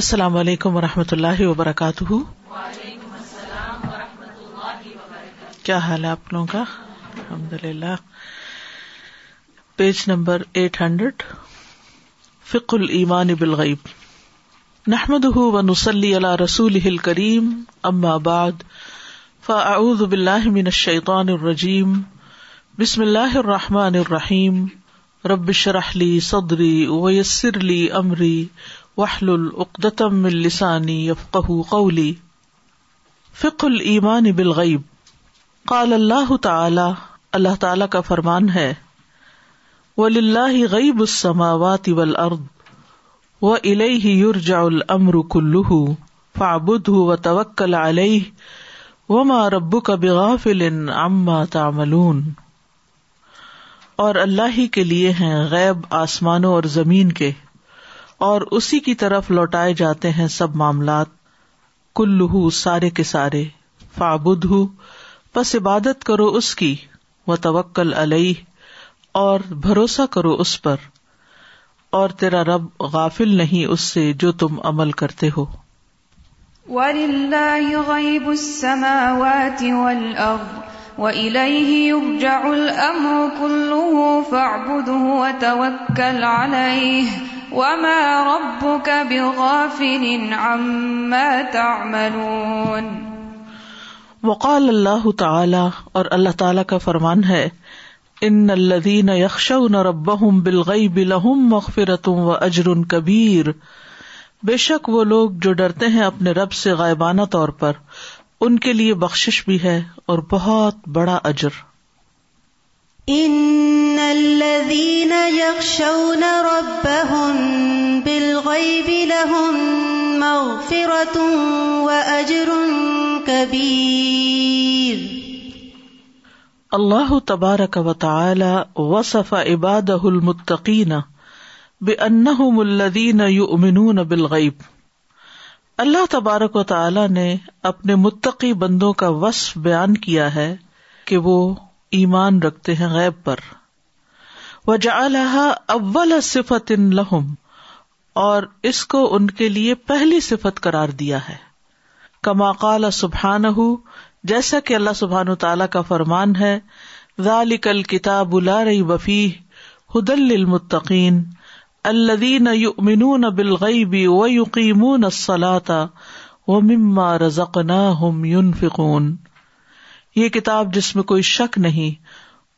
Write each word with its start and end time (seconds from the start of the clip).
السلام 0.00 0.36
علیکم 0.40 0.76
و 0.76 0.80
رحمۃ 0.80 1.10
اللہ 1.12 1.40
وبرکاتہ 1.46 2.04
کیا 5.62 5.78
حال 5.86 6.04
ہے 6.04 6.10
آپ 6.10 6.32
لوگوں 6.32 6.46
کا 6.52 6.62
الحمد 7.16 7.52
للہ 7.64 7.94
پیج 9.76 10.02
نمبر 10.12 10.42
ایٹ 10.60 10.80
ہنڈریڈ 10.80 11.22
فق 12.52 12.74
المان 12.74 13.34
بالغیب 13.40 13.88
نحمد 14.94 15.24
و 15.34 15.60
نسلی 15.70 16.14
اللہ 16.22 16.36
رسول 16.44 16.78
ہل 16.84 16.96
کریم 17.10 17.50
ام 17.92 18.04
آباد 18.16 18.62
فعد 19.46 20.02
بلّہ 20.14 20.48
من 20.60 20.66
الشيطان 20.76 21.28
الرجیم 21.38 22.00
بسم 22.80 23.02
اللہ 23.02 23.36
الرحمٰن 23.46 24.04
الرحیم 24.08 24.66
ربش 25.30 25.66
رحلی 25.76 26.12
صدری 26.32 26.76
ویسر 27.02 27.58
لی 27.62 27.88
امری 27.98 28.36
وحل 29.00 29.28
العقدم 29.34 30.24
السانی 30.26 30.96
فک 33.42 33.64
المان 33.64 34.30
بل 34.40 34.50
غیب 34.58 34.80
قال 35.70 35.92
اللہ 35.92 36.34
تعالی 36.42 36.80
اللہ 37.38 37.54
تعالی 37.60 37.84
کا 37.90 38.00
فرمان 38.08 38.48
ہے 38.56 38.72
غیب 40.72 41.02
یرجع 44.04 44.58
الامر 44.62 45.16
کلہ 45.34 45.72
و 45.72 45.92
وتوکل 46.66 47.74
علیہ 47.74 48.20
کا 49.86 49.94
بغا 50.04 50.34
فل 50.42 50.68
اما 50.96 51.42
تامل 51.52 51.94
اور 54.06 54.14
اللہ 54.28 54.56
ہی 54.56 54.66
کے 54.78 54.84
لیے 54.90 55.12
ہیں 55.20 55.34
غیب 55.50 55.86
آسمانوں 56.04 56.52
اور 56.54 56.62
زمین 56.78 57.12
کے 57.22 57.30
اور 58.26 58.42
اسی 58.56 58.78
کی 58.86 58.94
طرف 59.02 59.30
لوٹائے 59.36 59.72
جاتے 59.78 60.10
ہیں 60.16 60.26
سب 60.32 60.54
معاملات 60.56 61.08
کلو 62.00 62.50
سارے 62.58 62.90
کے 62.98 63.02
سارے 63.10 63.42
فابد 63.96 64.44
ہو 64.50 64.58
بس 65.36 65.54
عبادت 65.58 66.04
کرو 66.10 66.26
اس 66.40 66.54
کی 66.60 66.74
توکل 67.46 67.92
علیہ 68.02 68.34
اور 69.22 69.40
بھروسہ 69.66 70.06
کرو 70.18 70.32
اس 70.44 70.52
پر 70.62 70.84
اور 72.00 72.14
تیرا 72.22 72.42
رب 72.50 72.66
غافل 72.92 73.36
نہیں 73.42 73.72
اس 73.72 73.88
سے 73.96 74.04
جو 74.24 74.32
تم 74.32 74.60
عمل 74.70 74.92
کرتے 74.92 75.30
ہو 75.36 75.46
وما 87.54 87.96
ربك 88.26 88.88
بغافل 89.08 90.04
عما 90.34 91.26
تعملون 91.56 92.86
وقال 94.28 94.68
اللہ 94.68 95.10
تعالی 95.22 95.62
اور 96.00 96.04
اللہ 96.16 96.36
تعالی 96.42 96.64
کا 96.72 96.78
فرمان 96.86 97.24
ہے 97.30 97.42
ان 98.26 98.50
الذين 98.54 99.08
يخشون 99.20 99.76
ربهم 99.86 100.36
بالغيب 100.48 100.98
لهم 101.12 101.48
مغفرة 101.52 102.12
واجر 102.28 102.66
كبير 102.74 102.86
کبیر 102.94 103.48
بے 104.50 104.56
شک 104.66 104.88
وہ 104.96 105.02
لوگ 105.14 105.30
جو 105.46 105.52
ڈرتے 105.62 105.88
ہیں 105.96 106.02
اپنے 106.08 106.32
رب 106.40 106.52
سے 106.60 106.72
غائبانہ 106.82 107.26
طور 107.36 107.54
پر 107.64 107.80
ان 108.46 108.58
کے 108.68 108.72
لیے 108.82 108.94
بخشش 109.06 109.42
بھی 109.48 109.58
ہے 109.62 109.76
اور 110.14 110.22
بہت 110.32 110.86
بڑا 111.00 111.18
اجر 111.32 111.60
اللہ 114.12 114.72
اللہ 126.70 127.12
تبارک 127.26 127.76
و 127.82 127.92
تعالی 127.92 128.44
وصف 128.76 129.12
صفا 129.26 129.42
عباد 129.52 129.90
المتقین 130.02 130.92
بے 131.86 131.94
انحم 132.08 132.58
الدین 132.60 133.20
یو 133.28 133.44
امن 133.56 134.02
بلغیب 134.12 134.62
اللہ 135.86 136.04
تبارک 136.10 136.56
و 136.56 136.62
تعالی 136.74 137.06
نے 137.14 137.34
اپنے 137.72 137.94
متقی 138.06 138.52
بندوں 138.66 138.92
کا 139.04 139.08
وصف 139.24 139.58
بیان 139.68 139.96
کیا 140.06 140.34
ہے 140.34 140.54
کہ 141.10 141.16
وہ 141.28 141.36
ایمان 142.00 142.42
رکھتے 142.42 142.74
ہیں 142.82 142.88
غیب 142.94 143.24
پر 143.24 143.38
وجا 144.70 144.90
اول 145.74 146.12
صفت 146.22 146.70
ان 146.74 146.82
لہم 146.94 147.34
اور 148.24 148.42
اس 148.70 148.84
کو 148.92 149.00
ان 149.14 149.26
کے 149.40 149.48
لیے 149.48 149.74
پہلی 149.92 150.20
صفت 150.26 150.60
قرار 150.66 150.88
دیا 151.00 151.18
ہے 151.28 151.36
کما 152.28 152.50
قال 152.64 152.90
سبحان 153.00 153.44
جیسا 154.32 154.60
کہ 154.68 154.74
اللہ 154.74 154.92
سبحان 154.96 155.34
تعالی 155.44 155.64
کا 155.70 155.82
فرمان 155.88 156.36
ہے 156.40 156.58
ذالکل 157.24 157.82
کتاب 157.94 158.36
الار 158.36 158.66
بفی 158.90 159.18
یؤمنون 162.60 163.28
بالغیب 163.36 163.94
ویقیمون 163.94 165.04
الصلاة 165.04 166.48
بلغئی 166.48 167.18
رزقناهم 167.26 168.24
ينفقون 168.34 169.14
یہ 170.20 170.28
کتاب 170.38 170.74
جس 170.74 170.94
میں 170.96 171.02
کوئی 171.14 171.22
شک 171.36 171.58
نہیں 171.66 172.01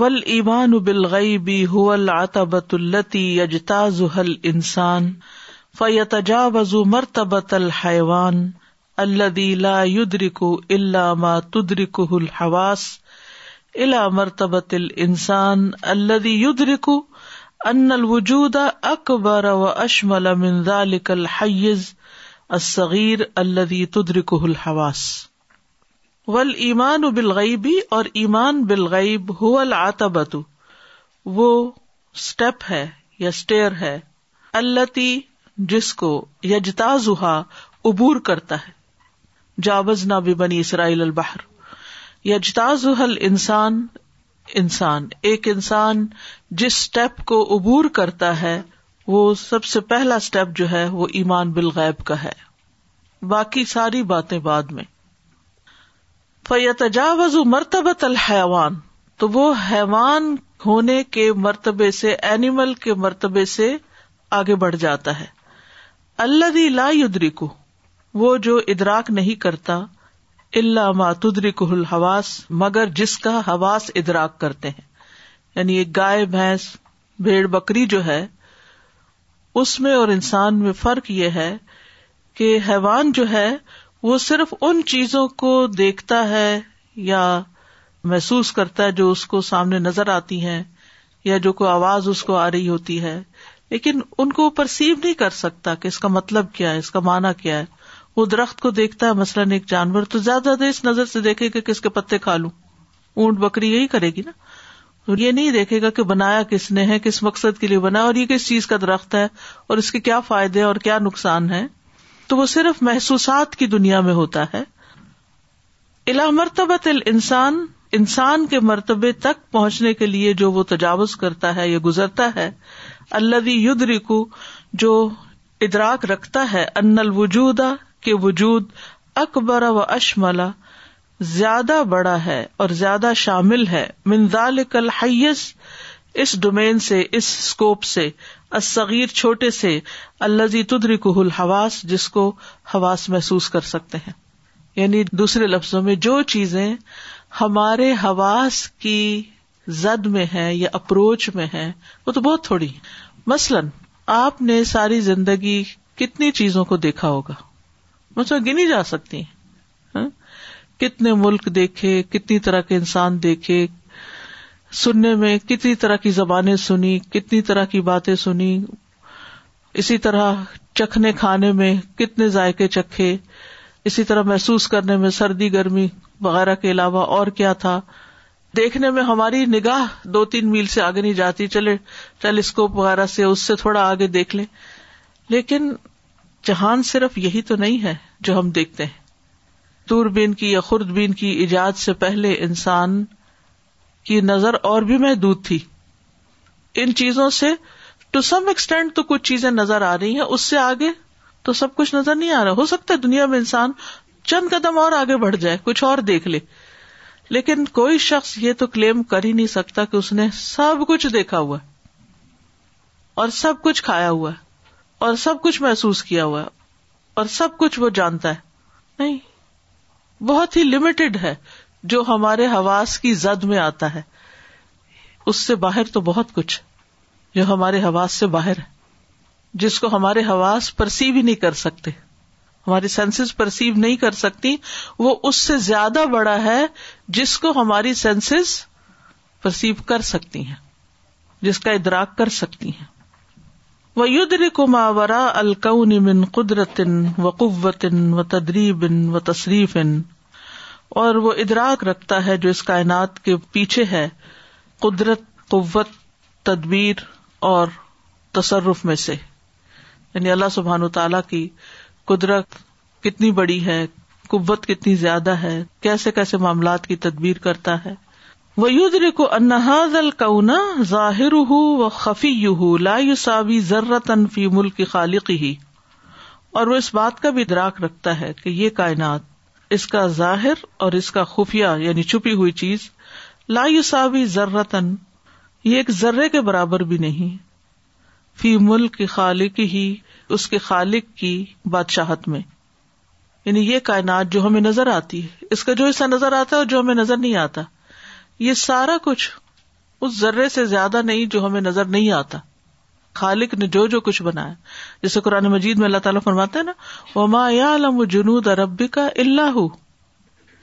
ول 0.00 0.14
ولیمان 0.16 0.70
بلغ 0.84 1.14
بی 1.46 1.54
حلت 1.70 2.36
بت 2.52 2.74
الجتاز 2.74 4.00
حل 4.14 4.30
انسان 4.50 5.10
وزو 6.54 6.84
مرتبت 6.92 7.52
الحوان 7.54 8.38
اللہ 9.02 9.98
تدری 11.56 11.86
کو 11.98 12.04
الحواس 12.20 12.84
الا 13.86 14.06
مرتبتل 14.20 14.86
انسان 15.06 15.68
اللہدی 15.96 16.32
یدریکو 16.42 16.94
ان 17.72 17.92
الوجود 17.98 18.56
اکبر 18.92 19.50
و 19.52 19.66
اشمل 19.74 20.26
ذلك 20.68 21.12
اصغیر 22.60 23.24
اللہدی 23.44 23.84
تدری 23.98 24.22
قہ 24.32 24.42
الحواس 24.52 25.04
ول 26.28 26.52
ایمان 26.64 27.02
بلغیبی 27.14 27.74
اور 27.96 28.04
ایمان 28.20 28.62
بالغیب 28.64 29.30
ہو 29.40 29.56
العتبت 29.58 30.36
وہ 31.38 31.48
اسٹیپ 32.16 32.64
ہے 32.70 32.86
یا 33.18 33.28
اسٹیئر 33.28 33.72
ہے 33.80 33.98
التی 34.60 35.08
جس 35.72 35.92
کو 36.02 36.10
یجتازا 36.44 37.36
ابور 37.90 38.20
کرتا 38.30 38.56
ہے 38.66 39.90
نہ 40.06 40.20
بھی 40.24 40.34
بنی 40.42 40.58
اسرائیل 40.60 41.02
البہر 41.02 41.40
یجتاز 42.26 42.86
انسان 43.20 43.84
انسان 44.62 45.06
ایک 45.30 45.48
انسان 45.48 46.06
جس 46.62 46.76
اسٹیپ 46.76 47.24
کو 47.32 47.42
عبور 47.56 47.84
کرتا 47.94 48.40
ہے 48.42 48.60
وہ 49.16 49.32
سب 49.40 49.64
سے 49.72 49.80
پہلا 49.92 50.14
اسٹیپ 50.22 50.56
جو 50.56 50.70
ہے 50.70 50.86
وہ 50.92 51.06
ایمان 51.22 51.52
بالغیب 51.52 52.04
کا 52.06 52.22
ہے 52.22 52.32
باقی 53.34 53.64
ساری 53.74 54.02
باتیں 54.14 54.38
بعد 54.50 54.70
میں 54.78 54.84
فیت 56.48 56.82
مرتبہ 57.54 57.90
حیوان 58.28 58.74
تو 59.18 59.28
وہ 59.34 59.52
حیوان 59.70 60.34
ہونے 60.64 61.02
کے 61.16 61.32
مرتبے 61.46 61.90
سے 61.98 62.14
اینیمل 62.28 62.72
کے 62.84 62.94
مرتبے 63.04 63.44
سے 63.52 63.76
آگے 64.38 64.54
بڑھ 64.64 64.76
جاتا 64.84 65.18
ہے 65.20 65.26
اللہ 66.24 66.58
لا 66.78 66.88
وہ 68.22 68.36
جو 68.46 68.56
ادراک 68.74 69.10
نہیں 69.18 69.40
کرتا 69.40 69.78
علاماتری 70.60 71.50
کو 71.60 71.66
الحواس 71.72 72.30
مگر 72.62 72.88
جس 73.00 73.16
کا 73.26 73.40
حواس 73.46 73.90
ادراک 74.00 74.38
کرتے 74.40 74.68
ہیں 74.70 74.90
یعنی 75.56 75.74
ایک 75.76 75.96
گائے 75.96 76.24
بھینس 76.34 76.66
بھیڑ 77.28 77.46
بکری 77.54 77.86
جو 77.94 78.04
ہے 78.06 78.26
اس 79.62 79.78
میں 79.84 79.94
اور 79.96 80.08
انسان 80.18 80.58
میں 80.58 80.72
فرق 80.80 81.10
یہ 81.10 81.30
ہے 81.40 81.56
کہ 82.40 82.56
حیوان 82.68 83.12
جو 83.20 83.28
ہے 83.30 83.46
وہ 84.02 84.16
صرف 84.18 84.52
ان 84.68 84.80
چیزوں 84.86 85.26
کو 85.40 85.50
دیکھتا 85.78 86.28
ہے 86.28 86.46
یا 87.08 87.24
محسوس 88.12 88.50
کرتا 88.52 88.84
ہے 88.84 88.92
جو 89.00 89.10
اس 89.10 89.24
کو 89.34 89.40
سامنے 89.48 89.78
نظر 89.78 90.08
آتی 90.14 90.40
ہیں 90.44 90.62
یا 91.24 91.36
جو 91.44 91.52
کوئی 91.60 91.70
آواز 91.70 92.08
اس 92.08 92.22
کو 92.30 92.36
آ 92.36 92.50
رہی 92.50 92.68
ہوتی 92.68 93.00
ہے 93.02 93.20
لیکن 93.70 94.00
ان 94.18 94.32
کو 94.38 94.48
پرسیو 94.56 94.94
نہیں 95.02 95.12
کر 95.20 95.30
سکتا 95.42 95.74
کہ 95.82 95.88
اس 95.88 95.98
کا 95.98 96.08
مطلب 96.16 96.46
کیا 96.52 96.72
ہے 96.72 96.78
اس 96.78 96.90
کا 96.90 97.00
مانا 97.10 97.32
کیا 97.42 97.58
ہے 97.58 97.64
وہ 98.16 98.24
درخت 98.32 98.60
کو 98.60 98.70
دیکھتا 98.78 99.06
ہے 99.06 99.12
مثلاً 99.20 99.50
ایک 99.56 99.66
جانور 99.68 100.02
تو 100.14 100.18
زیادہ 100.18 100.42
زیادہ 100.44 100.64
اس 100.70 100.84
نظر 100.84 101.04
سے 101.12 101.20
دیکھے 101.28 101.48
گا 101.54 101.60
کہ 101.66 101.70
اس 101.70 101.80
کے 101.80 101.88
پتے 101.98 102.18
کھا 102.26 102.36
لوں 102.36 102.50
اونٹ 103.22 103.38
بکری 103.38 103.70
یہی 103.74 103.86
کرے 103.94 104.10
گی 104.16 104.22
نا 104.26 105.12
یہ 105.18 105.32
نہیں 105.32 105.50
دیکھے 105.52 105.80
گا 105.82 105.90
کہ 105.94 106.02
بنایا 106.10 106.42
کس 106.50 106.70
نے 106.72 106.84
ہے 106.86 106.98
کس 107.04 107.22
مقصد 107.22 107.58
کے 107.60 107.66
لیے 107.66 107.78
بنا 107.86 108.02
اور 108.10 108.14
یہ 108.14 108.26
کس 108.26 108.46
چیز 108.48 108.66
کا 108.66 108.76
درخت 108.80 109.14
ہے 109.14 109.24
اور 109.70 109.78
اس 109.78 109.90
کے 109.92 110.00
کیا 110.08 110.18
فائدے 110.26 110.62
اور 110.62 110.76
کیا 110.84 110.98
نقصان 111.06 111.50
ہے 111.52 111.66
تو 112.32 112.36
وہ 112.36 112.44
صرف 112.50 112.76
محسوسات 112.86 113.56
کی 113.62 113.66
دنیا 113.72 114.00
میں 114.04 114.12
ہوتا 114.18 114.42
ہے 114.52 114.60
الا 116.12 116.28
مرتبہ 116.36 116.76
انسان 116.86 118.46
کے 118.50 118.60
مرتبے 118.68 119.10
تک 119.26 119.40
پہنچنے 119.52 119.92
کے 119.94 120.06
لیے 120.06 120.32
جو 120.42 120.50
وہ 120.52 120.62
تجاوز 120.70 121.16
کرتا 121.24 121.54
ہے 121.56 121.68
یا 121.68 121.78
گزرتا 121.84 122.28
ہے 122.36 122.50
اللہ 123.18 123.48
ید 123.48 123.82
رکو 123.90 124.24
جو 124.84 124.92
ادراک 125.68 126.04
رکھتا 126.10 126.46
ہے 126.52 126.64
ان 126.82 126.98
الوجود 126.98 127.60
کے 128.08 128.14
وجود 128.22 128.70
اکبر 129.26 129.68
و 129.70 129.78
اشملا 129.98 130.48
زیادہ 131.36 131.82
بڑا 131.88 132.16
ہے 132.26 132.44
اور 132.62 132.70
زیادہ 132.82 133.12
شامل 133.26 133.66
ہے 133.76 133.86
منظال 134.14 134.58
ہائسٹ 135.02 135.56
اس 136.24 136.38
ڈومین 136.40 136.78
سے 136.86 137.00
اس 137.18 137.34
اسکوپ 137.38 137.82
سے 137.90 138.10
چھوٹے 138.60 139.50
سے 139.58 139.78
الدر 140.26 140.96
کہل 141.02 141.28
حواس 141.38 141.80
جس 141.92 142.08
کو 142.16 142.28
حواس 142.74 143.08
محسوس 143.10 143.48
کر 143.50 143.60
سکتے 143.74 143.98
ہیں 144.06 144.12
یعنی 144.76 145.02
دوسرے 145.18 145.46
لفظوں 145.46 145.82
میں 145.82 145.94
جو 146.06 146.20
چیزیں 146.32 146.74
ہمارے 147.40 147.92
حواس 148.02 148.66
کی 148.84 148.98
زد 149.82 150.06
میں 150.14 150.24
ہے 150.34 150.54
یا 150.54 150.68
اپروچ 150.72 151.28
میں 151.34 151.46
ہے 151.54 151.70
وہ 152.06 152.12
تو 152.12 152.20
بہت 152.20 152.44
تھوڑی 152.44 152.68
مثلاً 153.32 153.68
آپ 154.14 154.40
نے 154.42 154.62
ساری 154.72 155.00
زندگی 155.00 155.62
کتنی 155.98 156.30
چیزوں 156.38 156.64
کو 156.64 156.76
دیکھا 156.86 157.08
ہوگا 157.08 157.34
مثلاً 158.16 158.44
گنی 158.46 158.66
جا 158.68 158.82
سکتی 158.84 159.16
ہیں 159.18 159.30
ہاں؟ 159.96 160.08
کتنے 160.80 161.12
ملک 161.22 161.46
دیکھے 161.54 162.02
کتنی 162.12 162.38
طرح 162.46 162.60
کے 162.68 162.76
انسان 162.76 163.22
دیکھے 163.22 163.66
سننے 164.80 165.14
میں 165.22 165.36
کتنی 165.48 165.74
طرح 165.82 165.96
کی 166.02 166.10
زبانیں 166.10 166.54
سنی 166.56 166.98
کتنی 167.12 167.40
طرح 167.48 167.64
کی 167.72 167.80
باتیں 167.88 168.14
سنی 168.20 168.58
اسی 169.82 169.96
طرح 170.06 170.42
چکھنے 170.80 171.12
کھانے 171.18 171.50
میں 171.58 171.74
کتنے 171.98 172.28
ذائقے 172.36 172.68
چکھے 172.76 173.16
اسی 173.90 174.04
طرح 174.04 174.22
محسوس 174.30 174.68
کرنے 174.74 174.96
میں 174.96 175.10
سردی 175.18 175.52
گرمی 175.52 175.86
وغیرہ 176.24 176.54
کے 176.62 176.70
علاوہ 176.70 177.04
اور 177.16 177.26
کیا 177.40 177.52
تھا 177.64 177.80
دیکھنے 178.56 178.90
میں 178.96 179.02
ہماری 179.02 179.44
نگاہ 179.56 179.84
دو 180.14 180.24
تین 180.32 180.50
میل 180.50 180.66
سے 180.76 180.80
آگے 180.82 181.00
نہیں 181.02 181.12
جاتی 181.20 181.46
چلے 181.54 181.76
ٹیلیسکوپ 182.22 182.76
وغیرہ 182.76 183.06
سے 183.16 183.24
اس 183.24 183.42
سے 183.46 183.54
تھوڑا 183.62 183.82
آگے 183.90 184.06
دیکھ 184.16 184.34
لیں 184.36 184.44
لیکن 185.30 185.72
جہان 186.46 186.82
صرف 186.92 187.18
یہی 187.18 187.42
تو 187.50 187.56
نہیں 187.56 187.82
ہے 187.82 187.94
جو 188.28 188.38
ہم 188.38 188.50
دیکھتے 188.60 188.84
ہیں 188.84 189.00
دور 189.90 190.06
بین 190.18 190.34
کی 190.40 190.50
یا 190.52 190.60
خرد 190.70 190.90
بین 191.00 191.12
کی 191.20 191.26
ایجاد 191.44 191.78
سے 191.84 191.92
پہلے 192.04 192.34
انسان 192.46 193.04
کی 194.04 194.20
نظر 194.20 194.54
اور 194.70 194.82
بھی 194.90 194.96
محدود 195.04 195.44
تھی 195.46 195.58
ان 196.82 196.94
چیزوں 197.00 197.28
سے 197.40 197.46
ٹو 198.10 198.20
سم 198.30 198.48
ایکسٹینڈ 198.48 198.94
تو 198.94 199.02
کچھ 199.10 199.22
چیزیں 199.28 199.50
نظر 199.50 199.82
آ 199.90 199.96
رہی 199.98 200.14
ہیں 200.14 200.26
اس 200.36 200.40
سے 200.52 200.58
آگے 200.58 200.90
تو 201.48 201.52
سب 201.60 201.74
کچھ 201.76 201.94
نظر 201.94 202.14
نہیں 202.14 202.32
آ 202.32 202.42
رہا 202.44 202.52
ہو 202.56 202.66
سکتا 202.66 202.94
ہے 202.94 202.98
دنیا 203.06 203.26
میں 203.34 203.38
انسان 203.38 203.72
چند 204.32 204.50
قدم 204.50 204.78
اور 204.78 204.92
آگے 205.00 205.16
بڑھ 205.22 205.36
جائے 205.44 205.58
کچھ 205.64 205.82
اور 205.84 205.98
دیکھ 206.10 206.28
لے 206.28 206.38
لیکن 207.36 207.64
کوئی 207.78 207.98
شخص 208.06 208.36
یہ 208.38 208.52
تو 208.58 208.66
کلیم 208.74 209.02
کر 209.12 209.24
ہی 209.24 209.32
نہیں 209.32 209.46
سکتا 209.54 209.84
کہ 209.92 209.96
اس 209.96 210.12
نے 210.12 210.26
سب 210.40 210.84
کچھ 210.88 211.06
دیکھا 211.12 211.38
ہوا 211.38 211.58
اور 213.22 213.28
سب 213.42 213.62
کچھ 213.62 213.82
کھایا 213.82 214.10
ہوا 214.10 214.30
ہے 214.32 214.50
اور 215.06 215.14
سب 215.22 215.40
کچھ 215.42 215.62
محسوس 215.62 216.02
کیا 216.10 216.24
ہوا 216.24 216.42
اور 217.20 217.26
سب 217.36 217.56
کچھ 217.58 217.78
وہ 217.80 217.88
جانتا 218.00 218.28
ہے 218.34 218.50
نہیں 219.02 219.18
بہت 220.26 220.56
ہی 220.56 220.62
لمیٹڈ 220.64 221.16
ہے 221.22 221.34
جو 221.90 222.02
ہمارے 222.08 222.46
حواس 222.46 222.98
کی 223.00 223.12
زد 223.24 223.44
میں 223.52 223.58
آتا 223.58 223.94
ہے 223.94 224.02
اس 225.30 225.36
سے 225.36 225.54
باہر 225.64 225.90
تو 225.92 226.00
بہت 226.10 226.32
کچھ 226.34 226.60
جو 227.34 227.44
ہمارے 227.54 227.82
حواس 227.82 228.12
سے 228.22 228.26
باہر 228.36 228.58
ہے 228.58 228.70
جس 229.62 229.78
کو 229.80 229.86
ہمارے 229.96 230.22
حواس 230.28 230.74
پرسیو 230.76 231.14
ہی 231.14 231.22
نہیں 231.22 231.34
کر 231.44 231.52
سکتے 231.62 231.90
ہماری 232.66 232.88
سینسز 232.88 233.34
پرسیو 233.36 233.74
نہیں 233.76 233.96
کر 234.04 234.12
سکتی 234.24 234.54
وہ 235.04 235.14
اس 235.28 235.36
سے 235.46 235.56
زیادہ 235.68 236.04
بڑا 236.12 236.36
ہے 236.42 236.60
جس 237.18 237.38
کو 237.38 237.50
ہماری 237.60 237.94
سینسز 238.02 238.54
پرسیو 239.42 239.74
کر 239.86 240.00
سکتی 240.12 240.44
ہیں 240.46 240.54
جس 241.48 241.58
کا 241.60 241.70
ادراک 241.80 242.16
کر 242.18 242.28
سکتی 242.40 242.70
ہیں 242.78 242.86
وہ 243.96 244.08
یدر 244.10 244.38
رکماورا 244.44 245.24
الکون 245.38 246.24
قدرتن 246.34 247.04
قوتن 247.22 248.12
و 248.14 248.22
تدریبن 248.34 249.04
و 249.14 249.20
تصریف 249.30 249.76
اور 251.00 251.14
وہ 251.24 251.32
ادراک 251.42 251.82
رکھتا 251.88 252.24
ہے 252.24 252.36
جو 252.40 252.48
اس 252.48 252.62
کائنات 252.70 253.18
کے 253.24 253.34
پیچھے 253.52 253.84
ہے 253.90 254.08
قدرت 254.80 255.20
قوت 255.50 255.88
تدبیر 256.48 257.00
اور 257.50 257.68
تصرف 258.38 258.84
میں 258.90 258.96
سے 259.04 259.14
یعنی 259.14 260.30
اللہ 260.30 260.48
سبحان 260.56 260.82
و 260.82 260.88
تعالی 260.98 261.16
کی 261.28 261.48
قدرت 262.12 262.58
کتنی 263.04 263.30
بڑی 263.40 263.64
ہے 263.66 263.78
قوت 264.34 264.66
کتنی 264.66 264.94
زیادہ 265.04 265.34
ہے 265.46 265.54
کیسے 265.88 266.10
کیسے 266.18 266.36
معاملات 266.44 266.86
کی 266.86 266.96
تدبیر 267.08 267.38
کرتا 267.48 267.84
ہے 267.84 267.94
وہ 268.56 268.66
وہودری 268.68 269.10
کو 269.18 269.32
انحاظ 269.34 269.96
القنا 269.96 270.58
ظاہر 270.94 271.32
ہُو 271.50 271.60
و 271.84 271.88
خفی 272.02 272.28
یو 272.42 272.54
ہایوسابی 272.86 273.60
ذر 273.72 273.98
تنفی 274.06 274.46
ملک 274.60 274.80
خالقی 274.92 275.36
ہی 275.46 275.54
اور 276.60 276.66
وہ 276.66 276.76
اس 276.84 276.94
بات 276.94 277.20
کا 277.22 277.30
بھی 277.38 277.42
ادراک 277.42 277.82
رکھتا 277.84 278.20
ہے 278.20 278.32
کہ 278.42 278.48
یہ 278.62 278.70
کائنات 278.80 279.30
اس 279.74 279.86
کا 279.92 280.06
ظاہر 280.16 280.64
اور 280.84 280.92
اس 280.96 281.10
کا 281.16 281.22
خفیہ 281.34 281.66
یعنی 281.82 282.02
چھپی 282.12 282.32
ہوئی 282.40 282.52
چیز 282.62 282.80
لا 283.56 283.62
یساوی 283.68 284.24
ذرتن 284.32 284.94
یہ 285.64 285.76
ایک 285.76 285.90
ذرے 286.00 286.28
کے 286.34 286.40
برابر 286.48 286.82
بھی 286.90 286.98
نہیں 287.04 287.30
فی 288.42 288.56
ملک 288.66 288.96
کی 288.96 289.06
خالق 289.14 289.58
ہی 289.74 289.84
اس 290.36 290.46
کے 290.48 290.58
خالق 290.66 291.14
کی 291.20 291.32
بادشاہت 291.76 292.28
میں 292.34 292.40
یعنی 293.44 293.60
یہ 293.70 293.78
کائنات 293.90 294.32
جو 294.32 294.44
ہمیں 294.46 294.60
نظر 294.60 294.86
آتی 294.94 295.22
ہے 295.24 295.48
اس 295.56 295.64
کا 295.68 295.72
جو 295.80 295.86
حصہ 295.88 296.04
نظر 296.14 296.32
آتا 296.40 296.56
ہے 296.56 296.60
اور 296.60 296.66
جو 296.74 296.80
ہمیں 296.80 296.94
نظر 296.94 297.16
نہیں 297.24 297.36
آتا 297.46 297.62
یہ 298.48 298.54
سارا 298.66 298.96
کچھ 299.04 299.30
اس 300.06 300.18
ذرے 300.20 300.48
سے 300.58 300.64
زیادہ 300.76 301.02
نہیں 301.12 301.26
جو 301.36 301.46
ہمیں 301.46 301.60
نظر 301.70 301.84
نہیں 301.96 302.10
آتا 302.22 302.38
خالق 303.20 303.54
نے 303.58 303.66
جو 303.76 303.86
جو 303.94 304.00
کچھ 304.08 304.22
بنایا 304.22 304.52
جیسے 305.02 305.20
قرآن 305.24 305.46
مجید 305.52 305.78
میں 305.78 305.84
اللہ 305.86 305.98
تعالیٰ 306.04 306.20
فرماتے 306.24 306.62
نا 306.62 306.72
و 307.18 307.26
ما 307.34 307.48
جنود 308.10 308.46
اربی 308.56 308.86
کا 308.96 309.06
اللہ 309.24 309.58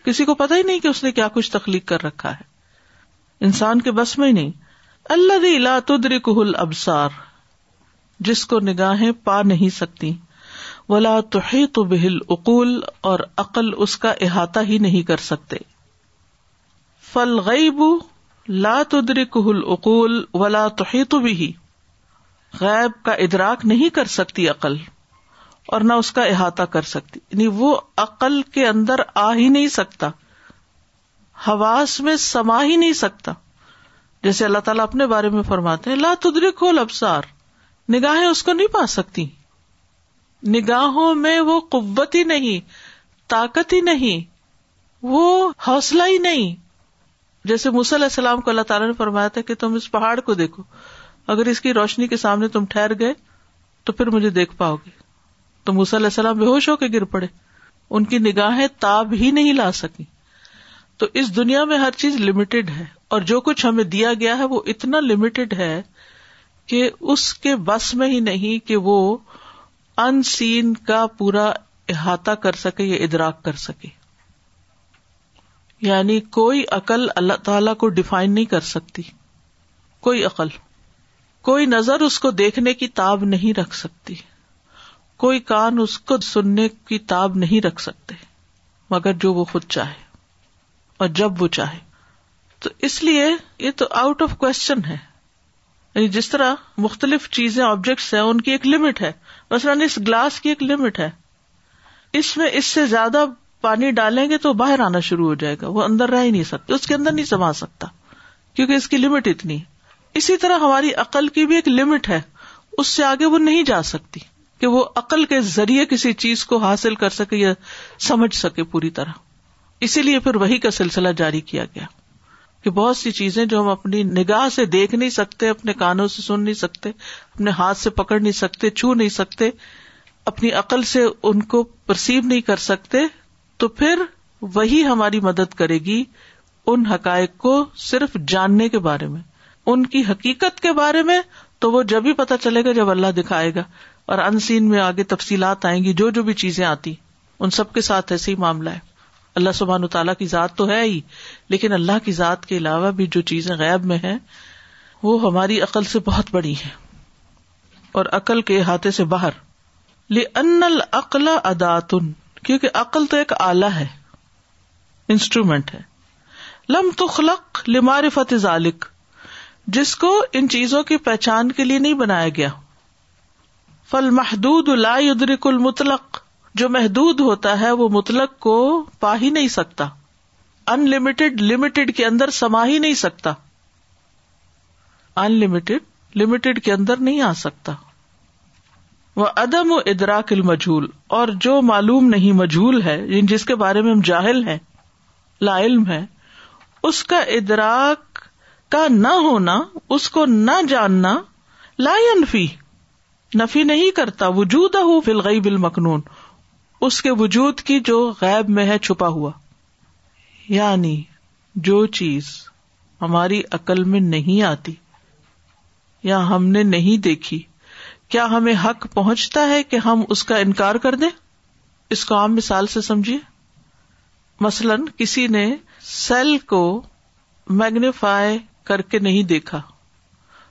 کسی 0.05 0.25
کو 0.25 0.35
پتا 0.35 0.55
ہی 0.57 0.61
نہیں 0.69 0.79
کہ 0.79 0.87
اس 0.87 1.03
نے 1.03 1.11
کیا 1.11 1.27
کچھ 1.33 1.51
تخلیق 1.51 1.87
کر 1.87 2.03
رکھا 2.03 2.31
ہے 2.39 2.47
انسان 3.45 3.81
کے 3.81 3.91
بس 3.99 4.17
میں 4.17 4.27
ہی 4.27 4.31
نہیں 4.39 4.51
اللہ 5.15 5.39
دلا 5.43 5.77
تدری 5.87 6.19
کل 6.29 6.53
ابسار 6.65 7.09
جس 8.29 8.45
کو 8.51 8.59
نگاہیں 8.69 9.11
پا 9.23 9.41
نہیں 9.51 9.69
سکتی 9.75 10.11
ولا 10.89 11.13
لاتو 11.15 11.39
تو 11.73 11.83
بہل 11.91 12.17
عقول 12.35 12.79
اور 13.09 13.19
عقل 13.43 13.69
اس 13.85 13.97
کا 14.05 14.13
احاطہ 14.27 14.59
ہی 14.69 14.77
نہیں 14.85 15.01
کر 15.07 15.17
سکتے 15.25 15.57
فل 17.13 17.39
غیب 17.45 17.81
لا 18.65 18.81
تدری 18.89 19.25
کہل 19.37 19.61
اقول 19.77 20.23
ولا 20.43 20.67
تو 20.79 21.19
بھی 21.19 21.51
غیب 22.59 23.03
کا 23.05 23.11
ادراک 23.25 23.65
نہیں 23.65 23.89
کر 23.95 24.05
سکتی 24.17 24.47
عقل 24.49 24.75
اور 25.75 25.81
نہ 25.89 25.93
اس 26.03 26.11
کا 26.11 26.23
احاطہ 26.23 26.63
کر 26.75 26.81
سکتی 26.91 27.19
یعنی 27.31 27.47
وہ 27.57 27.75
عقل 28.03 28.41
کے 28.53 28.67
اندر 28.67 28.99
آ 29.23 29.31
ہی 29.35 29.47
نہیں 29.49 29.67
سکتا 29.75 30.09
حواس 31.47 31.99
میں 32.07 32.15
سما 32.21 32.61
ہی 32.63 32.75
نہیں 32.75 32.93
سکتا 33.01 33.31
جیسے 34.23 34.45
اللہ 34.45 34.59
تعالیٰ 34.63 34.83
اپنے 34.83 35.05
بارے 35.07 35.29
میں 35.35 35.41
فرماتے 35.47 35.89
ہیں 35.89 35.97
لا 35.97 36.13
لات 36.31 36.61
ابسار 36.79 37.23
نگاہیں 37.93 38.25
اس 38.25 38.41
کو 38.43 38.53
نہیں 38.53 38.67
پا 38.73 38.85
سکتی 38.95 39.25
نگاہوں 40.55 41.13
میں 41.15 41.39
وہ 41.49 41.59
قوت 41.75 42.15
ہی 42.15 42.23
نہیں 42.33 42.67
طاقت 43.29 43.73
ہی 43.73 43.79
نہیں 43.81 44.19
وہ 45.13 45.23
حوصلہ 45.67 46.03
ہی 46.07 46.17
نہیں 46.27 46.55
جیسے 47.47 47.69
علیہ 47.69 48.03
السلام 48.03 48.41
کو 48.41 48.49
اللہ 48.49 48.61
تعالیٰ 48.67 48.87
نے 48.87 48.93
فرمایا 48.97 49.27
تھا 49.35 49.41
کہ 49.47 49.55
تم 49.59 49.73
اس 49.73 49.89
پہاڑ 49.91 50.19
کو 50.19 50.33
دیکھو 50.43 50.63
اگر 51.31 51.45
اس 51.49 51.59
کی 51.61 51.73
روشنی 51.73 52.07
کے 52.11 52.17
سامنے 52.17 52.47
تم 52.53 52.65
ٹھہر 52.73 52.97
گئے 52.99 53.13
تو 53.85 53.93
پھر 53.97 54.09
مجھے 54.13 54.29
دیکھ 54.37 54.53
پاؤ 54.57 54.75
گے 54.85 54.91
تو 55.67 55.71
علیہ 55.71 55.95
السلام 55.97 56.37
بے 56.37 56.45
ہوش 56.45 56.67
ہو 56.69 56.75
کے 56.83 56.87
گر 56.93 57.03
پڑے 57.15 57.27
ان 57.97 58.05
کی 58.13 58.17
نگاہیں 58.27 58.67
تاب 58.85 59.11
ہی 59.19 59.29
نہیں 59.37 59.53
لا 59.53 59.71
سکی 59.81 60.03
تو 61.01 61.05
اس 61.21 61.35
دنیا 61.35 61.63
میں 61.71 61.77
ہر 61.79 61.99
چیز 62.03 62.15
لمیٹڈ 62.29 62.69
ہے 62.77 62.85
اور 63.15 63.21
جو 63.31 63.39
کچھ 63.49 63.65
ہمیں 63.65 63.83
دیا 63.95 64.13
گیا 64.19 64.37
ہے 64.37 64.43
وہ 64.53 64.61
اتنا 64.73 64.99
لمیٹڈ 65.09 65.53
ہے 65.61 65.73
کہ 66.73 66.89
اس 67.13 67.33
کے 67.43 67.55
بس 67.69 67.93
میں 68.01 68.07
ہی 68.13 68.19
نہیں 68.29 68.65
کہ 68.67 68.75
وہ 68.87 68.97
ان 70.05 70.21
سین 70.31 70.73
کا 70.89 71.05
پورا 71.17 71.45
احاطہ 71.95 72.31
کر 72.47 72.57
سکے 72.63 72.83
یا 72.85 72.97
ادراک 73.05 73.41
کر 73.43 73.59
سکے 73.67 73.87
یعنی 75.89 76.19
کوئی 76.39 76.63
عقل 76.81 77.07
اللہ 77.21 77.43
تعالی 77.51 77.75
کو 77.85 77.89
ڈیفائن 78.01 78.31
نہیں 78.39 78.45
کر 78.55 78.67
سکتی 78.75 79.01
کوئی 80.07 80.23
عقل 80.31 80.47
کوئی 81.47 81.65
نظر 81.65 81.99
اس 82.05 82.19
کو 82.19 82.29
دیکھنے 82.41 82.73
کی 82.79 82.87
تاب 82.99 83.23
نہیں 83.25 83.53
رکھ 83.59 83.75
سکتی 83.75 84.15
کوئی 85.23 85.39
کان 85.51 85.79
اس 85.81 85.97
کو 86.09 86.17
سننے 86.31 86.67
کی 86.87 86.99
تاب 87.11 87.35
نہیں 87.37 87.65
رکھ 87.65 87.81
سکتے 87.81 88.15
مگر 88.89 89.13
جو 89.23 89.33
وہ 89.33 89.45
خود 89.51 89.63
چاہے 89.75 90.07
اور 91.03 91.07
جب 91.21 91.41
وہ 91.41 91.47
چاہے 91.57 91.77
تو 92.63 92.69
اس 92.87 93.03
لیے 93.03 93.25
یہ 93.59 93.71
تو 93.77 93.85
آؤٹ 94.01 94.21
آف 94.21 94.35
کوشچن 94.37 94.83
ہے 94.87 94.97
یعنی 95.95 96.07
جس 96.15 96.29
طرح 96.29 96.55
مختلف 96.85 97.29
چیزیں 97.37 97.63
آبجیکٹس 97.63 98.13
ہیں 98.13 98.21
ان 98.21 98.41
کی 98.47 98.51
ایک 98.51 98.67
لمٹ 98.67 99.01
ہے 99.01 99.11
مثلاً 99.51 99.81
اس 99.81 99.97
گلاس 100.07 100.39
کی 100.41 100.49
ایک 100.49 100.63
لمٹ 100.63 100.99
ہے 100.99 101.09
اس 102.19 102.35
میں 102.37 102.47
اس 102.61 102.65
سے 102.65 102.85
زیادہ 102.95 103.25
پانی 103.61 103.91
ڈالیں 103.99 104.27
گے 104.29 104.37
تو 104.47 104.53
باہر 104.63 104.79
آنا 104.85 104.99
شروع 105.09 105.27
ہو 105.27 105.33
جائے 105.43 105.55
گا 105.61 105.67
وہ 105.77 105.83
اندر 105.83 106.09
رہ 106.09 106.23
ہی 106.23 106.31
نہیں 106.31 106.43
سکتے 106.51 106.73
اس 106.73 106.87
کے 106.87 106.95
اندر 106.95 107.11
نہیں 107.11 107.25
سما 107.31 107.51
سکتا 107.63 107.87
کیونکہ 108.55 108.73
اس 108.73 108.87
کی 108.89 108.97
لمٹ 108.97 109.27
اتنی 109.31 109.59
ہے 109.59 109.77
اسی 110.17 110.35
طرح 110.41 110.57
ہماری 110.59 110.93
عقل 111.03 111.27
کی 111.33 111.45
بھی 111.47 111.55
ایک 111.55 111.67
لمٹ 111.67 112.09
ہے 112.09 112.19
اس 112.77 112.87
سے 112.87 113.03
آگے 113.03 113.25
وہ 113.33 113.37
نہیں 113.39 113.63
جا 113.63 113.81
سکتی 113.83 114.19
کہ 114.59 114.67
وہ 114.67 114.83
عقل 115.01 115.25
کے 115.25 115.41
ذریعے 115.55 115.85
کسی 115.89 116.13
چیز 116.23 116.45
کو 116.45 116.57
حاصل 116.63 116.95
کر 117.03 117.09
سکے 117.17 117.37
یا 117.37 117.53
سمجھ 118.07 118.35
سکے 118.35 118.63
پوری 118.71 118.89
طرح 118.99 119.11
اسی 119.87 120.01
لیے 120.01 120.19
پھر 120.19 120.35
وہی 120.35 120.57
کا 120.59 120.71
سلسلہ 120.77 121.09
جاری 121.17 121.41
کیا 121.51 121.65
گیا 121.75 121.85
کہ 122.63 122.69
بہت 122.79 122.97
سی 122.97 123.11
چیزیں 123.19 123.43
جو 123.51 123.59
ہم 123.61 123.67
اپنی 123.69 124.01
نگاہ 124.03 124.47
سے 124.55 124.65
دیکھ 124.71 124.95
نہیں 124.95 125.09
سکتے 125.09 125.49
اپنے 125.49 125.73
کانوں 125.81 126.07
سے 126.15 126.21
سن 126.21 126.41
نہیں 126.43 126.53
سکتے 126.61 126.89
اپنے 126.89 127.51
ہاتھ 127.59 127.77
سے 127.77 127.89
پکڑ 127.99 128.19
نہیں 128.19 128.31
سکتے 128.39 128.69
چھو 128.69 128.93
نہیں 128.93 129.09
سکتے 129.09 129.49
اپنی 130.31 130.51
عقل 130.63 130.83
سے 130.93 131.05
ان 131.29 131.41
کو 131.53 131.63
پرسیو 131.87 132.21
نہیں 132.23 132.41
کر 132.49 132.57
سکتے 132.65 132.97
تو 133.57 133.67
پھر 133.79 134.01
وہی 134.55 134.83
ہماری 134.85 135.19
مدد 135.21 135.53
کرے 135.61 135.77
گی 135.85 136.03
ان 136.71 136.85
حقائق 136.85 137.37
کو 137.47 137.63
صرف 137.89 138.17
جاننے 138.27 138.69
کے 138.69 138.79
بارے 138.89 139.07
میں 139.07 139.21
ان 139.73 139.85
کی 139.93 140.01
حقیقت 140.09 140.59
کے 140.61 140.71
بارے 140.77 141.01
میں 141.09 141.19
تو 141.63 141.71
وہ 141.71 141.81
جب 141.91 142.05
ہی 142.05 142.13
پتا 142.21 142.37
چلے 142.45 142.63
گا 142.65 142.71
جب 142.77 142.89
اللہ 142.89 143.11
دکھائے 143.17 143.53
گا 143.55 143.63
اور 144.13 144.17
ان 144.25 144.39
سین 144.45 144.69
میں 144.69 144.79
آگے 144.81 145.03
تفصیلات 145.13 145.65
آئیں 145.71 145.81
گی 145.83 145.93
جو 146.01 146.09
جو 146.17 146.23
بھی 146.29 146.33
چیزیں 146.43 146.65
آتی 146.65 146.93
ان 147.45 147.49
سب 147.57 147.73
کے 147.73 147.81
ساتھ 147.89 148.11
ایسے 148.11 148.31
ہی 148.31 148.35
معاملہ 148.45 148.69
ہے 148.77 148.87
اللہ 149.41 149.55
سبحان 149.59 149.87
تعالیٰ 149.97 150.13
کی 150.19 150.25
ذات 150.33 150.55
تو 150.61 150.67
ہے 150.69 150.81
ہی 150.83 150.99
لیکن 151.55 151.73
اللہ 151.79 151.99
کی 152.05 152.11
ذات 152.21 152.45
کے 152.45 152.57
علاوہ 152.63 152.91
بھی 153.01 153.07
جو 153.15 153.21
چیزیں 153.33 153.55
غیب 153.63 153.85
میں 153.93 153.97
ہیں 154.03 154.17
وہ 155.03 155.13
ہماری 155.29 155.59
عقل 155.69 155.83
سے 155.93 155.99
بہت 156.11 156.31
بڑی 156.39 156.53
ہے 156.65 156.69
اور 157.99 158.05
عقل 158.21 158.41
کے 158.49 158.59
احاطے 158.59 158.91
سے 158.99 159.03
باہر 159.15 159.37
لن 160.19 160.61
العقل 160.73 161.27
اداتن 161.43 162.11
کیونکہ 162.47 162.79
عقل 162.83 163.05
تو 163.09 163.17
ایک 163.17 163.33
آلہ 163.49 163.65
ہے 163.79 163.85
انسٹرومینٹ 165.15 165.73
ہے 165.73 165.81
لم 166.73 166.89
تخلق 166.97 167.67
فتح 168.13 168.35
ذالک 168.47 168.85
جس 169.75 169.95
کو 170.01 170.09
ان 170.39 170.47
چیزوں 170.49 170.81
کی 170.91 170.97
پہچان 171.07 171.51
کے 171.57 171.63
لیے 171.63 171.79
نہیں 171.85 171.93
بنایا 172.01 172.29
گیا 172.37 172.47
فل 173.91 174.09
محدود 174.19 174.67
لا 174.85 174.93
ادرک 175.13 175.47
المطلق 175.47 176.19
جو 176.61 176.69
محدود 176.75 177.19
ہوتا 177.27 177.59
ہے 177.59 177.71
وہ 177.81 177.87
مطلق 177.97 178.37
کو 178.45 178.53
پا 179.05 179.15
ہی 179.21 179.29
نہیں 179.37 179.47
سکتا 179.55 179.87
ان 180.75 180.89
لمیٹڈ 180.89 181.41
لمیٹڈ 181.41 181.95
کے 181.97 182.05
اندر 182.05 182.29
سما 182.39 182.65
ہی 182.71 182.77
نہیں 182.85 182.93
سکتا 183.03 183.33
ان 185.25 185.31
لمیٹڈ 185.43 186.17
لمیٹڈ 186.21 186.61
کے 186.65 186.73
اندر 186.73 187.05
نہیں 187.07 187.21
آ 187.29 187.33
سکتا 187.45 187.73
وہ 189.21 189.25
عدم 189.43 189.71
و 189.71 189.77
ادراک 189.93 190.31
المجھول 190.33 190.87
اور 191.19 191.27
جو 191.47 191.61
معلوم 191.71 192.07
نہیں 192.15 192.31
مجھول 192.43 192.81
ہے 192.81 192.97
یعنی 193.01 193.21
جس 193.33 193.45
کے 193.51 193.55
بارے 193.65 193.81
میں 193.87 193.91
ہم 193.91 194.01
جاہل 194.11 194.43
ہیں 194.47 194.57
لا 195.49 195.57
علم 195.67 195.85
ہے 195.87 196.05
اس 196.89 197.03
کا 197.11 197.19
ادراک 197.37 198.08
کا 198.71 198.85
نہ 198.91 199.07
ہونا 199.27 199.57
اس 199.95 200.09
کو 200.15 200.25
نہ 200.31 200.61
جاننا 200.69 201.13
لا 201.79 201.91
یا 202.01 202.13
نفی 203.41 203.63
نہیں 203.63 203.91
کرتا 203.95 204.27
وجود 204.35 204.75
بل 205.45 205.57
مخنون 205.63 206.01
اس 206.87 207.01
کے 207.01 207.11
وجود 207.19 207.59
کی 207.69 207.79
جو 207.85 207.97
غیب 208.21 208.49
میں 208.57 208.65
ہے 208.65 208.77
چھپا 208.87 209.07
ہوا 209.15 209.31
یعنی 210.49 210.95
جو 211.67 211.85
چیز 211.99 212.27
ہماری 213.01 213.41
عقل 213.59 213.83
میں 213.93 213.99
نہیں 213.99 214.41
آتی 214.47 214.73
یا 216.09 216.19
ہم 216.29 216.45
نے 216.55 216.63
نہیں 216.63 217.01
دیکھی 217.03 217.41
کیا 218.13 218.25
ہمیں 218.31 218.53
حق 218.65 218.87
پہنچتا 218.93 219.47
ہے 219.49 219.61
کہ 219.63 219.75
ہم 219.85 220.03
اس 220.15 220.23
کا 220.31 220.37
انکار 220.45 220.75
کر 220.85 220.95
دیں 221.03 221.09
اس 221.95 222.05
کو 222.05 222.15
عام 222.15 222.35
مثال 222.35 222.67
سے 222.75 222.81
سمجھیے 222.87 223.17
مثلاً 224.41 224.85
کسی 224.97 225.25
نے 225.35 225.45
سیل 225.95 226.37
کو 226.53 226.61
میگنیفائی 227.61 228.37
کر 228.69 228.81
کے 228.93 228.99
نہیں 229.05 229.23
دیکھا 229.33 229.61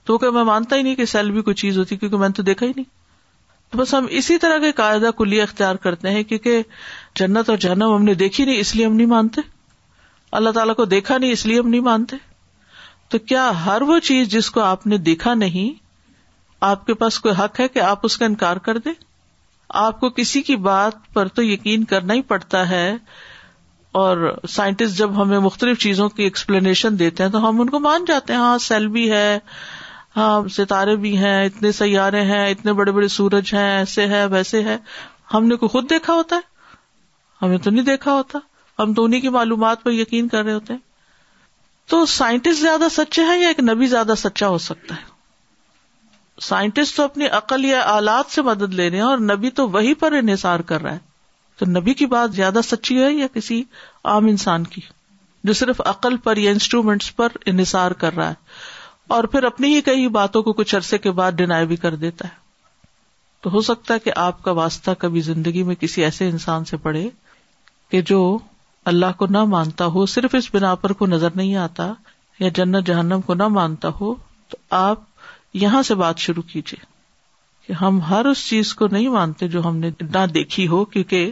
تو 0.06 0.12
وہ 0.14 0.18
کہ 0.18 0.30
میں 0.36 0.44
مانتا 0.48 0.76
ہی 0.76 0.82
نہیں 0.82 0.94
کہ 1.00 1.04
سیل 1.16 1.30
بھی 1.34 1.42
کوئی 1.48 1.54
چیز 1.64 1.78
ہوتی 1.78 1.96
کیونکہ 2.02 2.16
میں 2.22 2.28
نے 2.28 2.34
تو 2.38 2.42
تو 2.42 2.46
دیکھا 2.48 2.66
ہی 2.66 2.72
نہیں 2.76 3.76
بس 3.80 3.92
ہم 3.94 4.06
اسی 4.18 4.36
طرح 4.42 4.58
کے 4.64 4.70
قاعدہ 4.78 5.10
اختیار 5.42 5.80
کرتے 5.86 6.10
ہیں 6.16 6.22
کیونکہ 6.30 6.62
جنت 7.20 7.48
اور 7.52 7.58
جہنم 7.64 7.94
ہم 7.94 8.04
نے 8.08 8.14
دیکھی 8.22 8.44
نہیں 8.48 8.60
اس 8.64 8.74
لیے 8.76 8.84
ہم 8.86 8.94
نہیں 9.00 9.10
مانتے 9.16 9.40
اللہ 10.38 10.54
تعالیٰ 10.60 10.74
کو 10.80 10.84
دیکھا 10.94 11.18
نہیں 11.18 11.32
اس 11.36 11.44
لیے 11.50 11.58
ہم 11.58 11.68
نہیں 11.74 11.84
مانتے 11.90 12.16
تو 13.12 13.18
کیا 13.32 13.44
ہر 13.66 13.82
وہ 13.90 13.98
چیز 14.10 14.28
جس 14.36 14.50
کو 14.56 14.60
آپ 14.70 14.86
نے 14.92 14.96
دیکھا 15.10 15.34
نہیں 15.44 15.70
آپ 16.70 16.86
کے 16.86 16.94
پاس 17.04 17.18
کوئی 17.26 17.34
حق 17.42 17.60
ہے 17.60 17.68
کہ 17.76 17.86
آپ 17.92 18.06
اس 18.10 18.16
کا 18.22 18.26
انکار 18.32 18.56
کر 18.68 18.78
دیں 18.86 18.92
آپ 19.86 20.00
کو 20.00 20.10
کسی 20.20 20.42
کی 20.50 20.56
بات 20.68 20.98
پر 21.14 21.28
تو 21.38 21.42
یقین 21.52 21.84
کرنا 21.94 22.14
ہی 22.20 22.22
پڑتا 22.34 22.68
ہے 22.74 22.86
اور 23.98 24.30
سائنٹسٹ 24.52 24.96
جب 24.98 25.22
ہمیں 25.22 25.38
مختلف 25.40 25.78
چیزوں 25.82 26.08
کی 26.16 26.22
ایکسپلینیشن 26.22 26.98
دیتے 26.98 27.22
ہیں 27.22 27.30
تو 27.30 27.48
ہم 27.48 27.60
ان 27.60 27.70
کو 27.70 27.78
مان 27.80 28.04
جاتے 28.08 28.32
ہیں 28.32 28.40
ہاں 28.40 28.56
سیل 28.66 28.88
بھی 28.96 29.10
ہے 29.12 29.38
ہاں 30.16 30.42
ستارے 30.56 30.96
بھی 31.04 31.16
ہیں 31.18 31.44
اتنے 31.44 31.72
سیارے 31.72 32.20
ہیں 32.30 32.44
اتنے 32.50 32.72
بڑے 32.80 32.92
بڑے 32.92 33.08
سورج 33.16 33.54
ہیں 33.54 33.70
ایسے 33.76 34.06
ہے 34.08 34.24
ویسے 34.30 34.62
ہے 34.64 34.76
ہم 35.34 35.46
نے 35.48 35.56
کوئی 35.56 35.68
خود 35.70 35.88
دیکھا 35.90 36.14
ہوتا 36.14 36.36
ہے 36.36 36.76
ہمیں 37.46 37.56
تو 37.58 37.70
نہیں 37.70 37.84
دیکھا 37.84 38.12
ہوتا 38.14 38.38
ہم 38.78 38.92
تو 38.94 39.04
انہیں 39.04 39.20
کی 39.20 39.28
معلومات 39.38 39.82
پر 39.82 39.92
یقین 39.92 40.28
کر 40.28 40.44
رہے 40.44 40.52
ہوتے 40.52 40.72
ہیں 40.72 40.80
تو 41.90 42.04
سائنٹسٹ 42.12 42.60
زیادہ 42.60 42.88
سچے 42.92 43.22
ہیں 43.24 43.38
یا 43.40 43.48
ایک 43.48 43.60
نبی 43.68 43.86
زیادہ 43.96 44.14
سچا 44.18 44.48
ہو 44.48 44.58
سکتا 44.68 44.94
ہے 44.94 45.16
سائنٹسٹ 46.48 46.96
تو 46.96 47.04
اپنی 47.04 47.26
عقل 47.36 47.64
یا 47.64 47.82
آلات 47.96 48.32
سے 48.32 48.42
مدد 48.48 48.74
لے 48.80 48.88
رہے 48.90 48.96
ہیں 48.96 49.04
اور 49.04 49.18
نبی 49.32 49.50
تو 49.60 49.68
وہی 49.68 49.94
پر 50.02 50.12
انحصار 50.18 50.60
کر 50.72 50.82
رہا 50.82 50.92
ہے 50.94 51.06
تو 51.58 51.66
نبی 51.66 51.92
کی 52.00 52.06
بات 52.06 52.34
زیادہ 52.34 52.58
سچی 52.64 53.00
ہے 53.02 53.10
یا 53.12 53.26
کسی 53.34 53.62
عام 54.10 54.26
انسان 54.32 54.64
کی 54.74 54.80
جو 55.48 55.52
صرف 55.60 55.80
عقل 55.90 56.16
پر 56.24 56.36
یا 56.36 56.50
انسٹرومینٹس 56.50 57.14
پر 57.16 57.32
انحصار 57.52 57.90
کر 58.02 58.14
رہا 58.16 58.28
ہے 58.28 59.08
اور 59.16 59.24
پھر 59.32 59.44
اپنی 59.44 59.74
ہی 59.74 59.80
کئی 59.88 60.06
باتوں 60.16 60.42
کو 60.48 60.52
کچھ 60.60 60.74
عرصے 60.76 60.98
کے 61.06 61.10
بعد 61.20 61.32
ڈینائی 61.40 61.66
بھی 61.66 61.76
کر 61.84 61.94
دیتا 62.04 62.28
ہے 62.28 62.36
تو 63.42 63.50
ہو 63.52 63.60
سکتا 63.70 63.94
ہے 63.94 63.98
کہ 64.04 64.12
آپ 64.26 64.42
کا 64.42 64.50
واسطہ 64.58 64.90
کبھی 64.98 65.20
زندگی 65.30 65.62
میں 65.70 65.74
کسی 65.80 66.04
ایسے 66.04 66.28
انسان 66.28 66.64
سے 66.70 66.76
پڑے 66.86 67.06
کہ 67.90 68.02
جو 68.12 68.20
اللہ 68.92 69.16
کو 69.18 69.26
نہ 69.30 69.44
مانتا 69.56 69.86
ہو 69.96 70.06
صرف 70.14 70.34
اس 70.38 70.48
بنا 70.54 70.74
پر 70.84 70.92
کو 71.02 71.06
نظر 71.06 71.28
نہیں 71.36 71.54
آتا 71.66 71.92
یا 72.40 72.48
جنت 72.54 72.86
جہنم 72.86 73.20
کو 73.26 73.34
نہ 73.34 73.48
مانتا 73.58 73.88
ہو 74.00 74.14
تو 74.50 74.56
آپ 74.78 75.00
یہاں 75.64 75.82
سے 75.90 75.94
بات 76.04 76.18
شروع 76.28 76.42
کیجیے 76.52 76.84
کہ 77.66 77.72
ہم 77.82 78.00
ہر 78.10 78.24
اس 78.26 78.46
چیز 78.48 78.74
کو 78.74 78.86
نہیں 78.92 79.08
مانتے 79.18 79.48
جو 79.56 79.64
ہم 79.64 79.76
نے 79.76 79.90
نہ 80.02 80.24
دیکھی 80.34 80.66
ہو 80.68 80.84
کیونکہ 80.92 81.30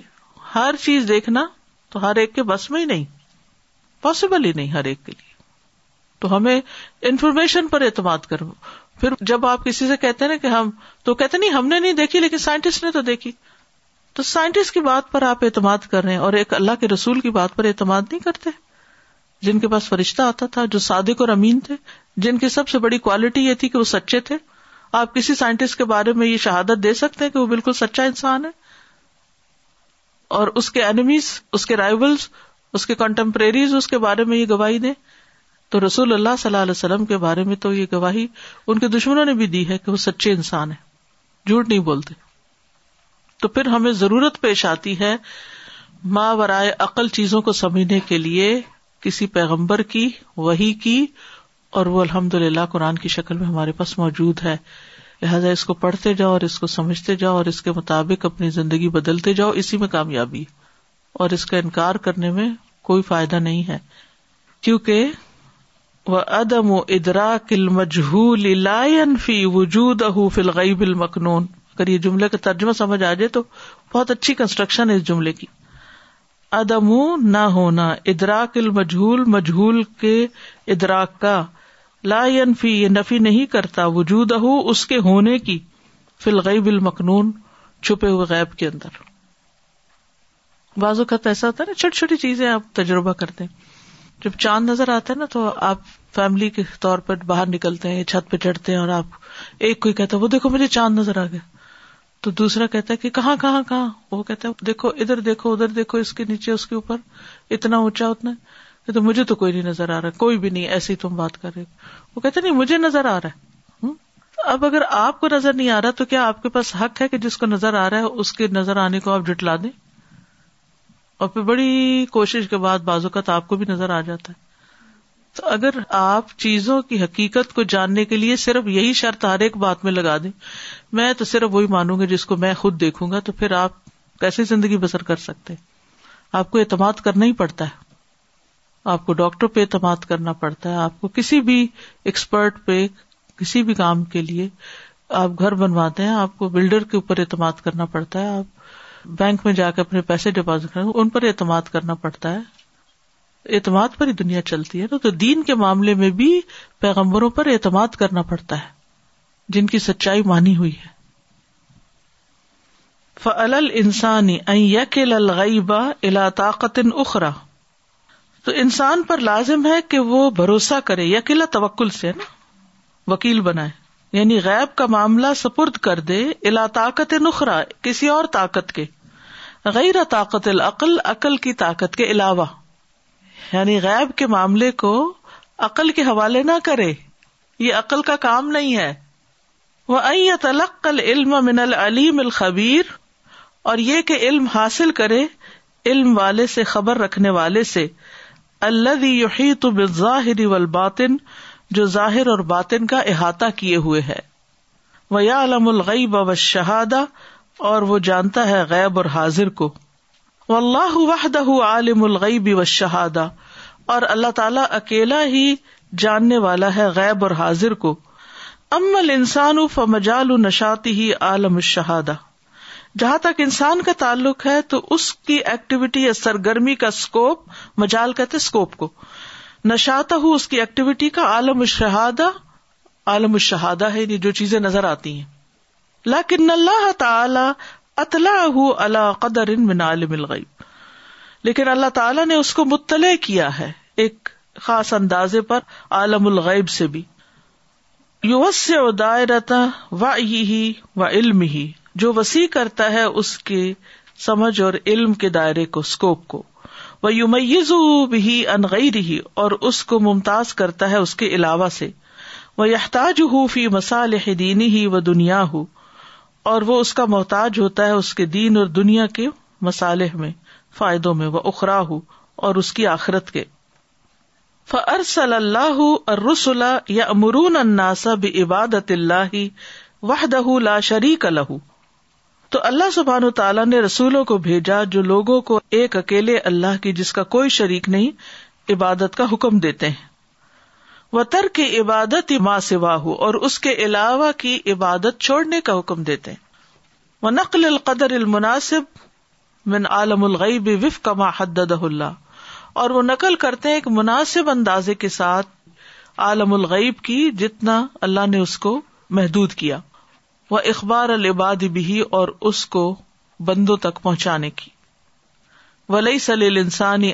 ہر 0.57 0.75
چیز 0.83 1.07
دیکھنا 1.09 1.45
تو 1.93 2.03
ہر 2.07 2.17
ایک 2.21 2.35
کے 2.35 2.43
بس 2.51 2.71
میں 2.71 2.81
ہی 2.81 2.85
نہیں 2.93 3.05
پاسبل 4.03 4.45
ہی 4.45 4.53
نہیں 4.55 4.71
ہر 4.73 4.85
ایک 4.93 5.05
کے 5.07 5.13
لیے 5.13 5.35
تو 6.21 6.37
ہمیں 6.37 6.61
انفارمیشن 7.11 7.69
پر 7.69 7.81
اعتماد 7.89 8.25
کرو 8.31 8.51
پھر 9.01 9.15
جب 9.31 9.45
آپ 9.47 9.65
کسی 9.65 9.87
سے 9.89 9.97
کہتے 10.01 10.27
نا 10.29 10.37
کہ 10.43 10.47
ہم 10.57 10.71
تو 11.05 11.15
کہتے 11.15 11.39
نہیں 11.39 11.51
ہم 11.59 11.67
نے 11.69 11.79
نہیں 11.81 11.93
دیکھی 12.01 12.21
لیکن 12.21 12.39
سائنٹسٹ 12.47 12.85
نے 12.85 12.91
تو 12.91 13.01
دیکھی 13.11 13.33
تو 14.19 14.23
سائنٹسٹ 14.23 14.75
کی 14.75 14.81
بات 14.81 15.11
پر 15.13 15.23
آپ 15.31 15.45
اعتماد 15.45 15.87
کر 15.91 16.05
رہے 16.05 16.13
ہیں 16.13 16.21
اور 16.29 16.33
ایک 16.41 16.55
اللہ 16.55 16.81
کے 16.81 16.89
رسول 16.93 17.21
کی 17.21 17.31
بات 17.39 17.57
پر 17.57 17.65
اعتماد 17.73 18.03
نہیں 18.11 18.21
کرتے 18.25 18.51
جن 19.47 19.59
کے 19.61 19.69
پاس 19.69 19.89
فرشتہ 19.89 20.23
آتا 20.23 20.47
تھا 20.53 20.65
جو 20.75 20.79
صادق 20.91 21.21
اور 21.21 21.29
امین 21.37 21.61
تھے 21.67 21.75
جن 22.27 22.39
کی 22.39 22.49
سب 22.59 22.69
سے 22.69 22.79
بڑی 22.87 22.99
کوالٹی 23.09 23.41
یہ 23.47 23.55
تھی 23.65 23.69
کہ 23.69 23.79
وہ 23.79 23.85
سچے 23.97 24.21
تھے 24.31 24.37
آپ 25.03 25.15
کسی 25.15 25.35
سائنٹسٹ 25.35 25.77
کے 25.79 25.85
بارے 25.95 26.13
میں 26.23 26.27
یہ 26.27 26.37
شہادت 26.49 26.83
دے 26.83 26.95
سکتے 27.03 27.25
ہیں 27.25 27.31
کہ 27.33 27.39
وہ 27.39 27.47
بالکل 27.47 27.73
سچا 27.83 28.05
انسان 28.13 28.45
ہے 28.45 28.51
اور 30.37 30.49
اس 30.61 30.71
کے 30.73 30.83
اینمیز 30.85 31.29
اس 31.57 31.67
کے 31.67 31.77
رائولس 31.77 32.29
اس 32.79 32.87
کے 32.87 32.95
کنٹمپریریز 33.03 33.75
اس 33.75 33.87
کے 33.89 33.99
بارے 33.99 34.25
میں 34.31 34.37
یہ 34.39 34.47
گواہی 34.51 34.79
دیں 34.79 34.93
تو 35.71 35.87
رسول 35.87 36.13
اللہ 36.13 36.37
صلی 36.39 36.49
اللہ 36.49 36.63
علیہ 36.63 36.71
وسلم 36.71 37.05
کے 37.07 37.17
بارے 37.27 37.45
میں 37.45 37.57
تو 37.67 37.73
یہ 37.75 37.87
گواہی 37.93 38.27
ان 38.67 38.79
کے 38.79 38.89
دشمنوں 38.89 39.25
نے 39.25 39.35
بھی 39.35 39.47
دی 39.55 39.69
ہے 39.69 39.79
کہ 39.85 39.91
وہ 39.91 39.97
سچے 40.07 40.33
انسان 40.33 40.71
ہیں 40.71 40.85
جھوٹ 41.49 41.69
نہیں 41.69 41.79
بولتے 41.89 42.15
تو 43.43 43.49
پھر 43.57 43.67
ہمیں 43.75 43.91
ضرورت 44.03 44.41
پیش 44.41 44.65
آتی 44.67 44.99
ہے 45.01 45.15
ماں 46.19 46.35
ورائے 46.37 46.73
عقل 46.87 47.09
چیزوں 47.19 47.41
کو 47.43 47.53
سمجھنے 47.63 47.99
کے 48.07 48.19
لیے 48.19 48.49
کسی 49.03 49.27
پیغمبر 49.39 49.83
کی 49.95 50.09
وہی 50.37 50.73
کی 50.83 51.05
اور 51.79 51.87
وہ 51.95 52.01
الحمد 52.01 52.35
للہ 52.43 52.65
قرآن 52.73 52.99
کی 52.99 53.09
شکل 53.17 53.39
میں 53.39 53.47
ہمارے 53.47 53.73
پاس 53.81 53.97
موجود 53.99 54.41
ہے 54.45 54.57
لہٰذا 55.23 55.51
اس 55.51 55.65
کو 55.65 55.75
پڑھتے 55.83 56.13
جاؤ 56.15 56.31
اور 56.33 56.41
اس 56.47 56.59
کو 56.59 56.67
سمجھتے 56.67 57.15
جاؤ 57.17 57.37
اور 57.37 57.47
اس 57.53 57.61
کے 57.63 57.73
مطابق 57.77 58.25
اپنی 58.27 58.51
زندگی 58.57 58.89
بدلتے 58.97 59.33
جاؤ 59.35 59.51
اسی 59.63 59.77
میں 59.83 59.89
کامیابی 59.89 60.45
اور 61.21 61.31
اس 61.37 61.47
کا 61.51 61.57
انکار 61.59 61.95
کرنے 62.07 62.31
میں 62.39 62.49
کوئی 62.89 63.03
فائدہ 63.03 63.37
نہیں 63.47 63.63
ہے 63.69 63.79
کیونکہ 64.63 65.11
وہ 66.11 66.21
و 66.65 66.79
ادرا 66.97 67.37
کل 67.49 67.69
مجہول 67.77 68.47
فی 69.23 69.45
وجود 69.55 70.03
الغ 70.07 70.59
المکنون 70.59 71.47
اگر 71.75 71.89
یہ 71.89 71.99
جملے 72.05 72.29
کا 72.29 72.37
ترجمہ 72.43 72.73
سمجھ 72.77 73.03
آ 73.03 73.13
جائے 73.15 73.29
تو 73.39 73.43
بہت 73.95 74.11
اچھی 74.11 74.35
کنسٹرکشن 74.35 74.91
ہے 74.91 74.97
اس 74.97 75.07
جملے 75.07 75.33
کی 75.41 75.47
ادم 76.61 76.93
نہ 77.31 77.39
ہونا 77.57 77.89
ادراک 78.13 78.57
المجہول 78.57 79.25
مجہول 79.37 79.83
کے 80.01 80.15
ادراک 80.73 81.19
کا 81.21 81.43
لا 82.11 82.25
لافی 82.29 82.71
یہ 82.83 82.89
نفی 82.99 83.19
نہیں 83.27 83.47
کرتا 83.53 83.85
وجود 83.95 84.33
اس 84.43 84.85
کے 84.87 84.99
ہونے 85.07 85.39
کی 85.49 85.59
فی 86.25 86.31
الغب 86.31 86.67
المخن 86.73 87.31
چھپے 87.87 88.09
ہوئے 88.09 88.27
غیب 88.35 88.53
کے 88.59 88.67
اندر 88.69 89.01
بازو 90.85 91.05
کا 91.13 91.17
تو 91.25 91.29
ایسا 91.31 91.47
ہوتا 91.47 91.65
ہے 91.65 91.71
نا 91.71 91.75
چھوٹی 91.81 91.97
چھوٹی 91.99 92.17
چیزیں 92.27 92.49
آپ 92.49 92.73
تجربہ 92.77 93.13
کرتے 93.23 93.45
ہیں 93.45 93.75
جب 94.25 94.39
چاند 94.45 94.71
نظر 94.71 94.89
آتا 94.97 95.13
ہے 95.13 95.19
نا 95.19 95.25
تو 95.33 95.49
آپ 95.71 95.79
فیملی 96.15 96.49
کے 96.59 96.63
طور 96.81 96.99
پر 97.09 97.25
باہر 97.33 97.47
نکلتے 97.55 97.89
ہیں 97.95 98.05
چھت 98.13 98.31
پہ 98.31 98.37
چڑھتے 98.47 98.73
ہیں 98.73 98.79
اور 98.79 98.89
آپ 98.99 99.19
ایک 99.69 99.81
کوئی 99.87 99.95
کہتا 100.01 100.17
ہے 100.17 100.23
وہ 100.23 100.29
دیکھو 100.37 100.51
مجھے 100.57 100.67
چاند 100.77 100.99
نظر 100.99 101.19
آ 101.23 101.25
گیا 101.33 101.41
تو 102.25 102.31
دوسرا 102.43 102.67
کہتا 102.75 102.93
ہے 102.93 102.97
کہ 103.07 103.11
کہاں 103.21 103.35
کہاں 103.41 103.63
کہاں 103.69 103.89
وہ 104.11 104.23
کہتا 104.31 104.49
ہے 104.49 104.65
دیکھو 104.67 104.89
ادھر 105.05 105.21
دیکھو 105.31 105.53
ادھر 105.53 105.69
دیکھو 105.81 105.99
اس 106.07 106.13
کے 106.21 106.25
نیچے 106.29 106.53
اس 106.53 106.67
کے 106.67 106.75
اوپر 106.75 106.97
اتنا 107.59 107.77
اونچا 107.87 108.09
اتنا 108.15 108.31
تو 108.95 109.03
مجھے 109.03 109.25
تو 109.31 109.35
کوئی 109.35 109.53
نہیں 109.53 109.63
نظر 109.63 109.91
آ 109.91 110.01
رہا 110.03 110.11
کوئی 110.17 110.39
بھی 110.39 110.51
نہیں 110.51 110.67
ایسی 110.75 110.95
تم 110.97 111.17
بات 111.17 111.41
کر 111.43 111.51
رہے 111.57 111.65
وہ 112.17 112.21
کہتے 112.21 112.41
نہیں 112.41 112.53
مجھے 112.55 112.79
نظر 112.79 113.05
آ 113.11 113.19
رہا 113.23 113.29
ہے 113.35 113.45
اب 114.53 114.65
اگر 114.65 114.83
آپ 114.91 115.21
کو 115.21 115.29
نظر 115.31 115.53
نہیں 115.55 115.71
آ 115.71 115.81
رہا 115.83 115.91
تو 115.97 116.05
کیا 116.05 116.27
آپ 116.29 116.43
کے 116.43 116.49
پاس 116.57 116.75
حق 116.81 117.01
ہے 117.03 117.09
کہ 117.09 117.19
جس 117.19 117.37
کو 117.39 117.47
نظر 117.47 117.75
آ 117.75 117.89
رہا 117.91 117.99
ہے 117.99 118.05
اس 118.25 118.33
کے 118.33 118.47
نظر 118.53 118.77
آنے 118.77 119.01
کو 119.01 119.11
آپ 119.13 119.27
جٹلا 119.27 119.55
دیں 119.63 119.71
اور 121.25 121.29
پھر 121.29 121.43
بڑی 121.43 122.07
کوشش 122.13 122.49
کے 122.51 122.57
بعد 122.65 122.89
اوقات 122.95 123.29
آپ 123.29 123.47
کو 123.49 123.57
بھی 123.57 123.67
نظر 123.69 123.91
آ 123.91 124.01
جاتا 124.09 124.33
ہے 124.33 124.45
تو 125.37 125.47
اگر 125.53 125.79
آپ 126.01 126.37
چیزوں 126.45 126.81
کی 126.89 127.03
حقیقت 127.03 127.53
کو 127.55 127.63
جاننے 127.75 128.05
کے 128.13 128.17
لیے 128.17 128.37
صرف 128.45 128.67
یہی 128.75 128.93
شرط 129.01 129.25
ہر 129.25 129.41
ایک 129.47 129.57
بات 129.65 129.85
میں 129.85 129.93
لگا 129.93 130.17
دیں 130.23 130.31
میں 131.01 131.13
تو 131.19 131.25
صرف 131.33 131.51
وہی 131.53 131.67
مانوں 131.71 131.99
گا 132.01 132.05
جس 132.13 132.25
کو 132.27 132.37
میں 132.45 132.53
خود 132.59 132.81
دیکھوں 132.81 133.11
گا 133.11 133.19
تو 133.25 133.33
پھر 133.43 133.53
آپ 133.63 133.85
کیسے 134.21 134.45
زندگی 134.55 134.77
بسر 134.87 135.03
کر 135.11 135.17
سکتے 135.25 135.55
آپ 136.43 136.51
کو 136.51 136.59
اعتماد 136.59 137.01
کرنا 137.05 137.27
ہی 137.27 137.33
پڑتا 137.43 137.65
ہے 137.65 137.85
آپ 138.95 139.05
کو 139.07 139.13
ڈاکٹر 139.19 139.47
پہ 139.55 139.61
اعتماد 139.61 140.05
کرنا 140.09 140.33
پڑتا 140.41 140.71
ہے 140.71 140.75
آپ 140.81 141.01
کو 141.01 141.09
کسی 141.15 141.41
بھی 141.47 141.67
ایکسپرٹ 142.11 142.59
پہ 142.65 142.87
کسی 143.39 143.63
بھی 143.69 143.75
کام 143.79 144.03
کے 144.13 144.21
لیے 144.23 144.49
آپ 145.21 145.31
گھر 145.41 145.55
بنواتے 145.63 146.03
ہیں 146.03 146.11
آپ 146.19 146.37
کو 146.39 146.49
بلڈر 146.57 146.85
کے 146.93 146.97
اوپر 146.97 147.19
اعتماد 147.21 147.61
کرنا 147.65 147.85
پڑتا 147.97 148.21
ہے 148.23 148.37
آپ 148.37 149.07
بینک 149.21 149.41
میں 149.45 149.53
جا 149.63 149.71
کے 149.75 149.81
اپنے 149.81 150.01
پیسے 150.11 150.31
ڈپازٹ 150.39 150.73
کریں 150.75 150.93
ان 150.95 151.09
پر 151.17 151.25
اعتماد 151.27 151.71
کرنا 151.73 151.95
پڑتا 152.05 152.33
ہے 152.35 153.55
اعتماد 153.57 153.97
پر 153.99 154.07
ہی 154.07 154.13
دنیا 154.21 154.43
چلتی 154.53 154.81
ہے 154.83 154.87
نا 154.93 154.97
تو 155.03 155.11
دین 155.25 155.43
کے 155.51 155.55
معاملے 155.65 155.95
میں 156.05 156.11
بھی 156.21 156.31
پیغمبروں 156.87 157.31
پر 157.39 157.47
اعتماد 157.53 157.97
کرنا 158.03 158.23
پڑتا 158.35 158.59
ہے 158.63 158.75
جن 159.57 159.67
کی 159.75 159.79
سچائی 159.89 160.23
مانی 160.33 160.57
ہوئی 160.57 160.73
ہے 160.77 160.95
فل 163.23 165.13
الغیبا 165.13 165.85
الا 166.03 166.29
طاقت 166.43 166.79
اخرا 167.07 167.31
تو 168.47 168.53
انسان 168.63 169.03
پر 169.07 169.19
لازم 169.27 169.65
ہے 169.67 169.77
کہ 169.93 169.99
وہ 170.09 170.19
بھروسہ 170.41 170.75
کرے 170.91 171.05
یا 171.05 171.21
قلعہ 171.29 171.47
توکل 171.53 171.89
سے 171.97 172.11
نا 172.17 172.25
وکیل 173.13 173.41
بنائے 173.49 173.71
یعنی 174.19 174.39
غیب 174.43 174.75
کا 174.81 174.87
معاملہ 174.95 175.33
سپرد 175.37 175.77
کر 175.87 176.01
دے 176.11 176.19
الا 176.51 176.67
طاقت 176.77 177.13
نخرا 177.23 177.61
کسی 177.87 178.09
اور 178.17 178.25
طاقت 178.39 178.71
کے 178.73 178.85
غیر 179.75 179.95
طاقت 180.11 180.49
العقل 180.49 180.97
عقل 181.15 181.37
کی 181.47 181.53
طاقت 181.63 181.97
کے 181.97 182.05
علاوہ 182.15 182.45
یعنی 183.53 183.79
غیب 183.83 184.15
کے 184.19 184.27
معاملے 184.37 184.71
کو 184.85 184.95
عقل 185.71 185.91
کے 185.99 186.03
حوالے 186.11 186.43
نہ 186.51 186.59
کرے 186.65 186.93
یہ 187.67 187.75
عقل 187.83 188.03
کا 188.11 188.17
کام 188.29 188.49
نہیں 188.59 188.77
ہے 188.77 188.93
وہ 189.89 190.01
تلق 190.43 190.81
کل 190.85 191.01
علم 191.05 191.35
من 191.45 191.59
العلیم 191.69 192.19
الخبیر 192.25 192.93
اور 193.71 193.79
یہ 193.93 194.03
کہ 194.13 194.19
علم 194.29 194.47
حاصل 194.55 194.91
کرے 195.03 195.25
علم 195.95 196.17
والے 196.19 196.47
سے 196.55 196.65
خبر 196.75 196.99
رکھنے 196.99 197.31
والے 197.41 197.63
سے 197.73 197.87
اللہ 198.65 199.41
تو 199.61 199.71
بظاہری 199.79 200.45
والباطن 200.47 201.17
جو 201.79 201.85
ظاہر 201.95 202.27
اور 202.35 202.39
باطن 202.53 202.87
کا 202.93 203.01
احاطہ 203.13 203.45
کیے 203.57 203.77
ہوئے 203.87 204.01
ہے 204.09 204.19
وہ 205.17 205.23
یا 205.25 205.43
علم 205.45 205.69
عالم 205.69 206.95
اور 207.71 207.83
وہ 207.91 207.99
جانتا 208.09 208.47
ہے 208.49 208.63
غیب 208.71 208.99
اور 208.99 209.05
حاضر 209.15 209.49
کو 209.61 209.73
اللہ 210.57 210.97
وحدہ 210.97 211.43
عالم 211.65 212.05
الغی 212.05 212.39
بی 212.47 212.53
و 212.55 212.65
شہادا 212.73 213.27
اور 213.95 214.03
اللہ 214.09 214.31
تعالی 214.37 214.61
اکیلا 214.79 215.23
ہی 215.35 215.55
جاننے 215.99 216.39
والا 216.45 216.75
ہے 216.77 216.87
غیب 216.97 217.25
اور 217.25 217.31
حاضر 217.39 217.75
کو 217.85 217.95
امل 218.79 219.11
انسان 219.15 219.59
و 219.59 219.67
فمجال 219.75 220.31
و 220.31 220.37
نشاتی 220.47 220.91
ہی 221.01 221.13
عالم 221.31 221.55
الشہادہ 221.57 222.15
جہاں 222.99 223.17
تک 223.23 223.41
انسان 223.45 223.81
کا 223.87 223.93
تعلق 223.99 224.47
ہے 224.47 224.61
تو 224.73 224.79
اس 224.97 225.13
کی 225.31 225.35
ایکٹیویٹی 225.53 226.03
یا 226.03 226.13
سرگرمی 226.21 226.75
کا 226.83 226.87
اسکوپ 226.95 227.43
مجال 227.83 228.13
کہتے 228.21 228.37
اسکوپ 228.43 228.77
کو 228.83 228.89
نشاتا 229.73 230.17
ہوں 230.23 230.35
اس 230.35 230.47
کی 230.49 230.61
ایکٹیویٹی 230.61 231.09
کا 231.19 231.23
عالم 231.35 231.61
الشہادہ 231.67 232.29
عالم 233.15 233.33
الشہادہ 233.41 233.93
ہے 233.95 234.05
جو 234.27 234.31
چیزیں 234.41 234.59
نظر 234.61 234.85
آتی 234.93 235.13
ہیں 235.19 236.45
اللہ 236.55 236.91
تعالی 236.99 237.47
اطلاع 238.05 238.41
اللہ 238.85 239.13
قدر 239.21 239.51
عالم 239.89 240.13
الغیب 240.19 240.65
لیکن 241.47 241.69
اللہ 241.69 241.89
تعالیٰ 241.95 242.25
نے 242.27 242.35
اس 242.35 242.53
کو 242.55 242.65
مطلع 242.65 243.09
کیا 243.23 243.49
ہے 243.59 243.71
ایک 244.05 244.29
خاص 244.69 244.93
اندازے 244.95 245.41
پر 245.51 245.61
عالم 245.99 246.27
الغیب 246.27 246.69
سے 246.77 246.87
بھی 246.95 247.03
یو 248.31 248.39
وس 248.41 248.57
سے 248.71 248.91
دائرتا 249.05 249.67
ہی 250.31 250.73
و 250.97 251.07
علم 251.07 251.41
ہی 251.55 251.71
جو 252.03 252.13
وسیع 252.17 252.47
کرتا 252.55 252.91
ہے 252.93 253.03
اس 253.21 253.29
کے 253.49 253.59
سمجھ 254.25 254.61
اور 254.63 254.75
علم 254.93 255.13
کے 255.21 255.29
دائرے 255.37 255.65
کو 255.77 255.81
اسکوپ 255.87 256.27
کو 256.33 256.43
وہ 257.03 257.13
یومیز 257.15 257.71
بھی 258.11 258.35
عنغیر 258.55 258.97
ہی 259.07 259.19
اور 259.43 259.51
اس 259.69 259.85
کو 259.93 259.99
ممتاز 260.07 260.53
کرتا 260.61 260.89
ہے 260.91 260.97
اس 261.05 261.15
کے 261.23 261.27
علاوہ 261.39 261.69
سے 261.77 261.89
وہ 262.59 262.69
یحتاج 262.69 263.21
ہو 263.33 263.47
فی 263.55 263.67
مسالح 263.77 264.27
دینی 264.39 264.67
ہی 264.75 264.85
وہ 264.97 265.01
دنیا 265.09 265.43
ہو 265.53 265.65
اور 266.53 266.63
وہ 266.71 266.79
اس 266.81 266.93
کا 267.01 267.05
محتاج 267.15 267.59
ہوتا 267.61 267.87
ہے 267.87 267.93
اس 268.03 268.13
کے 268.21 268.27
دین 268.35 268.57
اور 268.63 268.67
دنیا 268.81 269.07
کے 269.19 269.27
مسالح 269.69 270.17
میں 270.25 270.31
فائدوں 270.79 271.15
میں 271.21 271.27
وہ 271.37 271.41
اخرا 271.53 271.81
ہو 271.93 271.99
اور 272.49 272.61
اس 272.63 272.73
کی 272.79 272.87
آخرت 272.97 273.31
کے 273.39 273.45
فر 274.71 275.03
صلی 275.15 275.35
اللہ 275.35 275.81
اور 276.07 276.19
رسول 276.31 276.63
یا 276.99 277.05
امرون 277.17 277.57
بھی 278.21 278.33
عبادت 278.43 278.91
اللہ 278.99 279.35
وحدہ 280.13 280.41
لا 280.69 280.79
شریک 280.91 281.27
الہ 281.27 281.57
تو 282.55 282.59
اللہ 282.65 282.91
سبحان 282.95 283.25
و 283.25 283.31
تعالیٰ 283.39 283.65
نے 283.67 283.81
رسولوں 283.81 284.25
کو 284.25 284.37
بھیجا 284.49 284.83
جو 284.95 285.03
لوگوں 285.03 285.41
کو 285.51 285.61
ایک 285.79 285.97
اکیلے 285.97 286.37
اللہ 286.51 286.77
کی 286.83 286.93
جس 286.99 287.13
کا 287.13 287.23
کوئی 287.35 287.49
شریک 287.55 287.89
نہیں 287.95 288.73
عبادت 288.73 289.17
کا 289.17 289.25
حکم 289.33 289.59
دیتے 289.65 289.89
ہیں 289.91 290.05
وطر 291.15 291.47
کی 291.59 291.65
عبادت 291.81 292.33
ماں 292.47 292.59
ہو 293.03 293.13
اور 293.25 293.35
اس 293.49 293.59
کے 293.67 293.73
علاوہ 293.85 294.31
کی 294.37 294.59
عبادت 294.73 295.21
چھوڑنے 295.29 295.61
کا 295.69 295.79
حکم 295.79 296.03
دیتے 296.13 296.31
ہیں 296.31 296.45
نقل 297.37 297.65
القدر 297.65 298.13
المناسب 298.15 298.85
من 299.73 299.87
عالم 299.91 300.25
الغیب 300.25 300.69
وف 300.83 301.01
کا 301.03 301.31
حد 301.37 301.59
اللہ 301.59 302.13
اور 302.83 302.91
وہ 302.97 303.03
نقل 303.03 303.35
کرتے 303.45 303.73
ایک 303.75 303.89
مناسب 303.99 304.51
اندازے 304.51 304.95
کے 305.05 305.09
ساتھ 305.15 305.47
عالم 306.27 306.53
الغیب 306.55 307.01
کی 307.09 307.19
جتنا 307.41 307.85
اللہ 308.09 308.27
نے 308.35 308.39
اس 308.47 308.57
کو 308.67 308.81
محدود 309.19 309.53
کیا 309.63 309.79
وہ 310.51 310.59
اخبار 310.71 311.09
العباد 311.13 311.63
بھی 311.77 312.01
اور 312.17 312.29
اس 312.49 312.65
کو 312.75 312.83
بندوں 313.47 313.77
تک 313.87 314.01
پہنچانے 314.03 314.51
کی 314.61 314.71
ولی 315.95 316.19
سلیل 316.27 316.57
انسانی 316.59 317.13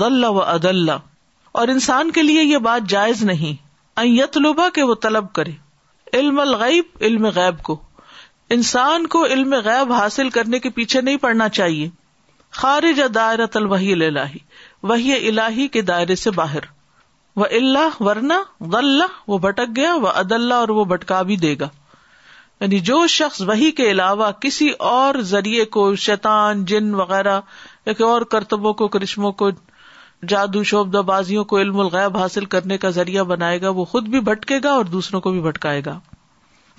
غل 0.00 0.24
و 0.24 0.42
اد 0.42 0.66
اور 1.52 1.68
انسان 1.68 2.10
کے 2.18 2.22
لیے 2.22 2.42
یہ 2.44 2.58
بات 2.68 2.88
جائز 2.90 3.22
نہیں 3.32 3.56
اتلبا 4.22 4.68
کے 4.74 4.82
وہ 4.90 4.94
طلب 5.04 5.32
کرے 5.34 5.50
علم 6.18 6.38
الغیب 6.40 7.02
علم 7.08 7.26
غیب 7.34 7.62
کو 7.64 7.76
انسان 8.56 9.06
کو 9.14 9.24
علم 9.26 9.54
غیب 9.64 9.92
حاصل 9.92 10.28
کرنے 10.36 10.58
کے 10.66 10.70
پیچھے 10.76 11.00
نہیں 11.08 11.16
پڑنا 11.24 11.48
چاہیے 11.60 11.88
خارج 12.62 13.00
الوحی 13.18 13.92
اللہ 13.92 14.36
وحی 14.90 15.14
الہی 15.28 15.68
کے 15.78 15.82
دائرے 15.90 16.16
سے 16.26 16.30
باہر 16.40 16.76
وہ 17.40 17.46
اللہ 17.56 17.96
ورنہ 18.02 18.36
غلّہ 18.72 19.04
وہ 19.32 19.36
بھٹک 19.42 19.74
گیا 19.76 19.92
وہ 20.04 20.08
اللہ 20.36 20.54
اور 20.62 20.68
وہ 20.78 20.84
بھٹکا 20.92 21.20
بھی 21.28 21.36
دے 21.44 21.54
گا 21.60 21.68
یعنی 22.60 22.78
جو 22.88 22.96
شخص 23.16 23.40
وہی 23.50 23.70
کے 23.80 23.90
علاوہ 23.90 24.30
کسی 24.46 24.68
اور 24.92 25.14
ذریعے 25.32 25.64
کو 25.76 25.84
شیتان 26.04 26.64
جن 26.72 26.94
وغیرہ 27.00 27.40
اور 28.06 28.22
کرتبوں 28.32 28.72
کو 28.80 28.88
کرشموں 28.94 29.30
کو 29.42 29.50
جادو 30.30 30.62
شوب 30.70 30.96
بازیوں 31.10 31.44
کو 31.52 31.58
علم 31.58 31.78
الغیب 31.80 32.16
حاصل 32.18 32.44
کرنے 32.54 32.78
کا 32.84 32.90
ذریعہ 32.96 33.22
بنائے 33.32 33.60
گا 33.62 33.68
وہ 33.76 33.84
خود 33.92 34.08
بھی 34.14 34.20
بھٹکے 34.30 34.58
گا 34.64 34.70
اور 34.80 34.90
دوسروں 34.94 35.20
کو 35.26 35.30
بھی 35.36 35.40
بھٹکائے 35.46 35.82
گا 35.86 35.98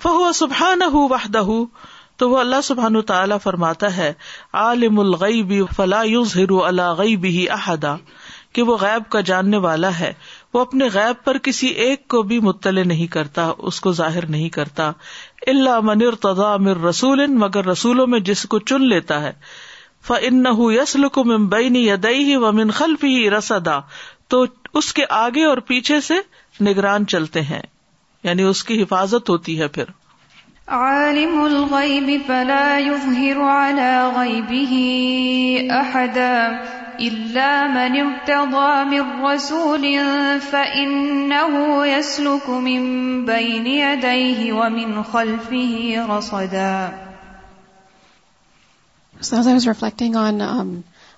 فہو 0.02 0.30
سبحان 0.40 0.82
ہو 0.94 1.06
وحدہ 1.14 1.46
تو 2.20 2.28
وہ 2.30 2.38
اللہ 2.38 2.60
سبحان 2.64 3.00
تعالیٰ 3.12 3.36
فرماتا 3.42 3.96
ہے 3.96 4.12
عالم 4.64 5.00
الغٮٔی 5.00 5.42
بھی 5.52 5.62
فلا 5.76 6.02
گئی 6.98 7.16
بھی 7.26 7.48
احدا 7.56 7.94
کہ 8.58 8.62
وہ 8.70 8.76
غیب 8.80 9.08
کا 9.14 9.20
جاننے 9.28 9.56
والا 9.64 9.90
ہے 9.98 10.12
وہ 10.54 10.60
اپنے 10.60 10.86
غیب 10.92 11.24
پر 11.24 11.38
کسی 11.48 11.66
ایک 11.84 12.06
کو 12.12 12.22
بھی 12.30 12.38
مطلع 12.44 12.82
نہیں 12.92 13.06
کرتا 13.12 13.50
اس 13.70 13.80
کو 13.80 13.92
ظاہر 13.98 14.26
نہیں 14.34 14.48
کرتا 14.56 14.90
اللہ 15.52 15.78
من 15.88 16.02
ارتضا 16.06 16.54
رسول 16.88 17.26
مگر 17.42 17.66
رسولوں 17.66 18.06
میں 18.14 18.20
جس 18.30 18.42
کو 18.54 18.58
چن 18.70 18.88
لیتا 18.88 19.22
ہے 19.22 19.32
من 22.58 22.70
خلف 22.80 23.04
ہی 23.04 23.30
رسدا 23.36 23.78
تو 24.34 24.44
اس 24.80 24.92
کے 24.98 25.04
آگے 25.18 25.44
اور 25.46 25.58
پیچھے 25.70 26.00
سے 26.08 26.14
نگران 26.70 27.06
چلتے 27.14 27.40
ہیں 27.52 27.60
یعنی 28.28 28.42
اس 28.52 28.64
کی 28.64 28.82
حفاظت 28.82 29.30
ہوتی 29.30 29.58
ہے 29.60 29.68
پھر 29.78 29.92
عالم 30.80 31.40
الغیب 31.42 32.10
فلا 32.26 32.62
على 32.78 33.82
غیبه 34.16 35.80
إلا 37.00 37.66
من 37.72 37.96
ارتضى 38.00 38.72
من 38.84 39.24
رسول 39.24 39.82
فإنه 40.40 41.86
يسلك 41.86 42.48
من 42.50 42.82
بين 43.26 43.66
يديه 43.66 44.52
ومن 44.52 45.02
خلفه 45.02 46.06
رصدا 46.08 47.06
So 49.22 49.36
as 49.36 49.46
I 49.46 49.52
was 49.54 49.66
reflecting 49.68 50.16
on 50.16 50.40
um, 50.40 50.68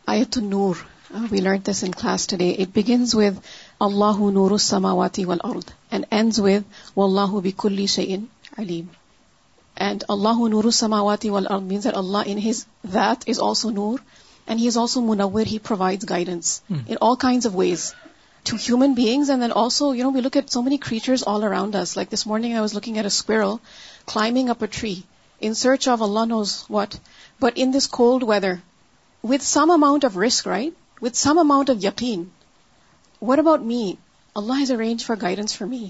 Ayatul 0.08 0.46
Nur, 0.54 0.76
uh, 1.14 1.28
we 1.30 1.40
learned 1.40 1.62
this 1.62 1.84
in 1.84 1.92
class 1.98 2.26
today. 2.26 2.48
It 2.64 2.72
begins 2.74 3.14
with 3.14 3.36
Allahu 3.80 4.32
Nuru 4.38 4.58
Samawati 4.64 5.24
Wal 5.26 5.42
Ard 5.50 5.72
and 5.92 6.06
ends 6.10 6.40
with 6.40 6.64
Wallahu 6.96 7.42
Bi 7.44 7.50
Kulli 7.52 7.86
Shayin 7.98 8.26
Alim. 8.58 8.90
And 9.76 10.02
Allahu 10.08 10.48
Nuru 10.56 10.74
Samawati 10.80 11.30
Wal 11.30 11.46
Ard 11.48 11.62
means 11.74 11.84
that 11.84 11.94
Allah 11.94 12.24
in 12.26 12.38
His 12.38 12.66
that 12.98 13.24
is 13.28 13.38
also 13.38 13.70
Nur. 13.70 13.98
And 14.46 14.60
he 14.60 14.66
is 14.68 14.76
also 14.78 15.00
Munawar 15.06 15.46
he 15.50 15.58
provides 15.68 16.08
guidance 16.10 16.60
in 16.70 16.94
all 17.00 17.14
kind 17.24 17.46
of 17.46 17.56
ways 17.56 17.92
to 18.50 18.56
human 18.68 18.94
and 19.06 19.30
then 19.42 19.52
also 19.56 19.94
you 19.94 20.04
know 20.04 20.10
we 20.14 20.20
look 20.20 20.36
at 20.36 20.50
so 20.52 20.62
many 20.62 20.76
creatures 20.86 21.22
all 21.34 21.44
around 21.44 21.76
us 21.76 21.96
like 21.96 22.12
this 22.12 22.26
morning 22.26 22.52
I 22.52 22.60
was 22.60 22.74
looking 22.74 22.96
a 22.96 23.06
sparrow 23.06 23.56
climbing 24.12 24.48
up 24.50 24.64
tree 24.78 24.94
in 25.46 25.54
search 25.62 25.88
of 25.88 26.02
Allah 26.02 26.24
knows 26.28 26.54
what 26.70 26.94
but 27.42 27.52
in 27.62 27.72
this 27.76 27.88
cold 27.98 28.24
weather 28.28 28.52
with 29.32 29.42
some 29.46 29.70
amount 29.70 30.04
of 30.04 30.16
risk 30.26 30.46
right 30.48 31.02
with 31.02 31.16
some 31.16 31.38
amount 31.38 31.70
of 31.70 31.84
یقین 31.84 32.24
what 33.30 33.38
about 33.38 33.60
me 33.72 33.82
Allah 34.42 34.58
has 34.60 34.70
arrange 34.72 35.04
for 35.06 35.16
guidance 35.22 35.56
for 35.56 35.66
me 35.68 35.86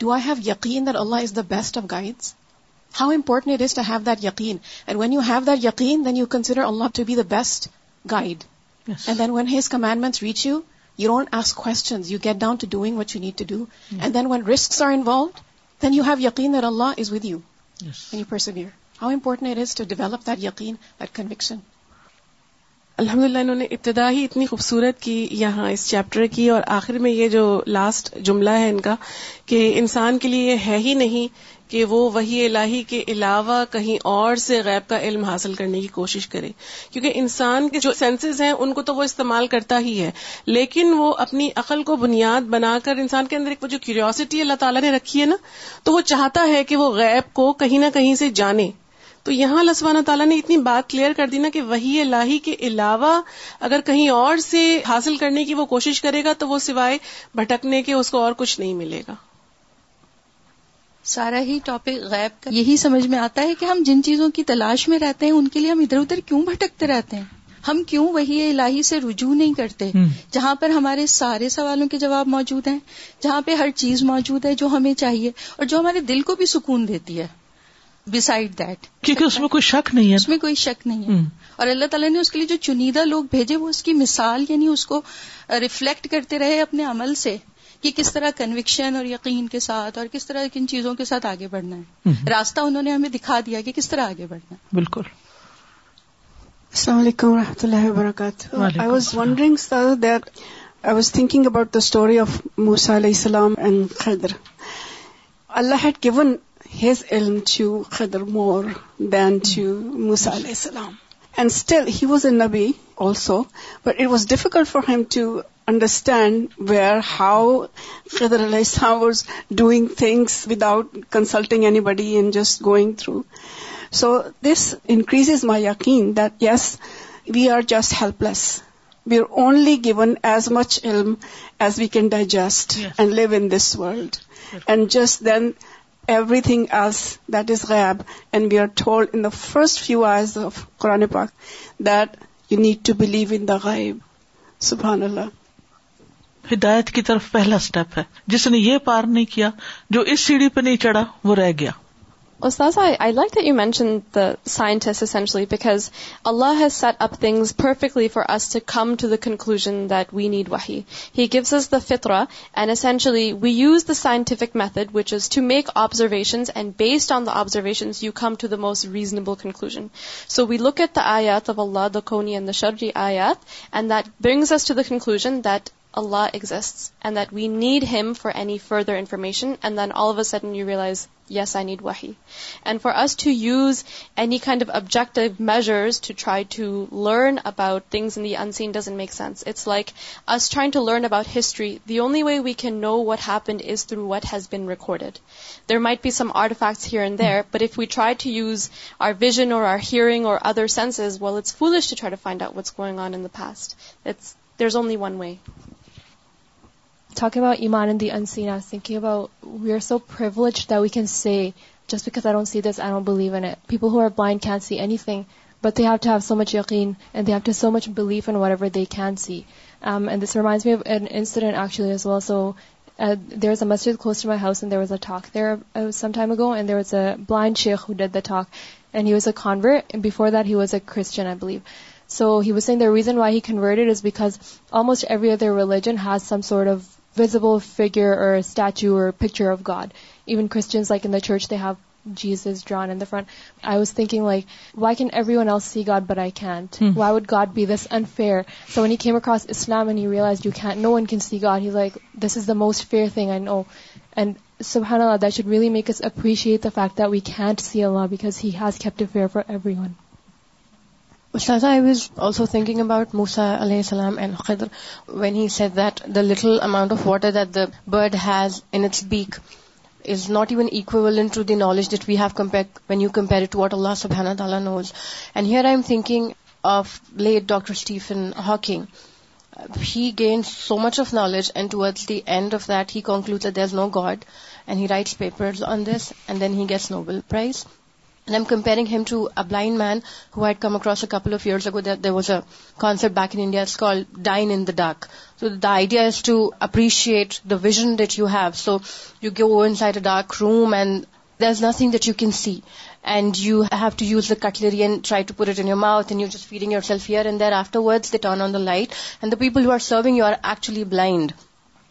do 0.00 0.12
I 0.12 0.22
have 0.26 0.34
یقین 0.50 0.86
that 0.86 0.96
Allah 0.96 1.22
is 1.22 1.36
the 1.36 1.40
best 1.48 1.78
of 1.78 1.84
guides 1.90 2.34
how 3.00 3.10
important 3.14 3.52
it 3.54 3.62
is 3.62 3.74
to 3.74 3.82
have 3.88 3.98
that 4.06 4.24
یقین 4.24 4.56
and 4.86 4.98
when 5.00 5.12
you 5.12 5.20
have 5.28 5.40
that 5.46 5.64
یقین 5.64 6.04
then 6.04 6.16
you 6.16 6.26
consider 6.36 6.62
Allah 6.64 6.94
to 6.94 7.04
be 7.06 7.14
the 7.14 7.22
best 7.28 7.68
guide 8.10 8.44
and 8.90 9.18
then 9.18 9.30
when 9.30 9.48
his 9.48 9.68
commandment 9.68 10.22
reach 10.22 10.46
you 10.46 10.60
you 10.98 11.08
don't 11.16 11.28
ask 11.40 11.56
questions 11.64 12.10
you 12.12 12.18
get 12.24 12.36
down 12.40 12.56
to 12.60 12.66
doing 12.70 12.96
what 12.98 13.14
you 13.14 13.20
need 13.22 13.38
to 13.38 13.44
do 13.56 13.64
and 13.98 14.14
then 14.14 14.26
when 14.32 14.44
risk 14.52 14.80
are 14.82 14.92
involved 14.92 15.40
then 15.82 15.94
you 15.94 16.04
have 16.06 16.20
یقین 16.26 16.54
در 16.58 16.64
Allah 16.64 16.98
is 17.00 17.12
with 17.12 17.24
you 17.24 17.38
and 17.86 18.18
you 18.18 18.24
persevere 18.28 18.68
how 19.02 19.10
important 19.12 19.48
it 19.50 19.58
is 19.66 19.74
to 19.76 19.84
develop 19.94 20.26
that 20.26 20.44
یقین 20.44 20.74
that 21.00 21.14
conviction 21.16 21.56
الحمد 23.02 23.22
للہ 23.24 23.38
انہوں 23.38 23.54
نے 23.56 23.64
ابتدا 23.74 24.08
ہی 24.10 24.24
اتنی 24.24 24.46
خوبصورت 24.46 25.00
کی 25.02 25.16
یہاں 25.40 25.70
اس 25.70 25.86
چیپٹر 25.88 26.24
کی 26.36 26.48
اور 26.50 26.62
آخر 26.76 26.98
میں 27.04 27.10
یہ 27.10 27.28
جو 27.34 27.42
لاسٹ 27.66 28.08
جملہ 28.28 28.50
ہے 28.62 28.68
ان 28.70 28.80
کا 28.86 28.94
کہ 29.52 29.60
انسان 29.78 30.18
کے 30.24 30.28
لیے 30.28 30.56
ہے 30.66 30.78
ہی 30.86 30.94
نہیں 31.02 31.34
کہ 31.70 31.82
وہ 31.88 31.98
وہی 32.10 32.44
الہی 32.44 32.82
کے 32.88 33.02
علاوہ 33.12 33.62
کہیں 33.70 33.96
اور 34.12 34.36
سے 34.46 34.60
غیب 34.64 34.88
کا 34.90 35.00
علم 35.08 35.24
حاصل 35.24 35.54
کرنے 35.54 35.80
کی 35.80 35.86
کوشش 35.96 36.26
کرے 36.34 36.50
کیونکہ 36.92 37.12
انسان 37.20 37.68
کے 37.74 37.80
جو 37.86 37.92
سینسز 37.98 38.40
ہیں 38.42 38.50
ان 38.50 38.72
کو 38.78 38.82
تو 38.90 38.94
وہ 38.94 39.02
استعمال 39.10 39.46
کرتا 39.54 39.78
ہی 39.88 39.98
ہے 40.02 40.10
لیکن 40.46 40.92
وہ 40.98 41.12
اپنی 41.26 41.48
عقل 41.64 41.82
کو 41.90 41.96
بنیاد 42.06 42.48
بنا 42.56 42.76
کر 42.84 42.96
انسان 43.06 43.26
کے 43.32 43.36
اندر 43.36 43.50
ایک 43.56 43.64
جو 43.70 43.78
کیوریوسٹی 43.88 44.40
اللہ 44.40 44.58
تعالیٰ 44.60 44.82
نے 44.82 44.90
رکھی 44.96 45.20
ہے 45.20 45.26
نا 45.26 45.36
تو 45.84 45.92
وہ 45.92 46.00
چاہتا 46.12 46.46
ہے 46.52 46.62
کہ 46.70 46.76
وہ 46.84 46.90
غیب 46.94 47.32
کو 47.40 47.52
کہیں 47.62 47.78
نہ 47.78 47.86
کہیں 47.94 48.14
سے 48.22 48.28
جانے 48.42 48.70
تو 49.24 49.32
یہاں 49.32 49.58
اللہ 49.60 49.72
سبحانہ 49.76 49.98
تعالیٰ 50.06 50.26
نے 50.26 50.34
اتنی 50.38 50.56
بات 50.66 50.88
کلیئر 50.90 51.12
کر 51.16 51.26
دی 51.32 51.38
نا 51.38 51.48
کہ 51.52 51.62
وہی 51.72 52.00
الہی 52.00 52.38
کے 52.48 52.54
علاوہ 52.68 53.20
اگر 53.68 53.80
کہیں 53.86 54.08
اور 54.18 54.36
سے 54.50 54.62
حاصل 54.88 55.16
کرنے 55.24 55.44
کی 55.44 55.54
وہ 55.60 55.64
کوشش 55.76 56.00
کرے 56.02 56.24
گا 56.24 56.32
تو 56.38 56.48
وہ 56.48 56.58
سوائے 56.68 56.98
بھٹکنے 57.42 57.82
کے 57.88 57.92
اس 58.02 58.10
کو 58.10 58.18
اور 58.22 58.32
کچھ 58.42 58.58
نہیں 58.60 58.74
ملے 58.84 59.02
گا 59.08 59.14
سارا 61.12 61.38
ہی 61.40 61.58
ٹاپک 61.64 62.14
کا 62.42 62.50
یہی 62.54 62.76
سمجھ 62.76 63.06
میں 63.08 63.18
آتا 63.18 63.42
ہے 63.48 63.52
کہ 63.58 63.64
ہم 63.64 63.82
جن 63.86 64.02
چیزوں 64.04 64.28
کی 64.38 64.42
تلاش 64.50 64.86
میں 64.88 64.98
رہتے 64.98 65.26
ہیں 65.26 65.32
ان 65.32 65.46
کے 65.52 65.60
لیے 65.60 65.70
ہم 65.70 65.78
ادھر 65.80 65.98
ادھر 65.98 66.18
کیوں 66.26 66.40
بھٹکتے 66.48 66.86
رہتے 66.86 67.16
ہیں 67.16 67.24
ہم 67.68 67.82
کیوں 67.86 68.06
وہی 68.12 68.40
الہی 68.48 68.82
سے 68.90 68.98
رجوع 69.00 69.32
نہیں 69.34 69.54
کرتے 69.56 69.90
جہاں 70.32 70.54
پر 70.60 70.70
ہمارے 70.78 71.06
سارے 71.14 71.48
سوالوں 71.54 71.86
کے 71.94 71.98
جواب 71.98 72.28
موجود 72.34 72.66
ہیں 72.66 72.78
جہاں 73.22 73.40
پہ 73.46 73.54
ہر 73.62 73.68
چیز 73.74 74.02
موجود 74.10 74.44
ہے 74.44 74.54
جو 74.62 74.66
ہمیں 74.76 74.92
چاہیے 75.04 75.30
اور 75.56 75.66
جو 75.72 75.78
ہمارے 75.78 76.00
دل 76.10 76.20
کو 76.30 76.34
بھی 76.42 76.46
سکون 76.54 76.86
دیتی 76.88 77.18
ہے 77.20 77.26
بسائڈ 78.12 78.56
دیٹ 78.58 78.86
کیونکہ 79.06 79.24
اس 79.24 79.38
میں 79.40 79.48
کوئی 79.54 79.60
شک 79.70 79.94
نہیں 79.94 80.10
ہے 80.10 80.16
اس 80.16 80.28
میں 80.28 80.38
کوئی 80.42 80.54
شک 80.66 80.86
نہیں 80.86 81.04
ہے 81.16 81.20
اور 81.56 81.66
اللہ 81.66 81.84
تعالیٰ 81.90 82.10
نے 82.10 82.18
اس 82.20 82.30
کے 82.30 82.38
لیے 82.38 82.46
جو 82.48 82.56
چنیدہ 82.68 83.04
لوگ 83.04 83.24
بھیجے 83.30 83.56
وہ 83.64 83.68
اس 83.68 83.82
کی 83.88 83.92
مثال 84.02 84.44
یعنی 84.48 84.66
اس 84.76 84.86
کو 84.92 85.00
ریفلیکٹ 85.60 86.08
کرتے 86.10 86.38
رہے 86.38 86.60
اپنے 86.60 86.84
عمل 86.94 87.14
سے 87.26 87.36
کہ 87.82 87.90
کس 87.96 88.12
طرح 88.12 88.30
کنوکشن 88.36 88.96
اور 88.96 89.04
یقین 89.04 89.46
کے 89.48 89.58
ساتھ 89.66 89.98
اور 89.98 90.06
کس 90.12 90.26
طرح 90.26 90.44
کن 90.52 90.66
چیزوں 90.68 90.94
کے 91.00 91.04
ساتھ 91.10 91.26
آگے 91.26 91.48
بڑھنا 91.50 91.76
ہے 92.06 92.24
راستہ 92.30 92.60
انہوں 92.68 92.82
نے 92.82 92.92
ہمیں 92.92 93.08
دکھا 93.10 93.38
دیا 93.46 93.60
کہ 93.64 93.72
کس 93.76 93.88
طرح 93.88 94.08
آگے 94.14 94.26
بڑھنا 94.28 94.54
ہے 94.54 94.76
بالکل 94.76 95.02
السلام 96.72 96.98
علیکم 97.00 97.30
و 97.32 97.36
رحمتہ 97.36 97.66
اللہ 97.66 97.88
وبرکاتہ 97.90 98.56
I 98.62 98.88
was 98.88 99.08
wondering 99.16 99.56
I 99.80 100.94
was 100.94 101.10
thinking 101.12 101.46
about 101.46 101.72
the 101.74 101.78
story 101.82 102.18
of 102.20 102.40
موسا 102.58 102.96
علیہ 102.96 103.14
السلام 103.16 103.54
and 103.66 103.92
Khader 103.98 104.32
Allah 105.62 105.84
had 105.84 106.04
given 106.04 106.34
his 106.82 107.02
علم 107.16 107.38
to 107.56 107.82
Khader 107.90 108.22
more 108.38 108.64
than 109.12 109.38
to 109.54 109.62
موسا 110.06 110.32
علیہ 110.36 110.48
السلام 110.48 110.92
and 111.36 111.50
still 111.50 111.88
he 112.00 112.06
was 112.10 112.26
a 112.26 112.32
نبی 112.32 112.66
also 113.06 113.42
but 113.86 113.94
it 114.00 114.06
was 114.10 114.26
difficult 114.28 114.68
for 114.68 114.90
him 114.90 115.02
to 115.14 115.40
understand 115.70 116.46
where 116.68 116.96
house 117.18 118.76
how's 118.82 119.22
doing 119.56 119.86
things 119.96 120.36
without 120.50 120.96
consulting 121.12 121.64
anybody 121.88 122.06
and 122.16 122.30
just 122.36 122.64
going 122.64 122.92
through 122.98 123.20
so 124.00 124.12
this 124.44 124.62
increase 124.94 125.30
is 125.30 125.44
my 125.50 125.64
یقین 125.64 126.10
that 126.16 126.42
yes 126.42 126.64
we 127.34 127.48
are 127.56 127.62
just 127.74 127.92
helpless 128.22 128.44
we 129.10 129.18
are 129.18 129.24
only 129.44 129.76
given 129.84 130.14
as 130.30 130.50
much 130.58 130.78
L 130.82 131.12
as 131.64 131.78
we 131.78 131.86
can 131.96 132.08
digest 132.16 132.76
and 132.96 133.12
live 133.14 133.32
in 133.40 133.50
this 133.56 133.74
world 133.78 134.16
and 134.66 134.90
just 134.92 135.24
then 135.24 135.50
everything 136.48 136.64
else 136.78 137.02
that 137.34 137.50
is 137.50 137.68
گائب 137.68 137.96
and 138.32 138.52
we 138.52 138.58
are 138.58 138.66
told 138.84 139.08
in 139.12 139.24
the 139.24 139.28
first 139.40 139.80
few 139.86 140.04
آرز 140.16 140.36
of 140.44 140.64
قرآن 140.82 141.06
پاک 141.12 141.28
that 141.86 142.16
you 142.52 142.58
need 142.60 142.84
to 142.86 142.94
believe 143.04 143.28
in 143.32 143.48
the 143.48 143.56
غائب 143.64 143.96
سبحان 144.70 145.02
اللہ 145.02 145.26
ہدایت 146.52 146.90
کی 146.96 147.02
طرف 147.08 147.26
پہلا 147.32 147.56
step 147.62 147.96
ہے 147.98 148.02
جس 148.34 148.46
نے 148.54 148.58
یہ 148.68 148.78
پار 148.84 149.04
نہیں 149.18 149.24
کیا 149.34 149.50
جو 149.96 150.00
اس 150.12 150.20
سیڑھی 150.26 150.48
پہ 150.54 150.60
نہیں 150.70 150.76
چڑھا 150.86 151.04
وہ 151.28 151.34
رہ 151.42 151.50
گیا 151.60 151.70
us 152.48 152.56
to 152.56 152.66
the 159.08 159.18
conclusion 159.22 159.62
that 159.90 160.12
we 160.14 160.26
need 160.34 160.46
what 160.52 160.58
he 160.68 160.78
gives 161.32 161.52
is 161.54 161.64
the 161.72 161.78
فترا 161.86 162.20
and 162.52 162.66
essentially 162.70 163.28
we 163.42 163.50
use 163.52 163.82
the 163.88 163.94
scientific 164.02 164.50
method 164.62 164.86
which 164.96 165.08
is 165.14 165.22
to 165.34 165.40
make 165.42 165.64
observations 165.84 166.46
and 166.54 166.66
based 166.78 167.10
on 167.12 167.22
the 167.26 167.32
observations 167.40 167.94
you 168.04 168.12
come 168.24 168.32
to 168.40 168.46
the 168.48 168.56
most 168.66 168.80
reasonable 168.92 169.34
conclusion 169.42 169.74
so 170.36 170.40
we 170.46 170.56
look 170.60 170.80
کونی 172.12 172.34
and 172.38 172.44
that 172.80 173.76
that 175.44 175.70
Allah 175.94 176.30
exists 176.34 176.92
and 177.00 177.16
that 177.16 177.32
we 177.32 177.48
need 177.48 177.82
Him 177.82 178.12
for 178.12 178.30
any 178.30 178.58
further 178.58 178.94
information, 178.94 179.56
and 179.62 179.78
then 179.78 179.90
all 179.90 180.10
of 180.10 180.18
a 180.18 180.24
sudden 180.24 180.54
you 180.54 180.66
realize, 180.66 181.08
yes, 181.28 181.56
I 181.56 181.62
need 181.62 181.80
wahi. 181.80 182.14
And 182.62 182.80
for 182.80 182.94
us 182.94 183.14
to 183.24 183.30
use 183.30 183.84
any 184.14 184.38
kind 184.38 184.60
of 184.60 184.70
objective 184.70 185.40
measures 185.40 186.00
to 186.00 186.12
try 186.12 186.42
to 186.58 186.88
learn 186.90 187.40
about 187.42 187.84
things 187.84 188.18
in 188.18 188.22
the 188.22 188.34
unseen 188.34 188.70
doesn't 188.70 188.96
make 188.98 189.12
sense. 189.12 189.42
It's 189.46 189.66
like 189.66 189.94
us 190.26 190.50
trying 190.50 190.72
to 190.72 190.82
learn 190.82 191.06
about 191.06 191.26
history. 191.26 191.80
The 191.86 192.00
only 192.00 192.22
way 192.22 192.38
we 192.38 192.52
can 192.52 192.80
know 192.80 192.98
what 192.98 193.20
happened 193.20 193.62
is 193.62 193.84
through 193.84 194.06
what 194.06 194.24
has 194.24 194.46
been 194.46 194.66
recorded. 194.66 195.18
There 195.68 195.80
might 195.80 196.02
be 196.02 196.10
some 196.10 196.32
artifacts 196.34 196.84
here 196.84 197.02
and 197.02 197.16
there, 197.16 197.46
but 197.50 197.62
if 197.62 197.78
we 197.78 197.86
try 197.86 198.12
to 198.12 198.30
use 198.30 198.68
our 199.00 199.14
vision 199.14 199.52
or 199.52 199.64
our 199.64 199.78
hearing 199.78 200.26
or 200.26 200.38
other 200.42 200.68
senses, 200.68 201.18
well, 201.18 201.38
it's 201.38 201.50
foolish 201.50 201.86
to 201.88 201.96
try 201.96 202.10
to 202.10 202.18
find 202.18 202.42
out 202.42 202.54
what's 202.54 202.72
going 202.72 202.98
on 202.98 203.14
in 203.14 203.22
the 203.22 203.30
past. 203.30 203.74
There's 204.58 204.76
only 204.76 204.98
one 204.98 205.16
way. 205.16 205.38
Reason 207.22 207.96
why 233.16 233.38
haven't 233.48 233.78
it 233.78 233.88
is 233.90 234.02
because 234.02 235.06
other 235.30 235.52
religion 235.56 235.96
has 236.04 236.28
some 236.28 236.40
sort 236.42 236.68
of 236.68 236.76
visible 237.18 237.58
figure 237.74 238.12
statues 238.38 239.12
picture 239.20 239.50
of 239.52 239.60
God 239.66 239.92
even 240.24 240.46
Christians 240.54 240.90
like 240.90 241.06
in 241.06 241.12
the 241.12 241.22
church 241.26 241.48
they 241.50 241.56
have 241.62 241.72
Jesus 242.20 242.46
drawn 242.68 243.04
friend 243.10 243.24
I 243.70 243.78
was 243.78 243.92
thinking 243.94 244.24
like 244.26 244.46
why 244.82 244.96
can 244.98 245.08
everyone 245.36 245.48
else 245.54 245.64
see 245.72 245.86
God 245.86 246.02
but 246.10 246.18
I 246.26 246.30
why 246.96 247.12
would 247.12 247.30
God 247.30 247.48
be 247.54 247.64
this 247.72 247.86
unfair 247.98 248.40
so 248.74 248.82
when's 248.82 249.46
Islam 249.56 249.90
no 250.82 250.92
one 250.92 251.06
کیائک 251.12 251.98
this 252.24 252.36
is 252.36 252.46
the 252.48 252.54
most 252.64 252.88
fair 252.90 253.06
thing 253.14 253.30
and 253.30 253.48
oh 253.52 253.62
and 254.16 254.34
سبحانا 254.72 255.28
شٹ 255.36 255.46
valley 255.46 255.68
makes 255.78 256.02
appreciate 256.04 256.66
what 256.98 257.60
see 257.62 257.82
because 257.84 258.44
has 258.44 258.86
for 259.12 259.42
everyone 259.78 259.92
استاد 261.36 261.64
I 261.64 261.80
was 261.80 262.02
also 262.26 262.44
thinking 262.50 262.80
about 262.80 263.14
موسا 263.14 263.44
علیہ 263.62 263.76
السلام 263.76 264.16
and 264.18 264.38
Khader 264.44 264.66
when 265.20 265.34
he 265.34 265.46
said 265.56 265.74
that 265.76 266.00
the 266.14 266.20
little 266.22 266.60
amount 266.62 266.92
of 266.92 267.06
water 267.06 267.32
that 267.34 267.54
the 267.54 267.64
bird 267.94 268.14
has 268.26 268.60
in its 268.78 269.02
beak 269.08 269.34
is 270.14 270.28
not 270.30 270.52
even 270.52 271.28
to 271.34 271.42
the 271.50 271.54
knowledge 271.62 271.90
that 271.90 272.08
we 272.08 272.16
have 272.18 272.28
compare 272.34 272.62
when 272.90 273.00
you 273.00 273.08
compare 273.20 273.44
to 273.50 273.58
what 273.58 273.74
Allah 273.74 273.94
sub 274.02 274.12
knows 274.64 274.92
and 275.34 275.46
here 275.48 275.64
I 275.64 275.74
am 275.74 275.82
thinking 275.86 276.30
of 276.76 276.98
late 277.26 277.42
doctor 277.48 277.72
Stephen 277.72 278.28
Hawking 278.46 279.76
he 279.94 280.10
gain 280.18 280.42
so 280.54 280.78
much 280.78 281.00
of 281.00 281.12
knowledge 281.14 281.50
and 281.54 281.70
towards 281.70 282.08
the 282.08 282.20
end 282.36 282.54
of 282.54 282.68
that 282.68 282.96
he 282.96 283.00
conclude 283.12 283.46
there 283.54 283.62
is 283.62 283.74
no 283.74 283.88
god 284.02 284.24
and 284.66 284.80
he 284.80 284.88
writes 284.90 285.18
papers 285.18 285.62
on 285.72 285.86
this 285.86 286.12
and 286.26 286.40
then 286.40 286.58
he 286.60 286.66
gets 286.70 286.90
Nobel 286.90 287.20
prize 287.28 287.64
And 288.28 288.36
I'm 288.36 288.44
comparing 288.44 288.84
him 288.84 289.06
to 289.06 289.18
a 289.42 289.42
blind 289.42 289.78
man 289.78 290.02
who 290.32 290.42
I 290.44 290.48
had 290.48 290.60
come 290.60 290.76
across 290.76 291.02
a 291.02 291.06
couple 291.06 291.32
of 291.32 291.46
years 291.46 291.66
ago. 291.66 291.80
There 291.80 292.12
was 292.12 292.28
a 292.28 292.44
concept 292.76 293.14
back 293.14 293.32
in 293.32 293.40
India, 293.40 293.62
it's 293.62 293.78
called 293.78 294.20
Dine 294.22 294.50
in 294.50 294.66
the 294.66 294.74
Dark. 294.80 295.08
So 295.38 295.48
the 295.48 295.68
idea 295.68 296.02
is 296.02 296.20
to 296.26 296.52
appreciate 296.60 297.40
the 297.46 297.56
vision 297.56 297.96
that 297.96 298.18
you 298.18 298.26
have. 298.26 298.54
So 298.54 298.82
you 299.22 299.30
go 299.30 299.62
inside 299.62 299.96
a 299.96 300.02
dark 300.02 300.38
room 300.42 300.74
and 300.74 301.06
there's 301.38 301.62
nothing 301.62 301.92
that 301.92 302.06
you 302.06 302.12
can 302.12 302.32
see. 302.32 302.62
And 303.02 303.38
you 303.38 303.62
have 303.62 303.96
to 304.02 304.04
use 304.04 304.28
the 304.28 304.36
cutlery 304.36 304.82
and 304.82 305.02
try 305.02 305.22
to 305.22 305.32
put 305.32 305.48
it 305.48 305.58
in 305.58 305.66
your 305.66 305.76
mouth, 305.76 306.10
and 306.10 306.20
you're 306.20 306.28
just 306.28 306.44
feeding 306.44 306.70
yourself 306.70 307.06
here 307.06 307.22
and 307.24 307.40
there. 307.40 307.52
Afterwards, 307.52 308.10
they 308.10 308.18
turn 308.18 308.42
on 308.42 308.52
the 308.52 308.58
light, 308.58 308.94
and 309.22 309.32
the 309.32 309.36
people 309.36 309.62
who 309.62 309.70
are 309.70 309.78
serving 309.78 310.16
you 310.16 310.24
are 310.24 310.38
actually 310.52 310.84
blind. 310.84 311.34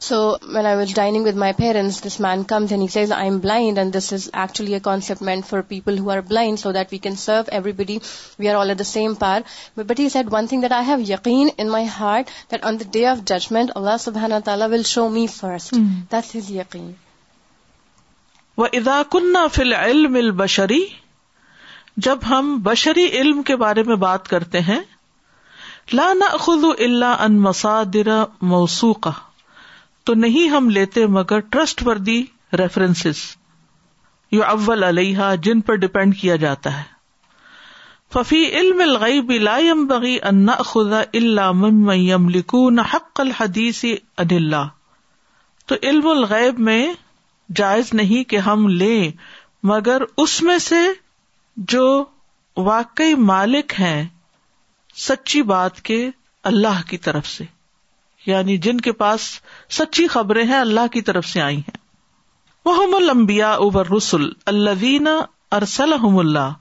So 0.06 0.18
when 0.56 0.66
I 0.66 0.76
was 0.78 0.94
dining 0.96 1.26
with 1.26 1.36
my 1.44 1.54
parents 1.58 2.02
this 2.06 2.20
man 2.22 2.42
comes 2.50 2.72
and 2.74 2.92
and 2.96 3.12
I 3.14 3.24
am 3.30 3.38
blind 3.46 3.80
this 3.94 4.12
is 4.14 4.28
actually 4.42 4.76
a 4.76 4.80
concept 4.84 5.22
meant 5.30 5.42
for 5.48 5.62
people 5.68 5.98
who 6.00 6.10
are 6.12 6.20
blind 6.28 6.60
so 6.60 6.72
that 6.72 6.92
we 6.92 6.98
can 7.06 7.16
serve 7.22 7.42
everybody 7.78 7.98
we 8.40 8.50
are 8.50 8.56
all 8.56 8.70
at 8.70 8.80
the 8.80 8.84
same 8.90 9.14
par 9.24 9.42
but 9.80 10.00
he 10.00 10.08
said 10.14 10.26
one 10.34 10.48
thing 10.48 10.62
that 10.62 10.72
I 10.78 10.86
have 10.88 11.00
یقین 11.12 11.50
in 11.58 11.70
my 11.70 11.88
heart 12.00 12.30
that 12.52 12.66
on 12.66 12.80
the 12.80 12.86
day 12.92 13.06
of 13.08 13.24
judgment 13.32 13.72
اللہ 13.76 13.98
سبحان 14.06 14.34
تعالیٰ 14.46 14.70
will 14.72 14.84
show 14.94 15.08
me 15.18 15.26
first 15.36 15.74
that 16.12 16.36
is 16.36 16.52
یقین 16.52 16.92
و 18.58 18.64
ادا 18.72 19.02
کن 19.12 19.36
فل 19.54 19.74
علم 19.74 20.16
البشری 20.26 20.84
جب 22.06 22.18
ہم 22.30 22.58
بشری 22.64 23.06
علم 23.20 23.42
کے 23.44 23.56
بارے 23.66 23.84
میں 23.84 23.96
بات 24.10 24.28
کرتے 24.28 24.60
ہیں 24.70 24.80
لانا 25.94 26.36
خز 26.40 26.66
اللہ 26.78 27.22
ان 27.24 27.40
مسادر 27.42 28.08
موسوق 28.54 29.08
تو 30.08 30.14
نہیں 30.24 30.48
ہم 30.50 30.70
لیتے 30.76 31.06
مگر 31.14 31.40
ٹرسٹ 31.54 31.82
وردی 31.86 32.14
ریفرنس 32.60 33.00
یو 34.32 34.44
اول 34.44 34.84
علیحا 34.90 35.34
جن 35.48 35.62
پر 35.70 35.76
ڈپینڈ 35.82 36.16
کیا 36.18 36.36
جاتا 36.44 36.76
ہے 36.78 36.84
ففی 38.14 38.40
علم 38.60 38.82
ان 38.84 40.48
خدا 40.70 41.02
يملكون 41.16 42.80
حق 42.94 43.20
الحدیث 43.22 43.84
تو 45.72 45.76
علم 45.84 46.08
الغیب 46.10 46.60
میں 46.70 46.82
جائز 47.62 47.94
نہیں 48.02 48.24
کہ 48.30 48.38
ہم 48.48 48.68
لے 48.84 48.94
مگر 49.74 50.02
اس 50.26 50.42
میں 50.50 50.58
سے 50.70 50.82
جو 51.76 51.84
واقعی 52.72 53.14
مالک 53.34 53.80
ہیں 53.80 54.02
سچی 55.10 55.42
بات 55.54 55.82
کے 55.92 56.02
اللہ 56.54 56.82
کی 56.90 56.98
طرف 57.10 57.28
سے 57.38 57.44
یعنی 58.28 58.56
جن 58.64 58.80
کے 58.86 58.92
پاس 59.02 59.26
سچی 59.78 60.08
خبریں 60.14 60.44
ہیں 60.52 60.60
اللہ 60.60 60.88
کی 60.92 61.02
طرف 61.10 61.26
سے 61.28 61.42
آئی 61.42 61.58
ہیں 61.68 61.76
وہ 62.66 62.74
المبیا 62.96 63.52
ابر 63.66 63.92
رسول 63.96 64.30
الدین 64.54 65.08
ارسل 65.58 65.94
اللہ 65.94 66.52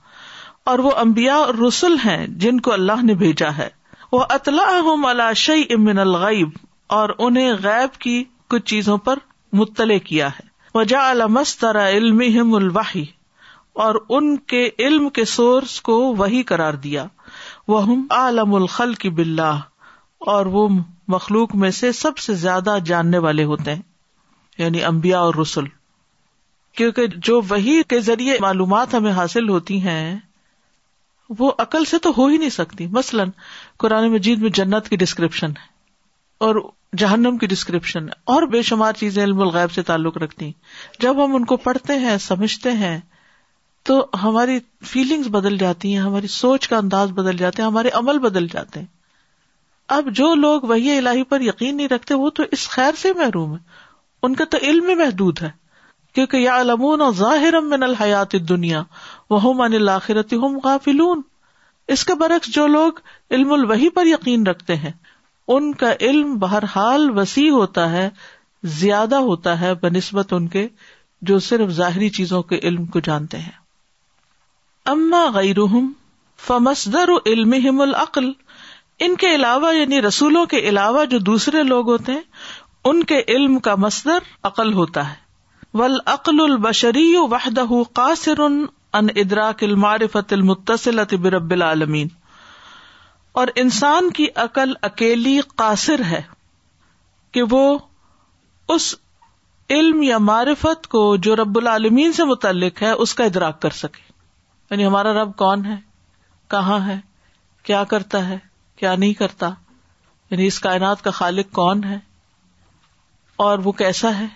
اور 0.73 0.79
وہ 0.87 0.91
امبیا 1.05 1.35
اور 1.49 1.55
رسول 1.67 1.97
ہیں 2.05 2.19
جن 2.45 2.61
کو 2.69 2.73
اللہ 2.73 3.03
نے 3.05 3.15
بھیجا 3.25 3.51
ہے 3.57 3.69
وہ 4.13 4.23
اطلاع 4.37 5.33
شی 5.47 5.63
امن 5.75 5.99
الغیب 5.99 6.51
اور 7.01 7.11
انہیں 7.27 7.53
غیب 7.63 7.97
کی 8.01 8.23
کچھ 8.55 8.65
چیزوں 8.75 8.97
پر 9.09 9.19
مطلع 9.61 9.97
کیا 10.07 10.29
ہے 10.39 10.49
وجا 10.79 11.09
المستر 11.11 11.79
علم 11.87 12.55
الواحی 12.55 13.05
اور 13.87 13.95
ان 14.17 14.37
کے 14.53 14.69
علم 14.87 15.09
کے 15.19 15.25
سورس 15.37 15.81
کو 15.89 15.97
وہی 16.19 16.43
قرار 16.53 16.75
دیا 16.89 17.07
وہ 17.73 17.81
عالم 18.19 18.55
الخل 18.55 18.93
کی 19.05 19.09
بلّہ 19.21 19.57
اور 20.35 20.47
وہ 20.59 20.69
مخلوق 21.14 21.55
میں 21.62 21.71
سے 21.81 21.90
سب 21.97 22.19
سے 22.19 22.35
زیادہ 22.35 22.77
جاننے 22.85 23.19
والے 23.27 23.45
ہوتے 23.51 23.75
ہیں 23.75 23.83
یعنی 24.59 24.83
امبیا 24.85 25.19
اور 25.19 25.35
رسول 25.40 25.66
کیونکہ 26.77 27.07
جو 27.27 27.40
وہی 27.49 27.81
کے 27.88 28.01
ذریعے 28.07 28.37
معلومات 28.40 28.95
ہمیں 28.95 29.12
حاصل 29.19 29.49
ہوتی 29.49 29.81
ہیں 29.83 30.16
وہ 31.38 31.53
عقل 31.59 31.85
سے 31.90 31.99
تو 32.03 32.12
ہو 32.16 32.27
ہی 32.27 32.37
نہیں 32.38 32.51
سکتی 32.57 32.87
مثلاً 32.97 33.29
قرآن 33.85 34.11
مجید 34.12 34.42
میں 34.42 34.51
جنت 34.59 34.88
کی 34.88 34.97
ڈسکرپشن 34.97 35.51
ہے 35.61 35.75
اور 36.47 36.57
جہنم 37.03 37.38
کی 37.38 37.47
ڈسکرپشن 37.47 38.07
اور 38.35 38.42
بے 38.53 38.61
شمار 38.71 38.92
چیزیں 38.99 39.23
علم 39.25 39.40
الغائب 39.40 39.71
سے 39.73 39.83
تعلق 39.90 40.16
رکھتی 40.23 40.51
جب 41.01 41.25
ہم 41.25 41.35
ان 41.35 41.45
کو 41.53 41.57
پڑھتے 41.66 41.99
ہیں 41.99 42.16
سمجھتے 42.27 42.73
ہیں 42.83 42.99
تو 43.90 44.05
ہماری 44.23 44.59
فیلنگس 44.92 45.27
بدل 45.33 45.57
جاتی 45.59 45.95
ہیں 45.95 46.03
ہماری 46.03 46.27
سوچ 46.37 46.69
کا 46.69 46.77
انداز 46.77 47.11
بدل 47.21 47.37
جاتے 47.37 47.62
ہیں 47.62 47.69
ہمارے 47.69 47.88
عمل 48.03 48.19
بدل 48.29 48.47
جاتے 48.53 48.81
ہیں 48.81 48.87
اب 49.94 50.09
جو 50.18 50.35
لوگ 50.35 50.62
وہی 50.68 50.96
اللہی 50.96 51.22
پر 51.33 51.40
یقین 51.40 51.77
نہیں 51.77 51.88
رکھتے 51.88 52.14
وہ 52.22 52.31
تو 52.38 52.42
اس 52.53 52.68
خیر 52.68 52.94
سے 53.03 53.12
محروم 53.18 53.53
ہے 53.55 53.59
ان 54.27 54.35
کا 54.35 54.44
تو 54.51 54.59
علم 54.70 54.90
محدود 54.99 55.42
ہے 55.42 55.51
کیونکہ 56.14 56.37
یا 56.37 56.57
علمون 56.61 57.01
اور 57.03 57.12
ظاہر 57.14 57.55
الحیات 57.83 58.35
دنیا 58.49 58.83
وہ 59.31 59.64
الآخرت 59.64 60.35
اس 61.94 62.05
کے 62.05 62.14
برعکس 62.20 62.53
جو 62.55 62.66
لوگ 62.66 62.99
علم 63.35 63.53
الوحی 63.53 63.88
پر 63.99 64.07
یقین 64.07 64.46
رکھتے 64.46 64.77
ہیں 64.85 64.92
ان 65.57 65.72
کا 65.83 65.92
علم 66.09 66.37
بہرحال 66.38 67.09
وسیع 67.18 67.51
ہوتا 67.53 67.90
ہے 67.90 68.09
زیادہ 68.81 69.16
ہوتا 69.29 69.61
ہے 69.61 69.75
بہ 69.83 69.88
نسبت 69.96 70.33
ان 70.33 70.49
کے 70.55 70.66
جو 71.31 71.38
صرف 71.49 71.68
ظاہری 71.77 72.09
چیزوں 72.18 72.42
کے 72.53 72.59
علم 72.68 72.87
کو 72.96 73.01
جانتے 73.11 73.38
ہیں 73.38 73.53
اما 74.94 75.25
غیر 75.35 75.59
فمسدر 76.46 77.11
علم 77.27 77.81
العقل 77.83 78.33
ان 79.05 79.17
کے 79.23 79.35
علاوہ 79.35 79.75
یعنی 79.77 80.01
رسولوں 80.03 80.45
کے 80.53 80.59
علاوہ 80.69 81.05
جو 81.15 81.19
دوسرے 81.31 81.63
لوگ 81.63 81.91
ہوتے 81.91 82.13
ہیں 82.13 82.21
ان 82.91 83.03
کے 83.11 83.23
علم 83.35 83.59
کا 83.67 83.75
مصدر 83.85 84.27
عقل 84.51 84.73
ہوتا 84.73 85.09
ہے 85.11 85.25
عقل 86.13 86.41
البشری 86.43 87.03
وحدہ 87.31 87.65
قاصر 87.95 88.39
ان 88.41 89.07
ادراک 89.23 89.65
المارفت 89.65 90.33
المتصلۃ 90.33 91.13
برب 91.23 91.51
العالمین 91.53 92.09
اور 93.41 93.49
انسان 93.63 94.11
کی 94.19 94.27
عقل 94.45 94.73
اکیلی 94.89 95.39
قاصر 95.57 96.03
ہے 96.11 96.21
کہ 97.33 97.43
وہ 97.51 97.63
اس 98.75 98.95
علم 99.77 100.03
یا 100.03 100.19
معرفت 100.33 100.87
کو 100.97 101.05
جو 101.27 101.37
رب 101.37 101.59
العالمین 101.59 102.13
سے 102.21 102.25
متعلق 102.25 102.83
ہے 102.83 102.91
اس 103.07 103.15
کا 103.15 103.25
ادراک 103.33 103.61
کر 103.63 103.79
سکے 103.83 104.11
یعنی 104.71 104.87
ہمارا 104.87 105.13
رب 105.23 105.37
کون 105.45 105.65
ہے 105.67 105.77
کہاں 106.51 106.79
ہے 106.89 106.99
کیا 107.67 107.85
کرتا 107.95 108.27
ہے 108.29 108.39
کیا 108.79 108.95
نہیں 108.97 109.12
کرتا 109.21 109.49
یعنی 110.31 110.47
اس 110.47 110.59
کائنات 110.61 111.03
کا 111.03 111.11
خالق 111.21 111.53
کون 111.55 111.85
ہے 111.85 111.99
اور 113.45 113.59
وہ 113.65 113.73
کیسا 113.81 114.19
ہے 114.19 114.27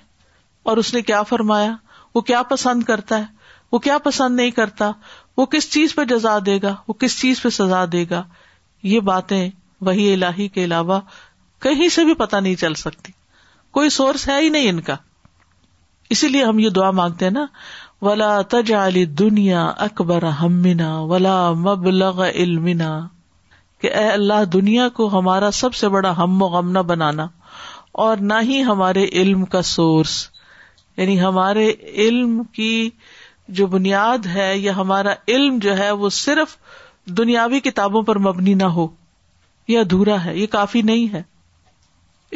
اور 0.71 0.77
اس 0.77 0.93
نے 0.95 1.03
کیا 1.11 1.23
فرمایا 1.33 1.71
وہ 2.15 2.21
کیا 2.31 2.43
پسند 2.51 2.83
کرتا 2.91 3.19
ہے 3.19 3.39
وہ 3.73 3.79
کیا 3.87 3.97
پسند 4.05 4.37
نہیں 4.37 4.51
کرتا 4.61 4.91
وہ 5.37 5.47
کس 5.57 5.71
چیز 5.73 5.95
پہ 5.95 6.05
جزا 6.15 6.39
دے 6.47 6.59
گا 6.63 6.75
وہ 6.89 6.95
کس 7.03 7.19
چیز 7.21 7.43
پہ 7.43 7.49
سزا 7.59 7.85
دے 7.93 8.05
گا 8.11 8.23
یہ 8.93 9.01
باتیں 9.11 9.41
وہی 9.89 10.13
الہی 10.13 10.49
کے 10.57 10.65
علاوہ 10.65 11.01
کہیں 11.67 11.89
سے 11.95 12.05
بھی 12.05 12.15
پتا 12.25 12.41
نہیں 12.41 12.55
چل 12.65 12.75
سکتی 12.85 13.13
کوئی 13.79 13.91
سورس 14.01 14.27
ہے 14.29 14.39
ہی 14.41 14.49
نہیں 14.57 14.69
ان 14.71 14.81
کا 14.89 14.97
اسی 16.15 16.29
لیے 16.29 16.45
ہم 16.45 16.59
یہ 16.59 16.69
دعا 16.81 16.91
مانگتے 17.03 17.25
ہیں 17.25 17.33
نا 17.33 17.45
ولا 18.07 18.41
تجا 18.57 18.87
علی 18.87 19.05
دنیا 19.23 19.67
اکبر 19.89 20.23
ہمنا 20.41 20.97
ولا 21.11 21.37
مبلغ 21.67 22.23
علمنا 22.33 22.93
کہ 23.81 23.91
اے 23.99 24.09
اللہ 24.13 24.45
دنیا 24.53 24.89
کو 24.97 25.07
ہمارا 25.19 25.51
سب 25.59 25.75
سے 25.75 25.89
بڑا 25.95 26.13
ہم 26.17 26.43
و 26.43 26.47
غم 26.55 26.71
نہ 26.73 26.79
بنانا 26.89 27.27
اور 28.07 28.17
نہ 28.31 28.35
ہی 28.49 28.63
ہمارے 28.65 29.05
علم 29.21 29.45
کا 29.55 29.63
سورس 29.71 30.17
یعنی 30.97 31.21
ہمارے 31.21 31.71
علم 32.07 32.43
کی 32.59 32.73
جو 33.59 33.67
بنیاد 33.67 34.27
ہے 34.35 34.49
یا 34.59 34.73
ہمارا 34.77 35.13
علم 35.37 35.59
جو 35.63 35.77
ہے 35.79 35.91
وہ 36.03 36.09
صرف 36.17 36.57
دنیاوی 37.19 37.61
کتابوں 37.61 38.03
پر 38.11 38.19
مبنی 38.29 38.55
نہ 38.61 38.65
ہو 38.77 38.87
یہ 39.69 39.79
ادھورا 39.79 40.25
ہے 40.25 40.37
یہ 40.39 40.47
کافی 40.57 40.83
نہیں 40.91 41.13
ہے 41.15 41.23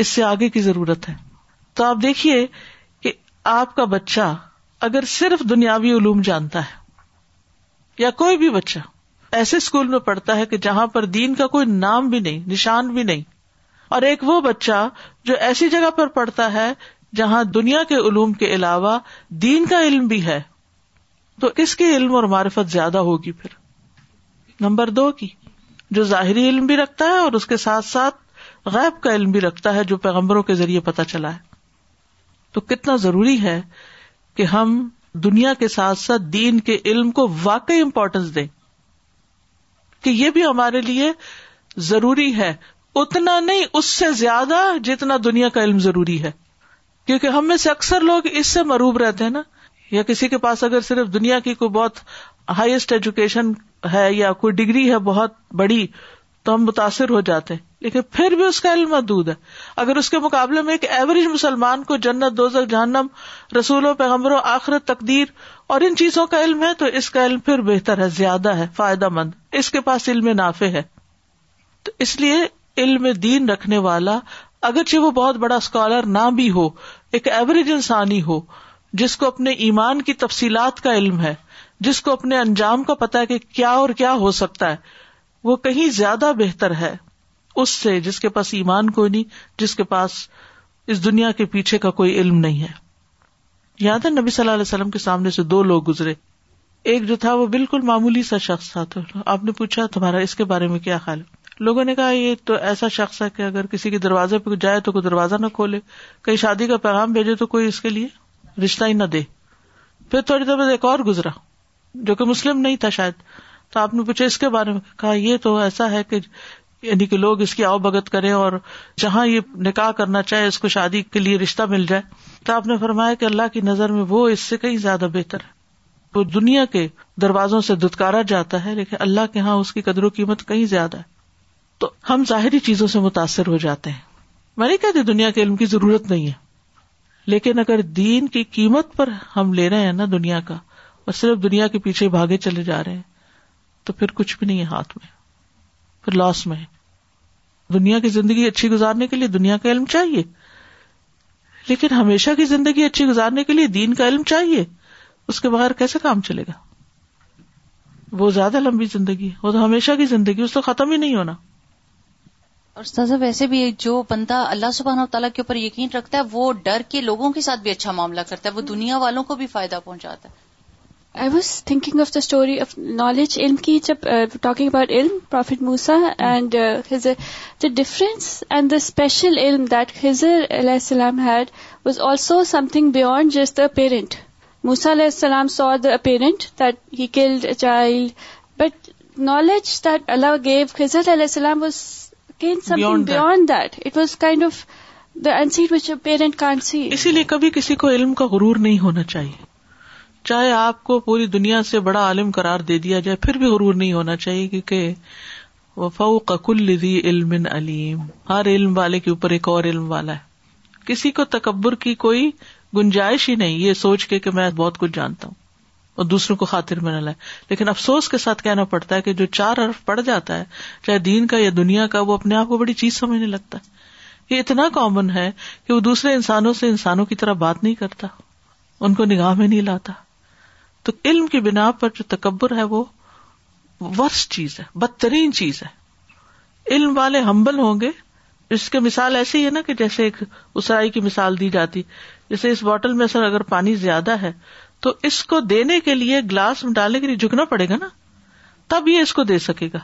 اس 0.03 0.09
سے 0.09 0.23
آگے 0.25 0.49
کی 0.57 0.61
ضرورت 0.63 1.09
ہے 1.09 1.15
تو 1.79 1.85
آپ 1.85 1.97
دیکھیے 2.03 2.47
کہ 3.03 3.13
آپ 3.59 3.75
کا 3.77 3.85
بچہ 3.97 4.35
اگر 4.89 5.05
صرف 5.19 5.49
دنیاوی 5.51 5.93
علوم 5.99 6.21
جانتا 6.31 6.61
ہے 6.71 6.83
یا 8.03 8.11
کوئی 8.23 8.37
بھی 8.37 8.51
بچہ 8.59 8.79
ایسے 9.39 9.57
اسکول 9.57 9.89
میں 9.93 9.99
پڑھتا 10.09 10.35
ہے 10.37 10.45
کہ 10.47 10.57
جہاں 10.65 10.87
پر 10.97 11.05
دین 11.15 11.35
کا 11.35 11.47
کوئی 11.55 11.67
نام 11.67 12.09
بھی 12.09 12.19
نہیں 12.27 12.39
نشان 12.51 12.89
بھی 12.99 13.03
نہیں 13.11 13.23
اور 13.97 14.03
ایک 14.11 14.23
وہ 14.29 14.41
بچہ 14.41 14.83
جو 15.31 15.35
ایسی 15.47 15.69
جگہ 15.71 15.91
پر 15.97 16.09
پڑھتا 16.19 16.53
ہے 16.53 16.73
جہاں 17.21 17.43
دنیا 17.57 17.83
کے 17.89 17.97
علوم 18.09 18.33
کے 18.43 18.53
علاوہ 18.55 18.99
دین 19.47 19.67
کا 19.71 19.81
علم 19.89 20.07
بھی 20.15 20.25
ہے 20.27 20.41
تو 21.41 21.51
اس 21.65 21.75
کی 21.83 21.91
علم 21.97 22.15
اور 22.17 22.25
معرفت 22.37 22.71
زیادہ 22.73 22.99
ہوگی 23.11 23.33
پھر 23.43 23.55
نمبر 24.69 24.91
دو 25.01 25.11
کی 25.21 25.29
جو 25.99 26.05
ظاہری 26.15 26.49
علم 26.49 26.67
بھی 26.67 26.77
رکھتا 26.77 27.05
ہے 27.15 27.19
اور 27.27 27.33
اس 27.39 27.47
کے 27.47 27.57
ساتھ 27.67 27.85
ساتھ 27.85 28.23
غیب 28.77 29.03
کا 29.03 29.15
علم 29.15 29.31
بھی 29.33 29.41
رکھتا 29.41 29.75
ہے 29.75 29.85
جو 29.93 29.97
پیغمبروں 30.09 30.43
کے 30.51 30.55
ذریعے 30.61 30.81
پتا 30.93 31.05
چلا 31.15 31.33
ہے 31.35 31.39
تو 32.57 32.61
کتنا 32.73 32.97
ضروری 33.05 33.41
ہے 33.43 33.61
کہ 34.37 34.43
ہم 34.57 34.81
دنیا 35.29 35.55
کے 35.59 35.69
ساتھ 35.79 35.99
ساتھ 35.99 36.23
دین 36.39 36.61
کے 36.69 36.79
علم 36.93 37.11
کو 37.21 37.27
واقعی 37.43 37.81
امپورٹینس 37.81 38.35
دیں 38.35 38.47
کہ 40.05 40.11
یہ 40.11 40.31
بھی 40.31 40.45
ہمارے 40.47 40.81
لیے 40.91 41.11
ضروری 41.91 42.35
ہے 42.37 42.55
اتنا 43.03 43.39
نہیں 43.45 43.65
اس 43.79 43.85
سے 44.01 44.11
زیادہ 44.23 44.61
جتنا 44.89 45.17
دنیا 45.25 45.49
کا 45.55 45.63
علم 45.65 45.79
ضروری 45.87 46.23
ہے 46.23 46.31
کیونکہ 47.07 47.37
ہم 47.37 47.47
میں 47.49 47.57
سے 47.63 47.71
اکثر 47.71 48.01
لوگ 48.11 48.27
اس 48.41 48.47
سے 48.57 48.63
مروب 48.73 48.97
رہتے 49.03 49.25
ہیں 49.25 49.31
نا 49.31 49.43
یا 49.91 50.03
کسی 50.11 50.29
کے 50.35 50.39
پاس 50.45 50.63
اگر 50.65 50.81
صرف 50.91 51.13
دنیا 51.15 51.39
کی 51.47 51.55
کوئی 51.63 51.71
بہت 51.71 51.99
ہائیسٹ 52.59 52.93
ایجوکیشن 52.93 53.51
ہے 53.93 54.07
یا 54.15 54.33
کوئی 54.45 54.53
ڈگری 54.65 54.91
ہے 54.91 54.99
بہت 55.09 55.33
بڑی 55.63 55.87
تو 56.47 56.55
ہم 56.55 56.65
متاثر 56.65 57.11
ہو 57.11 57.21
جاتے 57.29 57.55
ہیں 57.55 57.61
لیکن 57.85 58.01
پھر 58.17 58.35
بھی 58.39 58.45
اس 58.45 58.61
کا 58.61 58.73
علم 58.73 58.91
محدود 58.91 59.29
ہے 59.29 59.35
اگر 59.83 59.97
اس 60.01 60.11
کے 60.11 60.19
مقابلے 60.25 60.63
میں 60.67 60.75
ایک 60.75 60.85
ایوریج 60.99 61.27
مسلمان 61.33 61.83
کو 61.91 61.97
جنت 62.07 62.37
دوزل 62.37 62.67
جہنم 62.71 63.07
رسولوں 63.59 63.95
پیغمبروں 64.03 64.39
آخرت 64.57 64.87
تقدیر 64.89 65.33
اور 65.73 65.81
ان 65.81 65.95
چیزوں 65.97 66.27
کا 66.33 66.43
علم 66.45 66.63
ہے 66.63 66.73
تو 66.79 66.87
اس 66.99 67.09
کا 67.11 67.25
علم 67.27 67.39
پھر 67.45 67.61
بہتر 67.73 67.99
ہے 68.03 68.09
زیادہ 68.17 68.55
ہے 68.57 68.67
فائدہ 68.77 69.09
مند 69.19 69.31
اس 69.61 69.71
کے 69.77 69.81
پاس 69.87 70.09
علم 70.09 70.29
نافع 70.37 70.67
ہے 70.73 70.83
تو 71.85 71.93
اس 72.07 72.17
لیے 72.21 72.35
علم 72.83 73.07
دین 73.23 73.49
رکھنے 73.51 73.79
والا 73.87 74.19
اگرچہ 74.69 74.99
وہ 75.05 75.11
بہت 75.21 75.37
بڑا 75.45 75.55
اسکالر 75.57 76.07
نہ 76.17 76.29
بھی 76.37 76.51
ہو 76.51 76.69
ایک 77.17 77.29
ایوریج 77.29 77.71
انسانی 77.73 78.21
ہو 78.23 78.41
جس 79.03 79.17
کو 79.17 79.27
اپنے 79.27 79.51
ایمان 79.67 80.03
کی 80.03 80.13
تفصیلات 80.25 80.81
کا 80.81 80.93
علم 80.95 81.21
ہے 81.21 81.35
جس 81.89 82.01
کو 82.03 82.13
اپنے 82.13 82.39
انجام 82.39 82.83
کا 82.91 82.95
پتا 83.05 83.21
ہے 83.21 83.27
کہ 83.27 83.39
کیا 83.59 83.71
اور 83.81 83.89
کیا 83.97 84.13
ہو 84.25 84.31
سکتا 84.41 84.71
ہے 84.71 84.77
وہ 85.49 85.57
کہیں 85.67 85.89
زیادہ 86.01 86.33
بہتر 86.39 86.75
ہے 86.81 86.95
اس 87.63 87.71
سے 87.71 87.99
جس 88.07 88.21
کے 88.21 88.29
پاس 88.37 88.55
ایمان 88.55 88.91
کوئی 88.99 89.11
نہیں 89.11 89.25
جس 89.61 89.75
کے 89.77 89.85
پاس 89.95 90.13
اس 90.95 91.05
دنیا 91.05 91.31
کے 91.41 91.45
پیچھے 91.57 91.79
کا 91.87 91.91
کوئی 92.01 92.15
علم 92.21 92.39
نہیں 92.47 92.63
ہے 92.63 92.73
یہاں 93.81 93.99
ہے 94.05 94.11
نبی 94.11 94.31
صلی 94.31 94.43
اللہ 94.43 94.53
علیہ 94.55 94.61
وسلم 94.69 94.91
کے 94.91 94.99
سامنے 94.99 95.31
سے 95.31 95.43
دو 95.43 95.63
لوگ 95.63 95.83
گزرے 95.91 96.15
ایک 96.93 97.07
جو 97.09 97.17
تھا 97.21 97.33
وہ 97.35 97.47
بالکل 97.55 97.81
معمولی 97.87 98.23
سا 98.23 98.37
شخص 98.43 98.71
تھا 98.73 98.85
تو 98.93 99.01
آپ 99.33 99.45
نے 99.45 99.53
پوچھا 99.59 99.87
تمہارا 99.93 100.19
اس 100.23 100.35
کے 100.37 100.45
بارے 100.45 100.67
میں 100.69 100.79
کیا 100.81 100.99
خیال 101.05 101.21
ہے 101.21 101.43
لوگوں 101.65 101.85
نے 101.85 101.95
کہا 101.95 102.11
یہ 102.11 102.35
تو 102.45 102.55
ایسا 102.69 102.89
شخص 102.93 103.21
ہے 103.23 103.29
کہ 103.37 103.43
اگر 103.43 103.67
کسی 103.73 103.91
کے 103.91 103.99
دروازے 104.07 104.39
پہ 104.47 104.55
جائے 104.61 104.81
تو 104.89 104.93
کوئی 104.93 105.03
دروازہ 105.03 105.35
نہ 105.41 105.47
کھولے 105.55 105.79
کہیں 106.25 106.37
شادی 106.37 106.67
کا 106.67 106.77
پیغام 106.87 107.13
بھیجے 107.13 107.35
تو 107.43 107.47
کوئی 107.47 107.67
اس 107.69 107.81
کے 107.81 107.89
لیے 107.89 108.61
رشتہ 108.65 108.85
ہی 108.85 108.93
نہ 108.93 109.05
دے 109.13 109.21
پھر 110.11 110.23
تھوڑی 110.27 110.45
دیر 110.45 110.57
بعد 110.59 110.71
ایک 110.71 110.85
اور 110.85 110.99
گزرا 111.07 111.31
جو 112.09 112.15
کہ 112.15 112.25
مسلم 112.25 112.59
نہیں 112.61 112.77
تھا 112.81 112.89
شاید 112.99 113.23
تو 113.73 113.81
آپ 113.81 113.95
نے 113.95 114.03
پوچھا 114.07 114.25
اس 114.25 114.39
کے 114.39 114.49
بارے 114.49 114.73
میں 114.73 114.81
کہا 115.01 115.13
یہ 115.13 115.37
تو 115.43 115.57
ایسا 115.59 115.91
ہے 115.91 116.03
کہ 116.11 116.19
یعنی 116.83 117.07
کہ 117.07 117.17
لوگ 117.17 117.41
اس 117.41 117.55
کی 117.55 117.65
آؤ 117.65 117.79
بگت 117.85 118.11
کرے 118.11 118.31
اور 118.33 118.53
جہاں 119.01 119.27
یہ 119.27 119.41
نکاح 119.67 119.91
کرنا 119.99 120.23
چاہے 120.23 120.47
اس 120.47 120.59
کو 120.59 120.69
شادی 120.69 121.03
کے 121.13 121.21
لیے 121.21 121.39
رشتہ 121.39 121.63
مل 121.69 121.87
جائے 121.89 122.03
تو 122.45 122.53
آپ 122.53 122.67
نے 122.67 122.77
فرمایا 122.81 123.15
کہ 123.21 123.25
اللہ 123.25 123.49
کی 123.53 123.61
نظر 123.65 123.93
میں 123.93 124.05
وہ 124.09 124.27
اس 124.29 124.41
سے 124.53 124.57
کہیں 124.65 124.77
زیادہ 124.79 125.05
بہتر 125.13 125.41
ہے 125.45 125.53
وہ 126.15 126.25
دنیا 126.33 126.65
کے 126.73 126.87
دروازوں 127.23 127.61
سے 127.69 127.75
دتکارا 127.85 128.21
جاتا 128.33 128.65
ہے 128.65 128.75
لیکن 128.75 128.97
اللہ 129.01 129.33
کے 129.33 129.39
یہاں 129.39 129.55
اس 129.61 129.73
کی 129.73 129.83
قدر 129.83 130.05
و 130.05 130.09
قیمت 130.19 130.47
کہیں 130.49 130.65
زیادہ 130.73 130.97
ہے 130.97 131.03
تو 131.83 131.91
ہم 132.11 132.25
ظاہری 132.29 132.59
چیزوں 132.67 132.87
سے 132.89 132.99
متاثر 133.07 133.47
ہو 133.49 133.57
جاتے 133.65 133.91
ہیں 133.91 134.01
میں 134.57 134.67
نہیں 134.69 134.77
کہتی 134.83 135.03
دنیا 135.13 135.31
کے 135.39 135.43
علم 135.43 135.57
کی 135.63 135.67
ضرورت 135.67 136.11
نہیں 136.11 136.27
ہے 136.27 136.43
لیکن 137.33 137.59
اگر 137.59 137.81
دین 137.99 138.29
کی 138.29 138.43
قیمت 138.59 138.93
پر 138.97 139.09
ہم 139.37 139.53
لے 139.55 139.69
رہے 139.71 139.85
ہیں 139.87 139.93
نا 139.93 140.05
دنیا 140.13 140.41
کا 140.49 140.55
اور 140.55 141.13
صرف 141.21 141.43
دنیا 141.43 141.67
کے 141.69 141.79
پیچھے 141.89 142.09
بھاگے 142.09 142.37
چلے 142.47 142.63
جا 142.65 142.83
رہے 142.85 142.95
ہیں 142.95 143.03
تو 143.87 143.93
پھر 143.93 144.11
کچھ 144.15 144.37
بھی 144.39 144.47
نہیں 144.47 144.59
ہے 144.61 144.65
ہاتھ 144.75 144.97
میں 145.01 145.09
پھر 146.05 146.15
لاس 146.17 146.47
میں 146.47 146.65
دنیا 147.75 147.99
کی 147.99 148.09
زندگی 148.19 148.47
اچھی 148.47 148.71
گزارنے 148.71 149.07
کے 149.09 149.17
لیے 149.17 149.29
دنیا 149.41 149.57
کا 149.63 149.71
علم 149.71 149.85
چاہیے 149.91 150.23
لیکن 151.69 151.93
ہمیشہ 151.95 152.31
کی 152.37 152.45
زندگی 152.45 152.83
اچھی 152.85 153.05
گزارنے 153.07 153.45
کے 153.45 153.53
لیے 153.53 153.67
دین 153.77 153.95
کا 154.01 154.09
علم 154.09 154.23
چاہیے 154.33 154.65
اس 155.33 155.41
کے 155.41 155.49
بغیر 155.49 155.73
کیسے 155.79 155.99
کام 156.03 156.21
چلے 156.29 156.43
گا 156.49 156.53
وہ 158.21 158.31
زیادہ 158.31 158.61
لمبی 158.61 158.87
زندگی 158.93 159.31
وہ 159.43 159.53
تو 159.53 159.65
ہمیشہ 159.65 159.93
کی 159.99 160.07
زندگی 160.07 160.43
اس 160.43 160.53
تو 160.53 160.61
ختم 160.63 160.91
ہی 160.93 160.97
نہیں 160.97 161.15
ہونا 161.17 161.33
اور 162.81 162.85
سزا 162.91 163.17
ویسے 163.21 163.47
بھی 163.47 163.63
جو 163.87 164.03
بندہ 164.11 164.43
اللہ 164.51 164.71
سبحانہ 164.75 165.01
و 165.01 165.07
تعالیٰ 165.11 165.29
کے 165.35 165.43
اوپر 165.43 165.57
یقین 165.57 165.89
رکھتا 165.95 166.19
ہے 166.19 166.23
وہ 166.33 166.51
ڈر 166.65 166.83
کے 166.95 167.01
لوگوں 167.01 167.31
کے 167.33 167.41
ساتھ 167.49 167.61
بھی 167.67 167.71
اچھا 167.71 167.93
معاملہ 167.99 168.21
کرتا 168.29 168.49
ہے 168.49 168.55
وہ 168.55 168.61
دنیا 168.71 168.97
والوں 169.07 169.25
کو 169.25 169.35
بھی 169.43 169.47
فائدہ 169.57 169.79
پہنچاتا 169.85 170.29
ہے 170.29 170.43
I 171.23 171.29
was 171.33 171.49
thinking 171.65 172.01
of 172.01 172.13
the 172.15 172.19
story 172.19 172.59
of 172.61 172.73
knowledge 173.01 173.39
علم 173.43 173.57
کی 173.67 173.79
جب 173.89 174.07
ٹاکنگ 174.43 174.67
اباؤٹ 174.69 174.91
علم 174.91 175.65
موسا 175.65 175.95
and 176.29 176.53
the 176.55 177.69
difference 177.75 178.27
and 178.57 178.71
the 178.71 178.77
special 178.77 179.39
علم 179.43 179.65
دیٹ 179.75 179.93
علیہ 180.05 180.71
السلام 180.71 181.19
had 181.27 181.51
was 181.87 182.01
also 182.09 182.43
something 182.73 182.91
beyond 182.99 183.33
just 183.33 183.57
the 183.59 183.67
parent 183.75 184.15
موسا 184.71 184.93
علیہ 184.93 185.05
السلام 185.13 185.49
so 185.59 185.69
the 185.85 185.97
parent 186.03 186.43
that 186.61 186.81
he 186.99 187.07
killed 187.21 187.45
a 187.49 187.55
child 187.63 188.11
but 188.61 188.91
knowledge 189.31 189.79
that 189.85 190.11
Allah 190.17 190.37
gave 190.45 190.67
خزر 190.79 191.13
علیہ 191.13 191.23
السلام 191.33 191.63
was 191.63 191.75
some 192.67 193.03
beyond 193.09 193.49
that 193.49 193.81
it 193.87 193.97
was 193.97 194.17
kind 194.27 194.45
of 194.45 194.65
the 195.25 195.39
was 195.41 195.61
which 195.73 195.91
parent 196.03 196.37
can't 196.37 196.65
see 196.65 196.89
اسی 196.93 197.11
لیے 197.13 197.25
کبھی 197.37 197.51
کسی 197.55 197.75
کو 197.85 197.89
علم 197.99 198.15
کا 198.23 198.27
غرور 198.33 198.57
نہیں 198.69 198.79
ہونا 198.79 199.03
چاہیے 199.17 199.53
چاہے 200.29 200.53
آپ 200.53 200.83
کو 200.85 200.99
پوری 201.07 201.27
دنیا 201.33 201.63
سے 201.71 201.79
بڑا 201.87 202.01
عالم 202.01 202.31
قرار 202.35 202.61
دے 202.69 202.79
دیا 202.85 202.99
جائے 203.07 203.17
پھر 203.25 203.37
بھی 203.39 203.47
غرور 203.47 203.75
نہیں 203.81 203.93
ہونا 203.93 204.15
چاہیے 204.17 204.47
کیونکہ 204.49 204.93
وفا 205.81 206.05
قکل 206.27 206.63
لدی 206.71 206.99
علم 207.11 207.33
علیم 207.51 207.99
ہر 208.29 208.47
علم 208.49 208.77
والے 208.79 209.01
کے 209.01 209.11
اوپر 209.11 209.31
ایک 209.37 209.49
اور 209.49 209.65
علم 209.71 209.91
والا 209.91 210.13
ہے 210.13 210.33
کسی 210.87 211.11
کو 211.19 211.25
تکبر 211.35 211.75
کی 211.85 211.95
کوئی 212.07 212.31
گنجائش 212.77 213.29
ہی 213.29 213.35
نہیں 213.43 213.59
یہ 213.59 213.75
سوچ 213.81 214.07
کے 214.09 214.19
کہ 214.21 214.31
میں 214.39 214.49
بہت 214.57 214.79
کچھ 214.79 214.93
جانتا 214.95 215.29
ہوں 215.29 215.35
اور 215.99 216.05
دوسروں 216.15 216.37
کو 216.37 216.47
خاطر 216.53 216.81
میں 216.87 216.93
نہ 216.93 217.01
لائے 217.05 217.15
لیکن 217.51 217.69
افسوس 217.69 218.09
کے 218.15 218.19
ساتھ 218.19 218.43
کہنا 218.43 218.65
پڑتا 218.73 218.95
ہے 218.97 219.03
کہ 219.03 219.13
جو 219.21 219.27
چار 219.39 219.59
ارف 219.67 219.85
پڑ 219.87 220.01
جاتا 220.07 220.39
ہے 220.39 220.45
چاہے 220.87 220.99
دین 221.11 221.27
کا 221.33 221.39
یا 221.39 221.51
دنیا 221.57 221.87
کا 221.95 222.01
وہ 222.09 222.15
اپنے 222.15 222.37
آپ 222.37 222.49
کو 222.49 222.59
بڑی 222.65 222.75
چیز 222.85 222.97
سمجھنے 222.99 223.27
لگتا 223.27 223.59
ہے 223.59 224.35
یہ 224.35 224.41
اتنا 224.41 224.69
کامن 224.75 225.11
ہے 225.19 225.31
کہ 225.67 225.73
وہ 225.73 225.81
دوسرے 225.91 226.15
انسانوں 226.15 226.53
سے 226.63 226.69
انسانوں 226.69 227.07
کی 227.07 227.15
طرح 227.25 227.33
بات 227.45 227.63
نہیں 227.63 227.75
کرتا 227.85 228.07
ان 228.89 228.95
کو 228.95 229.05
نگاہ 229.13 229.35
میں 229.39 229.49
نہیں 229.49 229.63
لاتا 229.71 229.93
تو 230.85 230.93
علم 231.11 231.27
کی 231.33 231.41
بنا 231.41 231.71
پر 231.81 231.89
جو 231.95 232.05
تکبر 232.17 232.57
ہے 232.57 232.63
وہ 232.73 232.85
ورس 233.99 234.27
چیز 234.31 234.59
ہے 234.61 234.65
بدترین 234.79 235.33
چیز 235.35 235.63
ہے 235.63 235.69
علم 236.75 236.97
والے 236.97 237.21
ہمبل 237.29 237.59
ہوں 237.59 237.81
گے 237.81 237.91
اس 238.57 238.69
کے 238.71 238.81
مثال 238.81 239.17
ایسی 239.17 239.45
ہے 239.45 239.51
نا 239.51 239.61
کہ 239.67 239.75
جیسے 239.75 240.03
ایک 240.05 240.17
اسرائی 240.63 240.91
کی 240.97 241.01
مثال 241.01 241.39
دی 241.41 241.49
جاتی 241.51 241.83
جیسے 242.31 242.51
اس 242.51 242.63
بوٹل 242.65 242.93
میں 243.01 243.07
اگر 243.27 243.43
پانی 243.53 243.75
زیادہ 243.85 244.21
ہے 244.23 244.33
تو 244.85 244.93
اس 245.09 245.23
کو 245.31 245.41
دینے 245.55 245.79
کے 245.85 245.95
لیے 245.95 246.21
گلاس 246.31 246.65
میں 246.65 246.73
ڈالنے 246.77 247.01
کے 247.01 247.07
لیے 247.07 247.17
جھکنا 247.25 247.45
پڑے 247.53 247.69
گا 247.69 247.77
نا 247.81 247.89
تب 248.75 248.89
یہ 248.89 249.01
اس 249.03 249.13
کو 249.15 249.23
دے 249.31 249.39
سکے 249.47 249.69
گا 249.75 249.79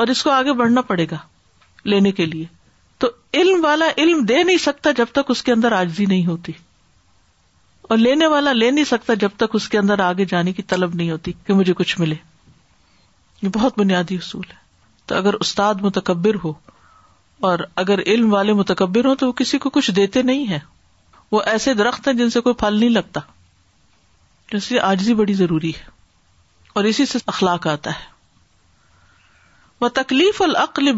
اور 0.00 0.06
اس 0.14 0.22
کو 0.22 0.30
آگے 0.30 0.52
بڑھنا 0.62 0.80
پڑے 0.92 1.06
گا 1.10 1.16
لینے 1.92 2.12
کے 2.20 2.26
لیے 2.26 2.44
تو 3.04 3.10
علم 3.40 3.64
والا 3.64 3.88
علم 3.98 4.24
دے 4.28 4.42
نہیں 4.42 4.58
سکتا 4.68 4.90
جب 4.96 5.12
تک 5.18 5.30
اس 5.34 5.42
کے 5.48 5.52
اندر 5.52 5.72
آجزی 5.80 6.06
نہیں 6.06 6.26
ہوتی 6.26 6.52
اور 7.88 7.98
لینے 7.98 8.26
والا 8.26 8.52
لے 8.52 8.70
نہیں 8.70 8.84
سکتا 8.84 9.14
جب 9.24 9.34
تک 9.38 9.54
اس 9.54 9.68
کے 9.72 9.78
اندر 9.78 9.98
آگے 10.04 10.24
جانے 10.30 10.52
کی 10.52 10.62
طلب 10.70 10.94
نہیں 10.94 11.10
ہوتی 11.10 11.32
کہ 11.46 11.52
مجھے 11.54 11.72
کچھ 11.80 11.98
ملے 12.00 12.14
یہ 13.42 13.48
بہت 13.54 13.78
بنیادی 13.78 14.16
اصول 14.22 14.44
ہے 14.52 14.64
تو 15.06 15.14
اگر 15.16 15.34
استاد 15.46 15.82
متکبر 15.82 16.34
ہو 16.44 16.52
اور 17.48 17.58
اگر 17.82 17.98
علم 18.14 18.32
والے 18.32 18.52
متکبر 18.62 19.06
ہو 19.06 19.14
تو 19.22 19.26
وہ 19.26 19.32
کسی 19.42 19.58
کو 19.64 19.70
کچھ 19.70 19.90
دیتے 20.00 20.22
نہیں 20.32 20.48
ہے 20.50 20.58
وہ 21.32 21.42
ایسے 21.52 21.74
درخت 21.82 22.06
ہیں 22.08 22.14
جن 22.22 22.30
سے 22.30 22.40
کوئی 22.46 22.54
پھل 22.64 22.78
نہیں 22.80 22.90
لگتا 22.90 23.20
آج 24.54 24.74
آجزی 24.88 25.14
بڑی 25.20 25.32
ضروری 25.34 25.70
ہے 25.78 25.94
اور 26.80 26.84
اسی 26.90 27.06
سے 27.12 27.18
اخلاق 27.34 27.66
آتا 27.66 27.90
ہے 27.98 28.14
وہ 29.80 29.88
تکلیف 29.94 30.40
العقل 30.42 30.90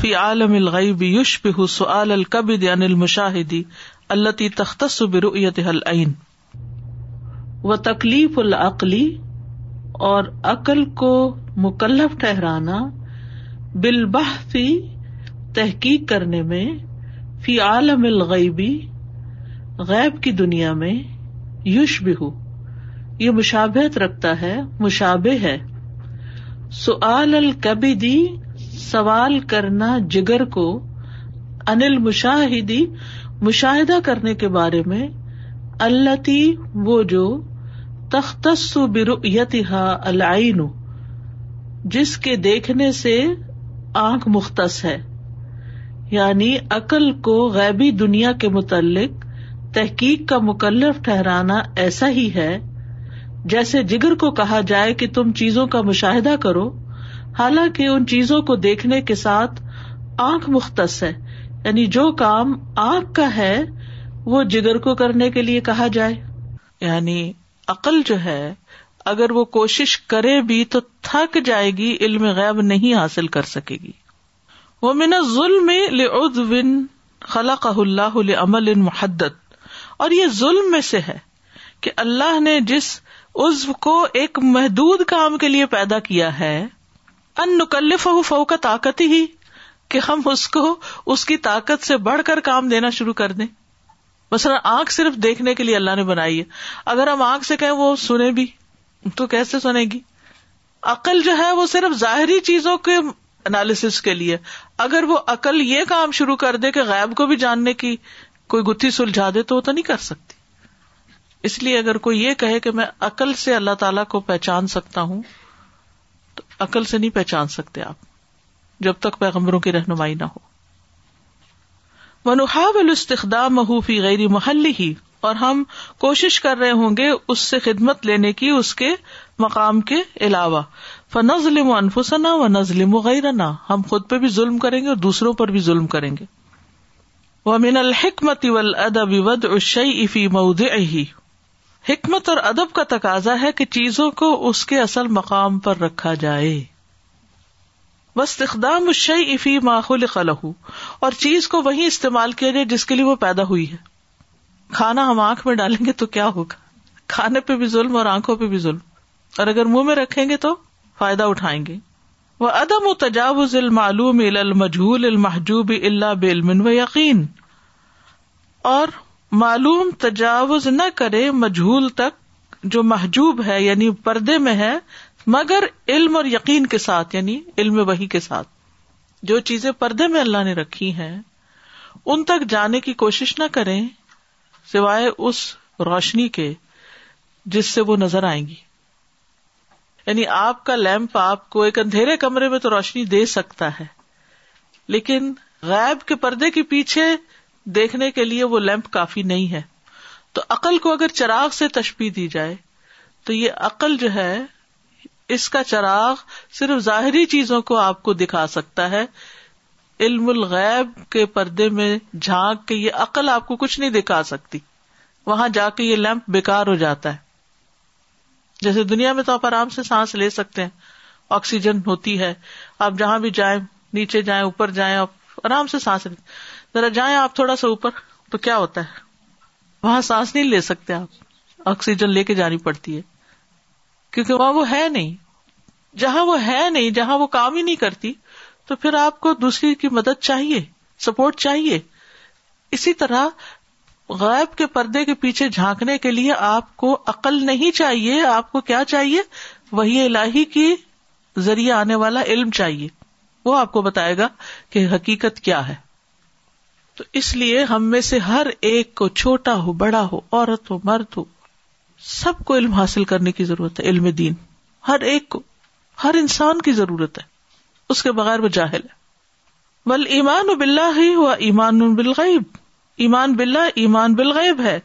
فی 0.00 0.14
عالم 0.14 0.52
الغیب 0.54 1.02
یوش 1.02 1.38
بہ 1.44 1.86
القبد 1.98 2.62
انل 2.76 2.94
مشاہدی 3.02 3.62
اللہ 4.14 4.30
تختص 4.56 4.94
تخت 5.22 5.58
العین 5.68 6.12
و 7.72 7.76
تکلیف 7.88 8.38
العقلی 8.38 9.04
اور 10.08 10.24
عقل 10.52 10.84
کو 11.02 11.10
مکلف 11.64 12.16
ٹہرانا 12.20 12.78
بال 13.82 14.04
بہ 14.16 14.22
فی 14.52 14.64
تحقیق 15.54 16.08
کرنے 16.08 16.42
میں 16.54 16.64
فی 17.44 17.58
عالم 17.68 18.06
غیب 18.30 20.20
کی 20.22 20.30
دنیا 20.42 20.72
میں 20.82 20.92
یوش 21.76 22.00
بہ 22.02 22.30
یہ 23.22 23.30
مشابت 23.38 23.98
رکھتا 24.04 24.40
ہے 24.40 24.54
مشاب 24.80 25.26
ہے 25.42 25.56
سعال 26.82 27.34
القی 27.44 27.94
دی 28.06 28.16
سوال 28.90 29.38
کرنا 29.54 29.96
جگر 30.16 30.44
کو 30.58 30.66
انل 31.70 31.96
مشاہدی 32.08 32.84
مشاہدہ 33.46 33.98
کرنے 34.04 34.34
کے 34.40 34.48
بارے 34.54 34.80
میں 34.86 35.06
اللہ 35.84 36.28
وہ 36.86 37.02
جو 37.12 37.22
تختص 38.12 38.66
العین 39.70 40.60
جس 41.94 42.16
کے 42.26 42.34
دیکھنے 42.46 42.90
سے 42.92 43.12
آنکھ 44.00 44.28
مختص 44.34 44.84
ہے 44.84 44.96
یعنی 46.10 46.54
عقل 46.76 47.10
کو 47.28 47.36
غیبی 47.54 47.90
دنیا 48.02 48.32
کے 48.40 48.48
متعلق 48.58 49.24
تحقیق 49.74 50.28
کا 50.28 50.38
مکلف 50.42 51.00
ٹھہرانا 51.04 51.60
ایسا 51.84 52.08
ہی 52.18 52.28
ہے 52.34 52.50
جیسے 53.54 53.82
جگر 53.94 54.14
کو 54.20 54.30
کہا 54.40 54.60
جائے 54.66 54.94
کہ 55.02 55.06
تم 55.14 55.32
چیزوں 55.40 55.66
کا 55.74 55.82
مشاہدہ 55.92 56.34
کرو 56.42 56.68
حالانکہ 57.38 57.86
ان 57.88 58.06
چیزوں 58.06 58.40
کو 58.50 58.56
دیکھنے 58.68 59.00
کے 59.10 59.14
ساتھ 59.24 59.62
آنکھ 60.30 60.50
مختص 60.50 61.02
ہے 61.02 61.12
یعنی 61.64 61.84
جو 61.96 62.10
کام 62.20 62.52
آگ 62.82 63.12
کا 63.14 63.34
ہے 63.36 63.54
وہ 64.34 64.42
جگر 64.52 64.78
کو 64.84 64.94
کرنے 65.00 65.30
کے 65.30 65.42
لیے 65.42 65.60
کہا 65.70 65.86
جائے 65.96 66.14
یعنی 66.80 67.16
عقل 67.74 68.00
جو 68.06 68.20
ہے 68.24 68.40
اگر 69.10 69.30
وہ 69.38 69.44
کوشش 69.56 69.96
کرے 70.12 70.40
بھی 70.50 70.64
تو 70.74 70.80
تھک 71.08 71.36
جائے 71.44 71.70
گی 71.76 71.96
علم 72.06 72.24
غیب 72.38 72.60
نہیں 72.72 72.94
حاصل 72.94 73.26
کر 73.36 73.42
سکے 73.50 73.76
گی 73.82 73.92
وہ 74.82 74.92
من 75.02 75.12
ظلم 75.34 75.70
خلاق 77.34 77.66
اللہ 77.66 78.16
عمل 78.42 78.74
محدت 78.82 79.54
اور 80.04 80.10
یہ 80.20 80.26
ظلم 80.38 80.70
میں 80.70 80.80
سے 80.90 80.98
ہے 81.08 81.18
کہ 81.86 81.90
اللہ 82.04 82.38
نے 82.40 82.58
جس 82.72 82.88
عزو 83.46 83.72
کو 83.86 83.94
ایک 84.20 84.38
محدود 84.54 85.04
کام 85.08 85.36
کے 85.44 85.48
لیے 85.48 85.66
پیدا 85.74 85.98
کیا 86.08 86.38
ہے 86.38 86.56
ان 87.42 87.56
نکلف 87.58 88.06
فوق 88.24 88.52
طاقت 88.62 89.00
ہی 89.12 89.24
کہ 89.92 89.98
ہم 90.08 90.20
اس 90.32 90.46
کو 90.56 90.60
اس 91.12 91.24
کی 91.30 91.36
طاقت 91.46 91.86
سے 91.86 91.96
بڑھ 92.08 92.20
کر 92.26 92.40
کام 92.48 92.68
دینا 92.68 92.90
شروع 92.98 93.12
کر 93.20 93.32
دیں 93.40 93.46
مثلا 94.32 94.56
آنکھ 94.72 94.92
صرف 94.92 95.14
دیکھنے 95.22 95.54
کے 95.60 95.62
لیے 95.64 95.76
اللہ 95.76 95.94
نے 95.96 96.02
بنائی 96.10 96.38
ہے 96.38 96.44
اگر 96.92 97.06
ہم 97.12 97.22
آنکھ 97.28 97.46
سے 97.46 97.56
کہیں 97.62 97.70
وہ 97.80 97.94
سنے 98.02 98.30
بھی 98.36 98.46
تو 99.16 99.26
کیسے 99.32 99.58
سنے 99.60 99.80
گی 99.92 99.98
عقل 100.92 101.22
جو 101.22 101.36
ہے 101.38 101.50
وہ 101.60 101.64
صرف 101.72 101.96
ظاہری 102.02 102.38
چیزوں 102.50 102.76
کے 102.88 102.94
انالیس 103.48 104.00
کے 104.06 104.14
لیے 104.14 104.36
اگر 104.84 105.04
وہ 105.08 105.16
عقل 105.34 105.60
یہ 105.60 105.84
کام 105.88 106.10
شروع 106.20 106.36
کر 106.44 106.56
دے 106.64 106.70
کہ 106.72 106.82
غائب 106.92 107.14
کو 107.16 107.26
بھی 107.26 107.36
جاننے 107.44 107.72
کی 107.82 107.94
کوئی 108.54 108.62
گتھی 108.70 108.90
سلجھا 109.00 109.28
دے 109.34 109.42
تو 109.50 109.56
وہ 109.56 109.60
تو 109.68 109.72
نہیں 109.72 109.84
کر 109.92 109.96
سکتی 110.10 110.38
اس 111.48 111.62
لیے 111.62 111.78
اگر 111.78 111.98
کوئی 112.06 112.22
یہ 112.22 112.34
کہے 112.44 112.60
کہ 112.66 112.70
میں 112.80 112.86
عقل 113.10 113.34
سے 113.42 113.54
اللہ 113.54 113.78
تعالی 113.82 114.00
کو 114.14 114.20
پہچان 114.30 114.66
سکتا 114.76 115.02
ہوں 115.12 115.22
تو 116.34 116.42
عقل 116.68 116.84
سے 116.94 116.98
نہیں 116.98 117.14
پہچان 117.14 117.48
سکتے 117.58 117.82
آپ 117.82 118.04
جب 118.84 118.94
تک 119.04 119.18
پیغمبروں 119.18 119.58
کی 119.64 119.72
رہنمائی 119.72 120.14
نہ 120.20 120.24
ہو 120.36 120.48
منحاب 122.24 122.76
الاستخدام 122.78 123.54
محفی 123.54 124.00
غیر 124.02 124.26
محل 124.28 124.66
ہی 124.78 124.92
اور 125.28 125.34
ہم 125.36 125.62
کوشش 126.00 126.40
کر 126.40 126.56
رہے 126.56 126.70
ہوں 126.82 126.96
گے 126.96 127.08
اس 127.32 127.38
سے 127.38 127.58
خدمت 127.64 128.06
لینے 128.06 128.32
کی 128.40 128.48
اس 128.58 128.74
کے 128.74 128.88
مقام 129.44 129.80
کے 129.90 129.96
علاوہ 130.28 130.62
و 131.14 131.72
انفسنا 131.74 132.34
نظلم 132.58 132.96
غیرنا 133.08 133.52
ہم 133.70 133.82
خود 133.88 134.08
پہ 134.10 134.18
بھی 134.18 134.28
ظلم 134.38 134.58
کریں 134.64 134.80
گے 134.82 134.88
اور 134.88 134.96
دوسروں 135.08 135.32
پر 135.40 135.48
بھی 135.56 135.60
ظلم 135.68 135.86
کریں 135.96 136.10
گے 136.18 136.24
الحکمت 137.80 138.44
معود 140.32 140.60
حکمت 141.88 142.28
اور 142.28 142.36
ادب 142.52 142.72
کا 142.74 142.82
تقاضا 142.96 143.40
ہے 143.42 143.52
کہ 143.58 143.64
چیزوں 143.78 144.10
کو 144.22 144.32
اس 144.48 144.64
کے 144.72 144.80
اصل 144.80 145.08
مقام 145.18 145.58
پر 145.66 145.78
رکھا 145.86 146.14
جائے 146.24 146.58
بس 148.16 148.40
اقدام 148.42 148.90
شی 149.00 149.12
افی 149.32 149.58
ماحول 149.66 150.06
خلح 150.12 150.44
اور 151.00 151.12
چیز 151.24 151.46
کو 151.48 151.60
وہی 151.62 151.84
استعمال 151.86 152.32
کیا 152.40 152.50
جائے 152.56 152.64
جس 152.72 152.86
کے 152.86 152.94
لیے 152.94 153.04
وہ 153.04 153.14
پیدا 153.24 153.42
ہوئی 153.50 153.70
ہے 153.72 153.76
کھانا 154.74 155.06
ہم 155.10 155.20
آنکھ 155.20 155.46
میں 155.46 155.54
ڈالیں 155.60 155.84
گے 155.86 155.92
تو 156.02 156.06
کیا 156.16 156.26
ہوگا 156.36 156.56
کھانے 157.14 157.40
پہ 157.50 157.56
بھی 157.60 157.66
ظلم 157.74 157.96
اور 157.96 158.06
آنکھوں 158.14 158.36
پہ 158.36 158.46
بھی 158.54 158.58
ظلم 158.66 158.78
اور 159.38 159.46
اگر 159.52 159.66
منہ 159.74 159.82
میں 159.88 159.94
رکھیں 159.96 160.28
گے 160.28 160.36
تو 160.46 160.54
فائدہ 160.98 161.22
اٹھائیں 161.34 161.64
گے 161.66 161.76
وہ 162.40 162.48
ادم 162.58 162.86
و 162.90 162.94
تجاوز 163.04 163.54
المعلوم 163.56 164.16
معلوم 164.16 164.38
المجھول 164.40 165.04
المحجوب 165.04 165.72
اللہ 165.82 166.14
بلن 166.20 166.60
و 166.66 166.70
یقین 166.72 167.24
اور 168.74 168.88
معلوم 169.42 169.90
تجاوز 169.98 170.66
نہ 170.68 170.82
کرے 170.94 171.30
مجھول 171.44 171.88
تک 172.02 172.18
جو 172.72 172.82
محجوب 172.82 173.42
ہے 173.46 173.60
یعنی 173.62 173.90
پردے 174.06 174.38
میں 174.46 174.54
ہے 174.54 174.72
مگر 175.26 175.64
علم 175.88 176.16
اور 176.16 176.24
یقین 176.24 176.66
کے 176.74 176.78
ساتھ 176.78 177.14
یعنی 177.16 177.40
علم 177.58 177.78
وہی 177.88 178.06
کے 178.14 178.20
ساتھ 178.20 178.48
جو 179.30 179.38
چیزیں 179.48 179.70
پردے 179.78 180.06
میں 180.08 180.20
اللہ 180.20 180.44
نے 180.44 180.52
رکھی 180.54 180.92
ہیں 180.94 181.16
ان 182.12 182.24
تک 182.24 182.44
جانے 182.48 182.80
کی 182.80 182.92
کوشش 183.02 183.38
نہ 183.38 183.44
کریں 183.52 183.80
سوائے 184.72 185.08
اس 185.28 185.38
روشنی 185.86 186.28
کے 186.36 186.52
جس 187.56 187.66
سے 187.66 187.80
وہ 187.86 187.96
نظر 187.96 188.22
آئیں 188.28 188.46
گی 188.46 188.54
یعنی 190.06 190.26
آپ 190.36 190.64
کا 190.66 190.76
لیمپ 190.76 191.16
آپ 191.18 191.48
کو 191.50 191.62
ایک 191.62 191.78
اندھیرے 191.78 192.16
کمرے 192.20 192.48
میں 192.48 192.58
تو 192.58 192.70
روشنی 192.70 193.04
دے 193.04 193.24
سکتا 193.32 193.68
ہے 193.80 193.84
لیکن 194.94 195.32
غائب 195.66 196.02
کے 196.08 196.14
پردے 196.24 196.50
کے 196.50 196.62
پیچھے 196.70 197.04
دیکھنے 197.76 198.10
کے 198.12 198.24
لیے 198.24 198.44
وہ 198.52 198.58
لیمپ 198.60 198.90
کافی 198.92 199.22
نہیں 199.32 199.50
ہے 199.52 199.62
تو 200.34 200.42
عقل 200.56 200.78
کو 200.82 200.92
اگر 200.92 201.08
چراغ 201.14 201.48
سے 201.52 201.68
تشبیح 201.78 202.10
دی 202.16 202.26
جائے 202.34 202.54
تو 203.24 203.32
یہ 203.32 203.50
عقل 203.66 203.96
جو 204.00 204.12
ہے 204.14 204.32
اس 205.34 205.48
کا 205.54 205.62
چراغ 205.70 206.22
صرف 206.58 206.78
ظاہری 206.84 207.24
چیزوں 207.32 207.60
کو 207.70 207.76
آپ 207.78 208.02
کو 208.02 208.12
دکھا 208.22 208.46
سکتا 208.56 208.88
ہے 208.90 209.04
علم 210.06 210.28
الغیب 210.28 210.98
کے 211.14 211.24
پردے 211.36 211.68
میں 211.80 211.90
جھانک 212.20 212.66
کے 212.68 212.74
یہ 212.74 212.98
عقل 213.02 213.28
آپ 213.28 213.46
کو 213.46 213.56
کچھ 213.56 213.78
نہیں 213.80 213.90
دکھا 213.98 214.22
سکتی 214.30 214.58
وہاں 215.26 215.48
جا 215.58 215.68
کے 215.78 215.82
یہ 215.84 215.96
لیمپ 215.96 216.28
بیکار 216.36 216.66
ہو 216.66 216.74
جاتا 216.82 217.12
ہے 217.14 217.28
جیسے 218.64 218.82
دنیا 218.94 219.12
میں 219.18 219.22
تو 219.26 219.32
آپ 219.32 219.46
آرام 219.46 219.68
سے 219.76 219.82
سانس 219.88 220.14
لے 220.22 220.28
سکتے 220.38 220.62
ہیں 220.62 220.68
آکسیجن 221.38 221.78
ہوتی 221.86 222.18
ہے 222.20 222.32
آپ 222.86 222.94
جہاں 222.98 223.18
بھی 223.26 223.30
جائیں 223.40 223.58
نیچے 224.00 224.22
جائیں 224.30 224.42
اوپر 224.44 224.70
جائیں 224.80 224.94
آپ 224.96 225.44
آرام 225.46 225.66
سے 225.74 225.78
سانس 225.84 226.06
ذرا 226.74 226.88
جائیں 226.98 227.14
آپ 227.16 227.34
تھوڑا 227.34 227.56
سا 227.62 227.68
اوپر 227.68 228.02
تو 228.30 228.38
کیا 228.48 228.56
ہوتا 228.64 228.80
ہے 228.88 229.78
وہاں 229.82 230.00
سانس 230.10 230.34
نہیں 230.34 230.52
لے 230.54 230.60
سکتے 230.72 230.92
آپ 230.94 231.68
آکسیجن 231.74 232.10
لے 232.18 232.24
کے 232.24 232.34
جانی 232.42 232.56
پڑتی 232.68 232.96
ہے 232.96 233.02
کیونکہ 234.12 234.34
وہاں 234.34 234.52
وہ 234.52 234.70
ہے 234.70 234.88
نہیں 234.92 235.14
جہاں 235.98 236.24
وہ 236.26 236.36
ہے 236.46 236.68
نہیں 236.70 236.90
جہاں 236.98 237.18
وہ 237.18 237.26
کام 237.36 237.56
ہی 237.56 237.62
نہیں 237.62 237.76
کرتی 237.76 238.12
تو 238.66 238.76
پھر 238.82 238.94
آپ 238.94 239.20
کو 239.20 239.32
دوسری 239.44 239.74
کی 239.82 239.88
مدد 239.98 240.20
چاہیے 240.28 240.60
سپورٹ 241.06 241.36
چاہیے 241.44 241.78
اسی 242.76 242.92
طرح 243.02 243.26
غائب 244.20 244.54
کے 244.58 244.66
پردے 244.76 245.04
کے 245.04 245.14
پیچھے 245.24 245.48
جھانکنے 245.52 245.96
کے 246.04 246.10
لیے 246.10 246.32
آپ 246.46 246.76
کو 246.82 246.96
عقل 247.12 247.44
نہیں 247.46 247.74
چاہیے 247.76 248.22
آپ 248.26 248.50
کو 248.52 248.60
کیا 248.70 248.84
چاہیے 248.88 249.22
وہی 249.72 250.00
الہی 250.04 250.44
کی 250.54 250.68
ذریعے 251.48 251.72
آنے 251.72 251.94
والا 252.04 252.22
علم 252.34 252.50
چاہیے 252.60 252.88
وہ 253.44 253.56
آپ 253.58 253.72
کو 253.72 253.82
بتائے 253.82 254.16
گا 254.18 254.28
کہ 254.70 254.86
حقیقت 254.94 255.40
کیا 255.48 255.66
ہے 255.68 255.74
تو 256.96 257.04
اس 257.20 257.34
لیے 257.36 257.62
ہم 257.68 257.84
میں 257.90 258.00
سے 258.10 258.18
ہر 258.30 258.46
ایک 258.70 258.94
کو 259.00 259.08
چھوٹا 259.22 259.54
ہو 259.68 259.72
بڑا 259.82 260.02
ہو 260.12 260.18
عورت 260.32 260.70
ہو 260.70 260.78
مرد 260.84 261.16
ہو 261.16 261.24
سب 262.08 262.38
کو 262.46 262.56
علم 262.56 262.72
حاصل 262.72 263.04
کرنے 263.04 263.32
کی 263.38 263.44
ضرورت 263.44 263.80
ہے 263.80 263.84
علم 263.88 264.08
دین 264.18 264.34
ہر 264.88 265.00
ایک 265.12 265.28
کو 265.28 265.40
ہر 266.04 266.14
انسان 266.18 266.60
کی 266.66 266.72
ضرورت 266.72 267.18
ہے 267.18 267.22
اس 267.92 268.02
کے 268.02 268.12
بغیر 268.20 268.40
وہ 268.40 268.48
جاہل 268.58 268.80
ہے 268.88 268.98
بل 269.90 270.04
ایمان 270.16 270.50
و 270.50 270.54
بلا 270.62 270.88
ہی 270.96 271.14
ہوا 271.14 271.32
ایمان 271.48 271.94
بالغیب 271.94 272.42
ایمان 273.06 273.32
بلّہ 273.34 273.66
ایمان 273.82 274.14
بالغیب 274.14 274.60
ہے 274.64 274.78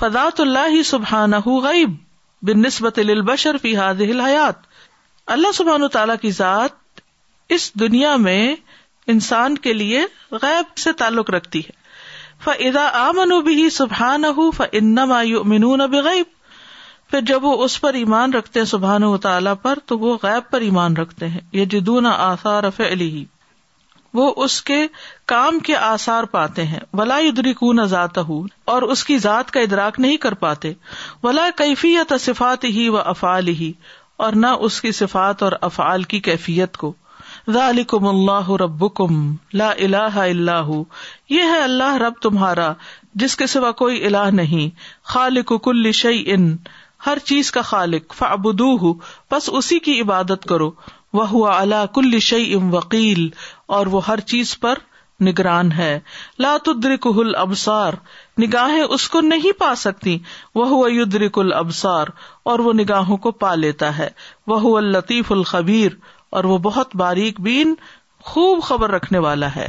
فضاۃ 0.00 0.40
اللہ 0.40 0.82
سبحان 0.90 1.32
غیب 1.64 1.94
بن 2.48 2.60
نسبت 2.62 2.98
فی 3.62 3.76
حیات 3.76 4.66
اللہ 5.34 5.52
سبحان 5.54 5.86
تعالیٰ 5.92 6.14
کی 6.20 6.30
ذات 6.36 7.00
اس 7.56 7.70
دنیا 7.80 8.14
میں 8.26 8.54
انسان 9.14 9.58
کے 9.58 9.72
لیے 9.72 10.04
غیب 10.42 10.76
سے 10.84 10.92
تعلق 11.02 11.30
رکھتی 11.30 11.60
ہے 11.66 11.78
فضا 12.44 12.86
آمن 13.02 13.38
بھی 13.44 13.68
سبحان 13.78 14.24
ہُو 14.36 14.50
فنما 14.58 15.22
منون 15.52 15.86
بغیب 15.90 16.38
پھر 17.10 17.20
جب 17.28 17.44
وہ 17.44 17.62
اس 17.64 17.80
پر 17.80 17.94
ایمان 18.00 18.32
رکھتے 18.32 18.60
ہیں 18.60 18.66
سبحان 18.72 19.02
و 19.04 19.16
تعالیٰ 19.26 19.54
پر 19.62 19.78
تو 19.90 19.98
وہ 19.98 20.16
غیب 20.22 20.50
پر 20.50 20.60
ایمان 20.66 20.96
رکھتے 20.96 21.28
ہیں 21.28 21.40
یہ 21.52 21.64
جدون 21.74 22.06
آثار 22.06 22.64
وہ 24.14 24.32
اس 24.44 24.60
کے 24.70 24.76
کام 25.32 25.58
کے 25.66 25.74
آثار 25.76 26.24
پاتے 26.30 26.64
ہیں 26.66 26.78
ولا 27.00 27.16
ادری 27.30 27.52
کو 27.58 27.72
ذات 27.88 28.18
ہو 28.28 28.40
اور 28.74 28.82
اس 28.94 29.04
کی 29.04 29.16
ذات 29.24 29.50
کا 29.56 29.60
ادراک 29.66 29.98
نہیں 30.04 30.16
کر 30.24 30.34
پاتے 30.44 30.72
ولا 31.22 31.48
کیفیت 31.58 32.12
صفات 32.20 32.64
ہی 32.76 32.88
و 32.88 32.96
افعال 33.12 33.48
ہی 33.60 33.72
اور 34.26 34.32
نہ 34.44 34.46
اس 34.68 34.80
کی 34.80 34.92
صفات 35.02 35.42
اور 35.42 35.52
افعال 35.70 36.02
کی 36.14 36.20
کیفیت 36.30 36.76
کو 36.82 36.92
ذالکم 37.52 38.06
اللہ 38.08 38.50
رب 38.62 38.84
لا 39.62 39.70
اللہ 39.70 40.18
اللہ 40.24 40.70
یہ 41.34 41.42
ہے 41.52 41.62
اللہ 41.62 41.94
رب 42.02 42.20
تمہارا 42.22 42.72
جس 43.22 43.36
کے 43.36 43.46
سوا 43.54 43.70
کوئی 43.82 44.04
اللہ 44.06 44.30
نہیں 44.40 44.68
خالق 45.14 45.52
کل 45.64 45.92
شعی 46.02 46.22
ان 46.32 46.54
ہر 47.06 47.18
چیز 47.24 47.50
کا 47.52 47.60
خالق 47.68 48.22
بس 49.30 49.48
اسی 49.60 49.78
کی 49.86 50.00
عبادت 50.00 50.44
کرو 50.48 50.70
وہ 51.18 51.26
ہوا 51.28 51.58
اللہ 51.60 51.84
کل 51.94 52.18
شعی 52.28 52.52
ام 52.54 52.72
وکیل 52.74 53.28
اور 53.76 53.86
وہ 53.94 54.00
ہر 54.08 54.20
چیز 54.32 54.58
پر 54.60 54.78
نگران 55.28 55.72
ہے 55.72 55.98
کل 57.04 57.34
ابسار 57.38 57.94
نگاہیں 58.40 58.80
اس 58.82 59.08
کو 59.14 59.20
نہیں 59.20 59.58
پا 59.58 59.74
سکتی 59.84 60.16
وہ 60.54 60.86
ابسار 61.54 62.06
اور 62.52 62.58
وہ 62.66 62.72
نگاہوں 62.78 63.16
کو 63.26 63.30
پا 63.44 63.54
لیتا 63.54 63.96
ہے 63.98 64.08
وہ 64.52 64.78
لطیف 64.80 65.32
الخبیر 65.32 65.94
اور 66.38 66.44
وہ 66.52 66.58
بہت 66.68 66.96
باریک 67.04 67.40
بین 67.50 67.74
خوب 68.30 68.62
خبر 68.62 68.90
رکھنے 68.90 69.18
والا 69.28 69.54
ہے 69.56 69.68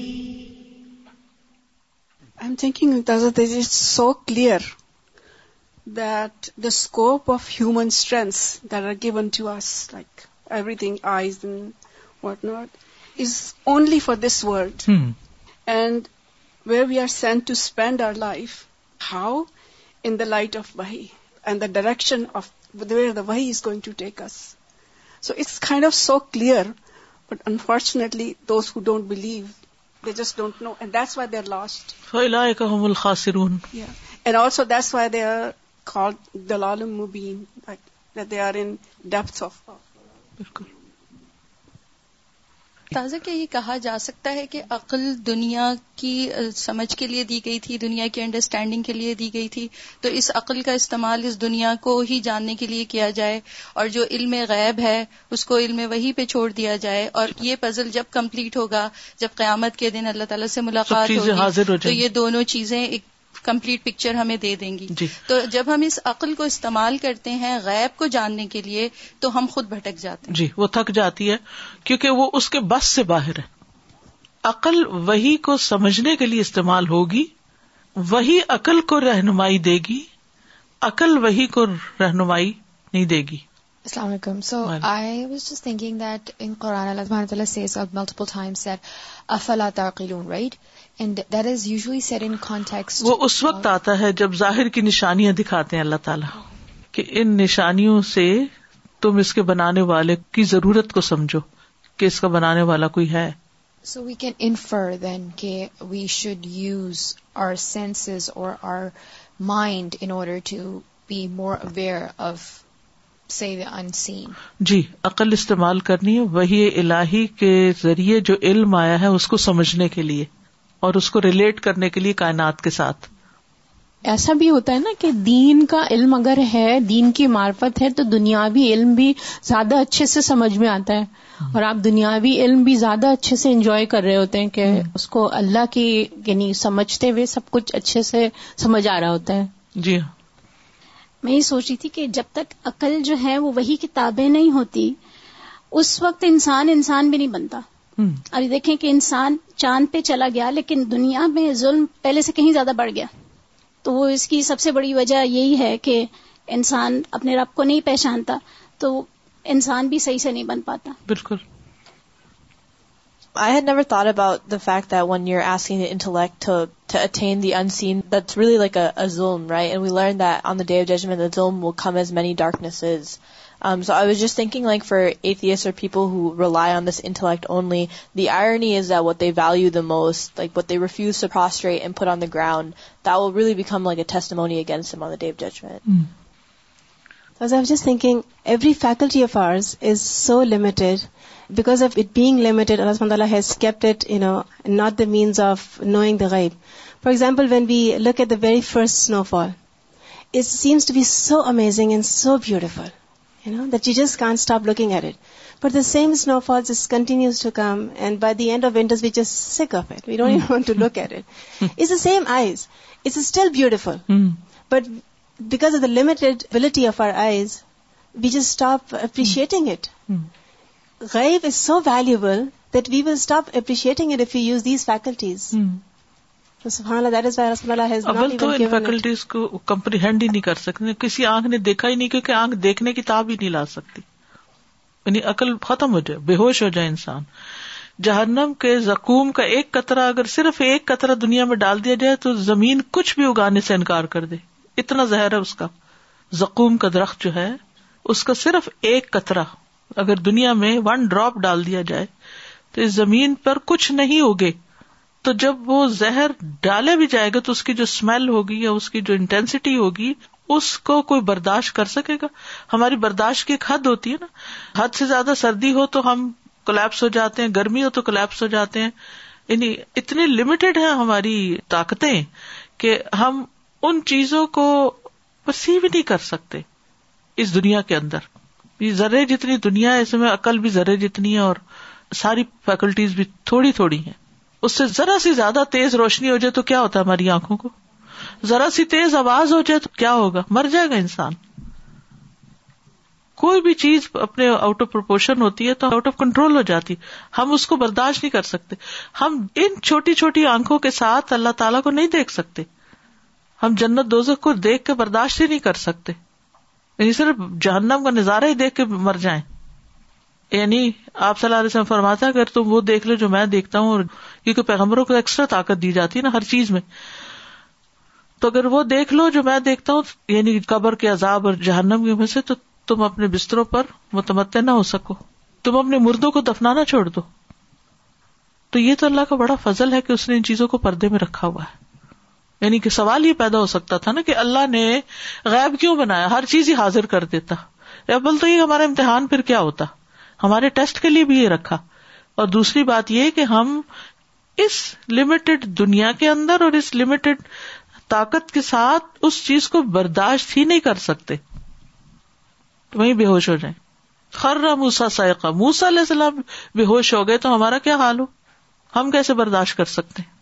I'm 2.43 2.57
thinking, 2.57 3.03
Taza, 3.03 3.31
this 3.31 3.53
is 3.53 3.69
so 3.69 4.15
clear 4.15 4.59
that 5.85 6.49
the 6.57 6.71
scope 6.71 7.29
of 7.29 7.47
human 7.47 7.91
strengths 7.91 8.57
that 8.69 8.83
are 8.83 8.95
given 8.95 9.29
to 9.31 9.47
us, 9.47 9.93
like 9.93 10.23
everything, 10.49 10.99
eyes 11.03 11.43
and 11.43 11.75
whatnot, 12.21 12.69
is 13.15 13.53
only 13.67 13.99
for 13.99 14.15
this 14.15 14.43
world. 14.43 14.81
Hmm. 14.81 15.11
And 15.67 16.09
where 16.63 16.85
we 16.85 16.97
are 16.97 17.07
sent 17.07 17.47
to 17.47 17.55
spend 17.55 18.01
our 18.01 18.15
life, 18.15 18.67
how? 18.97 19.45
In 20.03 20.17
the 20.17 20.25
light 20.25 20.55
of 20.55 20.75
Wahi 20.75 21.11
and 21.45 21.61
the 21.61 21.67
direction 21.67 22.25
of 22.33 22.51
where 22.73 23.13
the 23.13 23.23
Wahi 23.23 23.49
is 23.49 23.61
going 23.61 23.81
to 23.81 23.93
take 23.93 24.19
us. 24.19 24.55
So 25.19 25.35
it's 25.37 25.59
kind 25.59 25.85
of 25.85 25.93
so 25.93 26.19
clear, 26.19 26.73
but 27.29 27.41
unfortunately, 27.45 28.35
those 28.47 28.67
who 28.67 28.81
don't 28.81 29.07
believe, 29.07 29.49
just 30.15 30.37
don't 30.37 30.61
know 30.61 30.73
and 30.79 30.95
why 31.17 31.27
they 31.29 31.41
lost 31.47 31.93
and 34.23 34.35
also 34.35 34.63
that's 34.69 34.93
why 34.95 35.09
they 35.13 35.23
دلال 36.49 36.83
of 39.41 39.61
بالکل 40.37 40.65
تازہ 42.93 43.15
کیا 43.23 43.33
یہ 43.33 43.45
کہا 43.51 43.75
جا 43.81 43.97
سکتا 44.01 44.31
ہے 44.35 44.45
کہ 44.51 44.61
عقل 44.77 45.03
دنیا 45.27 45.69
کی 46.01 46.09
سمجھ 46.55 46.89
کے 47.01 47.07
لیے 47.07 47.23
دی 47.29 47.39
گئی 47.45 47.59
تھی 47.67 47.77
دنیا 47.83 48.07
کی 48.13 48.21
انڈرسٹینڈنگ 48.21 48.83
کے 48.87 48.93
لیے 48.93 49.13
دی 49.21 49.29
گئی 49.33 49.47
تھی 49.53 49.67
تو 50.01 50.09
اس 50.19 50.29
عقل 50.35 50.61
کا 50.67 50.71
استعمال 50.79 51.23
اس 51.27 51.39
دنیا 51.41 51.73
کو 51.81 51.99
ہی 52.09 52.19
جاننے 52.27 52.55
کے 52.63 52.67
لیے 52.73 52.83
کیا 52.95 53.09
جائے 53.21 53.39
اور 53.79 53.87
جو 53.97 54.03
علم 54.17 54.35
غیب 54.49 54.79
ہے 54.87 54.97
اس 55.35 55.45
کو 55.51 55.57
علم 55.67 55.79
وہی 55.91 56.11
پہ 56.19 56.25
چھوڑ 56.33 56.49
دیا 56.57 56.75
جائے 56.87 57.07
اور 57.21 57.29
یہ 57.49 57.55
پزل 57.61 57.89
جب 57.99 58.11
کمپلیٹ 58.17 58.57
ہوگا 58.57 58.87
جب 59.23 59.35
قیامت 59.43 59.77
کے 59.83 59.89
دن 59.97 60.07
اللہ 60.13 60.29
تعالیٰ 60.33 60.47
سے 60.57 60.61
ملاقات 60.71 61.11
ہوگی 61.17 61.77
تو 61.77 61.89
یہ 61.89 62.07
دونوں 62.21 62.43
چیزیں 62.55 62.79
ایک 62.83 63.03
کمپلیٹ 63.43 63.83
پکچر 63.83 64.13
ہمیں 64.15 64.35
دے 64.41 64.55
دیں 64.59 64.77
گی 64.79 64.87
جی 64.99 65.07
تو 65.27 65.39
جب 65.51 65.73
ہم 65.73 65.81
اس 65.85 65.99
عقل 66.13 66.33
کو 66.37 66.43
استعمال 66.51 66.97
کرتے 67.01 67.31
ہیں 67.43 67.57
غیب 67.63 67.97
کو 67.99 68.07
جاننے 68.15 68.45
کے 68.55 68.61
لیے 68.65 68.87
تو 69.19 69.37
ہم 69.37 69.45
خود 69.51 69.69
بھٹک 69.69 69.97
جاتے 70.01 70.27
ہیں 70.27 70.35
جی 70.37 70.47
وہ 70.57 70.67
تھک 70.77 70.91
جاتی 70.95 71.29
ہے 71.31 71.37
کیونکہ 71.83 72.09
وہ 72.19 72.29
اس 72.41 72.49
کے 72.55 72.59
بس 72.73 72.91
سے 72.95 73.03
باہر 73.13 73.39
ہے 73.39 73.49
عقل 74.51 74.83
وہی 75.09 75.35
کو 75.47 75.57
سمجھنے 75.69 76.15
کے 76.17 76.25
لیے 76.25 76.41
استعمال 76.41 76.87
ہوگی 76.89 77.23
وہی 78.09 78.39
عقل 78.59 78.81
کو 78.89 78.99
رہنمائی 79.01 79.57
دے 79.69 79.77
گی 79.87 79.99
عقل 80.89 81.17
وہی 81.23 81.45
کو 81.55 81.65
رہنمائی 81.99 82.51
نہیں 82.93 83.05
دے 83.13 83.21
گی 83.31 83.37
السلام 83.85 84.07
علیکم 84.07 84.39
so 84.47 84.57
I 84.87 85.25
was 85.25 85.49
just 85.49 85.63
thinking 85.63 85.99
that 85.99 86.29
in 86.45 86.53
Quran 86.59 86.87
Allah 86.97 87.45
says 87.47 87.77
multiple 87.93 88.51
افلا 89.35 89.69
right 89.97 90.55
and 91.03 91.19
there 91.31 91.47
is 91.51 91.65
used 91.67 92.11
in 92.21 92.35
context 92.47 93.01
وہ 93.05 93.15
اس 93.25 93.43
وقت 93.43 93.65
آتا 93.73 93.97
ہے 93.99 94.11
جب 94.21 94.33
ظاہر 94.43 94.67
کی 94.77 94.81
نشانیاں 94.81 95.33
دکھاتے 95.33 95.75
ہیں 95.75 95.83
اللہ 95.83 96.01
تعالیٰ 96.03 96.29
کہ 96.97 97.03
ان 97.21 97.35
نشانیوں 97.37 98.01
سے 98.13 98.25
تم 99.01 99.17
اس 99.23 99.33
کے 99.33 99.41
بنانے 99.51 99.81
والے 99.91 100.15
کی 100.37 100.43
ضرورت 100.55 100.91
کو 100.93 101.01
سمجھو 101.09 101.39
کہ 101.97 102.05
اس 102.05 102.19
کا 102.21 102.27
بنانے 102.37 102.61
والا 102.71 102.87
کوئی 102.97 103.09
ہے 103.11 103.29
so 103.91 104.03
we 104.03 104.13
can 104.23 104.31
infer 104.47 104.91
then 105.01 105.27
کہ 105.35 105.53
we 105.89 106.05
should 106.15 106.45
use 106.55 107.05
our 107.45 107.55
senses 107.67 108.29
اور 108.35 108.51
our 108.73 108.83
mind 109.53 109.95
in 110.01 110.11
order 110.11 110.37
to 110.49 110.79
be 111.09 111.27
more 111.41 111.55
aware 111.69 112.01
of 112.27 112.47
جی 114.71 114.81
عقل 115.09 115.33
استعمال 115.33 115.79
کرنی 115.89 116.15
ہے 116.15 116.21
وہی 116.31 116.57
الہی 116.79 117.25
کے 117.39 117.51
ذریعے 117.81 118.19
جو 118.29 118.33
علم 118.49 118.73
آیا 118.75 118.99
ہے 119.01 119.07
اس 119.19 119.27
کو 119.27 119.37
سمجھنے 119.43 119.87
کے 119.89 120.01
لیے 120.01 120.25
اور 120.85 120.93
اس 120.99 121.09
کو 121.11 121.21
ریلیٹ 121.21 121.59
کرنے 121.65 121.89
کے 121.95 121.99
لیے 121.99 122.13
کائنات 122.21 122.61
کے 122.61 122.69
ساتھ 122.77 123.07
ایسا 124.11 124.33
بھی 124.37 124.49
ہوتا 124.49 124.73
ہے 124.73 124.79
نا 124.79 124.89
کہ 124.99 125.11
دین 125.25 125.65
کا 125.73 125.81
علم 125.91 126.13
اگر 126.13 126.39
ہے 126.53 126.67
دین 126.89 127.11
کی 127.19 127.25
معرفت 127.33 127.81
ہے 127.81 127.89
تو 127.97 128.03
دنیاوی 128.13 128.71
علم 128.73 128.93
بھی 128.99 129.11
زیادہ 129.49 129.79
اچھے 129.81 130.05
سے 130.13 130.21
سمجھ 130.29 130.57
میں 130.57 130.67
آتا 130.69 130.93
ہے 130.99 131.45
اور 131.53 131.63
آپ 131.63 131.83
دنیاوی 131.83 132.31
علم 132.43 132.63
بھی 132.63 132.75
زیادہ 132.85 133.07
اچھے 133.17 133.35
سے 133.43 133.51
انجوائے 133.51 133.85
کر 133.93 134.03
رہے 134.03 134.15
ہوتے 134.15 134.39
ہیں 134.39 134.47
کہ 134.57 134.65
اس 134.95 135.07
کو 135.17 135.27
اللہ 135.41 135.65
کی 135.71 135.85
یعنی 136.25 136.51
سمجھتے 136.63 137.11
ہوئے 137.11 137.25
سب 137.35 137.49
کچھ 137.51 137.75
اچھے 137.75 138.01
سے 138.09 138.27
سمجھ 138.63 138.87
آ 138.87 138.99
رہا 138.99 139.11
ہوتا 139.11 139.35
ہے 139.39 139.45
جی 139.87 139.99
ہاں 139.99 140.07
میں 141.23 141.33
یہ 141.33 141.41
سوچ 141.53 141.65
رہی 141.69 141.75
تھی 141.81 141.89
کہ 141.99 142.05
جب 142.19 142.33
تک 142.33 142.53
عقل 142.67 142.99
جو 143.05 143.15
ہے 143.23 143.37
وہ 143.39 143.51
وہی 143.55 143.75
کتابیں 143.81 144.27
نہیں 144.29 144.51
ہوتی 144.51 144.93
اس 145.81 146.01
وقت 146.01 146.23
انسان 146.27 146.69
انسان 146.69 147.09
بھی 147.09 147.17
نہیں 147.17 147.33
بنتا 147.39 147.59
ابھی 148.37 148.47
دیکھیں 148.49 148.75
کہ 148.81 148.89
انسان 148.89 149.35
چاند 149.55 149.91
پہ 149.93 149.99
چلا 150.05 150.27
گیا 150.33 150.49
لیکن 150.51 150.83
دنیا 150.91 151.25
میں 151.33 151.51
ظلم 151.61 151.85
پہلے 152.01 152.21
سے 152.27 152.31
کہیں 152.35 152.51
زیادہ 152.53 152.71
بڑھ 152.77 152.91
گیا 152.95 153.05
تو 153.83 153.93
وہ 153.93 154.07
اس 154.15 154.27
کی 154.27 154.41
سب 154.49 154.59
سے 154.59 154.71
بڑی 154.77 154.93
وجہ 154.93 155.23
یہی 155.25 155.57
ہے 155.59 155.77
کہ 155.87 156.03
انسان 156.57 157.01
اپنے 157.19 157.35
رب 157.37 157.53
کو 157.55 157.63
نہیں 157.63 157.81
پہچانتا 157.85 158.37
تو 158.79 159.01
انسان 159.53 159.87
بھی 159.93 159.99
صحیح 160.07 160.17
سے 160.27 160.31
نہیں 160.31 160.43
بن 160.53 160.61
پاتا 160.71 160.91
بالکل 161.07 161.35
I 163.43 163.53
had 163.53 163.65
nor 163.69 163.77
fact 164.63 164.93
one 165.09 165.27
seen 165.59 165.81
intelligent 165.87 167.37
judgment 170.87 171.19
zoom 171.35 171.53
come 171.83 171.93
as 171.97 172.09
many 172.13 172.33
darknesses 172.37 173.03
just 174.19 174.33
thinking 174.35 174.65
like 174.65 174.85
for 174.85 174.99
ایٹرس 175.21 175.67
پیپلائی 175.79 176.71
on 176.73 176.87
this 176.87 176.99
intellect 177.03 177.45
only 177.49 177.85
the 178.17 178.29
ارنی 178.39 178.71
is 178.77 178.91
a 178.91 178.99
و 179.09 179.13
تی 179.21 179.31
value 179.37 179.69
the 179.73 179.77
must 179.91 180.23
like 180.39 180.59
refuse 180.81 181.23
on 181.83 181.91
the 182.21 182.27
ground 182.33 182.67
judgment 183.05 184.93
Because 187.41 187.53
I 187.53 187.59
was 187.59 187.69
just 187.69 187.83
thinking, 187.83 188.23
every 188.45 188.71
faculty 188.73 189.23
of 189.23 189.35
ours 189.35 189.75
is 189.81 189.99
so 189.99 190.43
limited. 190.43 191.03
Because 191.51 191.81
of 191.81 191.97
it 191.97 192.13
being 192.13 192.37
limited, 192.37 192.79
Allah 192.79 192.91
subhanahu 192.91 193.09
wa 193.09 193.15
ta'ala 193.15 193.27
has 193.31 193.55
kept 193.63 193.83
it, 193.83 194.03
not 194.65 194.97
the 194.97 195.07
means 195.07 195.39
of 195.39 195.63
knowing 195.81 196.19
the 196.19 196.27
ghaib. 196.33 196.51
For 197.01 197.09
example, 197.11 197.47
when 197.47 197.65
we 197.65 197.97
look 198.07 198.19
at 198.19 198.29
the 198.29 198.37
very 198.37 198.61
first 198.61 198.99
snowfall, 199.05 199.55
it 200.31 200.45
seems 200.51 200.85
to 200.89 200.93
be 200.93 201.03
so 201.03 201.41
amazing 201.53 201.95
and 201.95 202.05
so 202.05 202.37
beautiful, 202.37 202.93
that 203.73 203.87
you 203.87 203.95
just 204.01 204.19
can't 204.19 204.39
stop 204.39 204.63
looking 204.63 204.93
at 204.93 205.03
it. 205.03 205.15
But 205.61 205.73
the 205.73 205.85
same 205.89 206.15
snowfall 206.23 206.61
just 206.61 206.91
continues 206.91 207.39
to 207.39 207.49
come, 207.49 207.83
and 207.97 208.19
by 208.19 208.35
the 208.35 208.51
end 208.51 208.65
of 208.65 208.75
winters, 208.75 209.01
we're 209.01 209.17
just 209.17 209.49
sick 209.57 209.73
of 209.73 209.89
it. 209.89 210.05
We 210.05 210.21
don't 210.21 210.35
hmm. 210.35 210.43
even 210.43 210.57
want 210.57 210.67
to 210.67 210.79
look 210.85 211.03
at 211.07 211.11
it. 211.11 211.25
It's 211.75 211.89
the 211.89 212.03
same 212.05 212.31
eyes. 212.37 212.67
It's 213.03 213.21
still 213.23 213.53
beautiful. 213.59 214.01
Hmm. 214.13 214.27
But 214.69 214.93
because 215.49 215.75
of 215.75 215.83
of 215.83 216.63
the 216.97 217.03
our 217.03 217.11
eyes 217.25 217.61
we 218.23 218.27
lives 218.29 218.35
stop 218.37 218.95
appreciating 219.01 219.67
it 219.69 219.87
it 220.09 221.03
gave 221.13 221.45
is 221.47 221.55
so 221.55 221.79
valuable 221.85 222.43
that 222.73 222.89
we 222.89 223.01
will 223.05 223.13
stop 223.13 223.49
appreciating 223.57 224.21
of 224.21 224.35
you 224.35 224.41
use 224.41 224.65
these 224.65 224.85
faculties 224.85 225.49
faculties 228.71 229.23
کو 229.33 229.47
comprehend 229.73 230.23
ہی 230.23 230.27
نہیں 230.31 230.41
کر 230.41 230.55
سکتے 230.61 230.93
کسی 231.05 231.25
آنکھ 231.25 231.47
نے 231.53 231.57
دیکھا 231.69 231.87
ہی 231.89 231.95
نہیں 231.95 232.09
کیونکہ 232.09 232.31
آنکھ 232.41 232.55
دیکھنے 232.65 232.93
کی 232.93 233.01
تاب 233.11 233.29
ہی 233.29 233.35
نہیں 233.39 233.49
لا 233.49 233.65
سکتی 233.71 234.01
یعنی 235.05 235.21
عقل 235.33 235.55
ختم 235.61 235.93
ہو 235.93 235.99
جائے 236.09 236.19
بے 236.25 236.35
ہوش 236.43 236.61
ہو 236.63 236.69
جائے 236.77 236.87
انسان 236.87 237.23
جہنم 238.07 238.53
کے 238.59 238.77
زکوم 238.79 239.31
کا 239.39 239.43
ایک 239.55 239.71
قطرہ 239.71 240.07
اگر 240.09 240.25
صرف 240.35 240.61
ایک 240.65 240.85
قطرہ 240.85 241.15
دنیا 241.25 241.45
میں 241.45 241.55
ڈال 241.65 241.83
دیا 241.83 241.95
جائے 242.05 242.15
تو 242.27 242.33
زمین 242.51 242.81
کچھ 242.97 243.15
بھی 243.19 243.25
اگانے 243.25 243.61
سے 243.67 243.73
انکار 243.73 244.03
کر 244.15 244.25
دے 244.25 244.35
اتنا 244.83 245.03
زہر 245.15 245.31
ہے 245.31 245.37
اس 245.45 245.53
کا 245.61 245.65
زقوم 246.43 246.77
کا 246.83 246.87
درخت 246.97 247.21
جو 247.23 247.33
ہے 247.35 247.49
اس 248.11 248.23
کا 248.29 248.33
صرف 248.45 248.69
ایک 248.91 249.09
کترا 249.15 249.43
اگر 250.03 250.23
دنیا 250.27 250.53
میں 250.63 250.73
ون 250.85 251.05
ڈراپ 251.13 251.37
ڈال 251.45 251.65
دیا 251.65 251.81
جائے 251.89 252.05
تو 252.75 252.81
اس 252.81 252.93
زمین 252.93 253.33
پر 253.47 253.57
کچھ 253.71 253.91
نہیں 253.99 254.21
ہوگے 254.21 254.51
تو 255.27 255.31
جب 255.43 255.69
وہ 255.69 255.79
زہر 255.99 256.31
ڈالے 256.67 256.95
بھی 257.01 257.07
جائے 257.15 257.29
گا 257.33 257.39
تو 257.47 257.51
اس 257.57 257.63
کی 257.63 257.73
جو 257.81 257.87
اسمیل 257.89 258.27
ہوگی 258.35 258.59
یا 258.61 258.71
اس 258.79 258.89
کی 258.93 259.01
جو 259.09 259.13
انٹینسٹی 259.19 259.75
ہوگی 259.77 260.13
اس 260.55 260.67
کو 260.89 261.01
کوئی 261.09 261.21
برداشت 261.29 261.75
کر 261.75 261.91
سکے 261.95 262.15
گا 262.21 262.27
ہماری 262.73 262.95
برداشت 263.05 263.47
کی 263.47 263.53
ایک 263.57 263.65
حد 263.71 263.85
ہوتی 263.91 264.11
ہے 264.13 264.21
نا 264.23 264.27
حد 264.81 264.95
سے 265.01 265.05
زیادہ 265.13 265.33
سردی 265.43 265.73
ہو 265.73 265.85
تو 265.97 266.03
ہم 266.11 266.29
کولیپس 266.69 267.03
ہو 267.03 267.07
جاتے 267.19 267.41
ہیں 267.45 267.49
گرمی 267.55 267.83
ہو 267.83 267.89
تو 267.97 268.01
کولیپس 268.09 268.41
ہو 268.43 268.47
جاتے 268.55 268.81
ہیں 268.85 268.89
یعنی 269.53 269.73
اتنی 270.01 270.25
لمیٹڈ 270.35 270.77
ہے 270.85 270.91
ہماری 271.03 271.33
طاقتیں 271.75 272.13
کہ 272.83 272.97
ہم 273.21 273.43
ان 273.87 273.99
چیزوں 274.09 274.45
کو 274.55 274.65
پرسیو 275.45 275.79
نہیں 275.91 276.01
کر 276.09 276.17
سکتے 276.23 276.61
اس 277.43 277.53
دنیا 277.53 277.81
کے 277.91 277.95
اندر 277.95 278.27
یہ 278.79 278.93
ذرے 278.99 279.25
جتنی 279.25 279.57
دنیا 279.69 279.93
ہے 279.95 280.01
اس 280.01 280.13
میں 280.23 280.29
عقل 280.31 280.57
بھی 280.65 280.69
ذرے 280.69 280.95
جتنی 281.07 281.33
ہے 281.33 281.39
اور 281.39 281.55
ساری 282.15 282.43
فیکلٹیز 282.65 283.13
بھی 283.15 283.23
تھوڑی 283.51 283.71
تھوڑی 283.79 284.05
ہے 284.05 284.11
اس 284.67 284.71
سے 284.77 284.85
ذرا 284.97 285.17
سی 285.21 285.33
زیادہ 285.33 285.63
تیز 285.71 285.95
روشنی 286.01 286.29
ہو 286.29 286.37
جائے 286.43 286.51
تو 286.51 286.61
کیا 286.71 286.81
ہوتا 286.81 286.99
ہے 286.99 287.03
ہماری 287.03 287.29
آنکھوں 287.35 287.57
کو 287.57 287.69
ذرا 288.45 288.69
سی 288.73 288.83
تیز 288.95 289.15
آواز 289.15 289.53
ہو 289.53 289.61
جائے 289.67 289.79
تو 289.79 289.89
کیا 289.97 290.13
ہوگا 290.13 290.41
مر 290.57 290.67
جائے 290.71 290.89
گا 290.89 290.95
انسان 290.95 291.33
کوئی 293.43 293.61
بھی 293.61 293.73
چیز 293.83 294.07
اپنے 294.21 294.47
آؤٹ 294.49 294.81
آف 294.81 294.91
پرپورشن 294.91 295.41
ہوتی 295.41 295.67
ہے 295.67 295.73
تو 295.83 295.87
آؤٹ 295.93 296.07
آف 296.07 296.17
کنٹرول 296.17 296.55
ہو 296.57 296.61
جاتی 296.71 296.95
ہم 297.37 297.51
اس 297.53 297.65
کو 297.67 297.75
برداشت 297.85 298.23
نہیں 298.23 298.31
کر 298.31 298.41
سکتے 298.51 298.75
ہم 299.21 299.45
ان 299.63 299.79
چھوٹی 299.81 300.13
چھوٹی 300.23 300.45
آنکھوں 300.57 300.77
کے 300.87 300.91
ساتھ 300.99 301.33
اللہ 301.33 301.57
تعالی 301.63 301.81
کو 301.83 301.91
نہیں 301.91 302.07
دیکھ 302.17 302.31
سکتے 302.31 302.63
ہم 303.63 303.73
جنت 303.77 304.05
دوزخ 304.11 304.39
کو 304.41 304.53
دیکھ 304.67 304.83
کے 304.85 304.93
برداشت 305.01 305.41
ہی 305.41 305.47
نہیں 305.47 305.59
کر 305.65 305.73
سکتے 305.87 306.13
یعنی 306.99 307.13
صرف 307.13 307.41
جہنم 307.61 308.03
کا 308.03 308.09
نظارہ 308.11 308.45
ہی 308.47 308.53
دیکھ 308.61 308.75
کے 308.75 308.85
مر 309.07 309.17
جائیں 309.25 309.41
یعنی 310.51 310.89
آپ 311.25 311.39
صلی 311.39 311.47
اللہ 311.47 311.59
علیہ 311.59 311.65
وسلم 311.65 311.83
فرماتا 311.89 312.27
اگر 312.27 312.45
تم 312.53 312.71
وہ 312.71 312.79
دیکھ 312.87 313.05
لو 313.07 313.15
جو 313.19 313.29
میں 313.35 313.45
دیکھتا 313.55 313.79
ہوں 313.79 313.89
اور 313.91 314.01
کیونکہ 314.43 314.61
پیغمبروں 314.71 315.05
کو 315.05 315.13
ایکسٹرا 315.13 315.45
طاقت 315.49 315.81
دی 315.81 315.91
جاتی 315.91 316.19
ہے 316.19 316.23
نا 316.23 316.29
ہر 316.33 316.43
چیز 316.49 316.71
میں 316.71 316.81
تو 318.41 318.47
اگر 318.47 318.65
وہ 318.73 318.81
دیکھ 318.83 319.13
لو 319.13 319.27
جو 319.33 319.43
میں 319.43 319.59
دیکھتا 319.65 319.93
ہوں 319.93 320.01
یعنی 320.29 320.57
قبر 320.67 320.95
کے 321.03 321.07
عذاب 321.07 321.45
اور 321.47 321.53
جہنم 321.67 322.03
کی 322.05 322.13
میں 322.23 322.27
سے 322.27 322.41
تو 322.45 322.53
تم 322.87 323.01
اپنے 323.03 323.27
بستروں 323.35 323.63
پر 323.75 323.85
متمد 324.13 324.55
نہ 324.61 324.71
ہو 324.79 324.83
سکو 324.93 325.15
تم 325.63 325.77
اپنے 325.77 325.97
مردوں 326.07 326.31
کو 326.37 326.41
دفنانا 326.47 326.85
چھوڑ 326.93 327.07
دو 327.09 327.21
تو 328.71 328.79
یہ 328.79 328.95
تو 328.99 329.05
اللہ 329.05 329.29
کا 329.29 329.35
بڑا 329.35 329.55
فضل 329.63 329.93
ہے 329.93 330.01
کہ 330.01 330.13
اس 330.13 330.27
نے 330.29 330.35
ان 330.37 330.43
چیزوں 330.43 330.67
کو 330.73 330.77
پردے 330.87 331.09
میں 331.15 331.19
رکھا 331.19 331.47
ہوا 331.47 331.63
ہے 331.63 331.79
یعنی 332.61 332.79
کہ 332.79 332.89
سوال 332.99 333.25
یہ 333.25 333.33
پیدا 333.37 333.59
ہو 333.59 333.65
سکتا 333.65 333.97
تھا 334.05 334.11
نا 334.11 334.21
کہ 334.25 334.35
اللہ 334.37 334.65
نے 334.69 334.81
غائب 335.53 335.75
کیوں 335.79 335.95
بنایا 335.97 336.29
ہر 336.31 336.45
چیز 336.47 336.69
ہی 336.69 336.73
حاضر 336.75 337.05
کر 337.13 337.23
دیتا 337.33 337.55
یا 338.07 338.17
بول 338.25 338.37
تو 338.41 338.47
یہ 338.47 338.59
ہمارا 338.61 338.83
امتحان 338.83 339.27
پھر 339.27 339.41
کیا 339.51 339.59
ہوتا 339.59 339.85
ہمارے 340.43 340.69
ٹیسٹ 340.79 340.99
کے 341.01 341.09
لیے 341.09 341.23
بھی 341.31 341.37
یہ 341.41 341.49
رکھا 341.49 341.77
اور 342.41 342.47
دوسری 342.47 342.83
بات 342.83 343.11
یہ 343.11 343.29
کہ 343.35 343.41
ہم 343.53 343.79
اس 344.65 344.79
لمیٹڈ 345.09 345.63
دنیا 345.79 346.11
کے 346.19 346.29
اندر 346.29 346.61
اور 346.61 346.71
اس 346.79 346.93
لمیٹڈ 346.95 347.41
طاقت 348.13 348.51
کے 348.53 348.61
ساتھ 348.61 349.05
اس 349.27 349.43
چیز 349.45 349.69
کو 349.73 349.81
برداشت 349.97 350.55
ہی 350.57 350.63
نہیں 350.71 350.79
کر 350.87 350.95
سکتے 351.07 351.35
تو 352.91 352.99
وہی 352.99 353.13
بے 353.21 353.25
ہوش 353.25 353.47
ہو 353.49 353.55
جائیں 353.55 353.73
خرا 354.41 354.73
موسا 354.81 355.07
سائقہ 355.19 355.47
موسا 355.61 355.87
علیہ 355.87 355.99
السلام 355.99 356.41
بے 356.75 356.85
ہوش 356.85 357.13
ہو 357.13 357.27
گئے 357.27 357.37
تو 357.45 357.55
ہمارا 357.55 357.77
کیا 357.87 357.95
حال 358.05 358.19
ہو 358.19 358.25
ہم 358.95 359.11
کیسے 359.11 359.33
برداشت 359.43 359.77
کر 359.77 359.85
سکتے 359.93 360.21
ہیں 360.21 360.39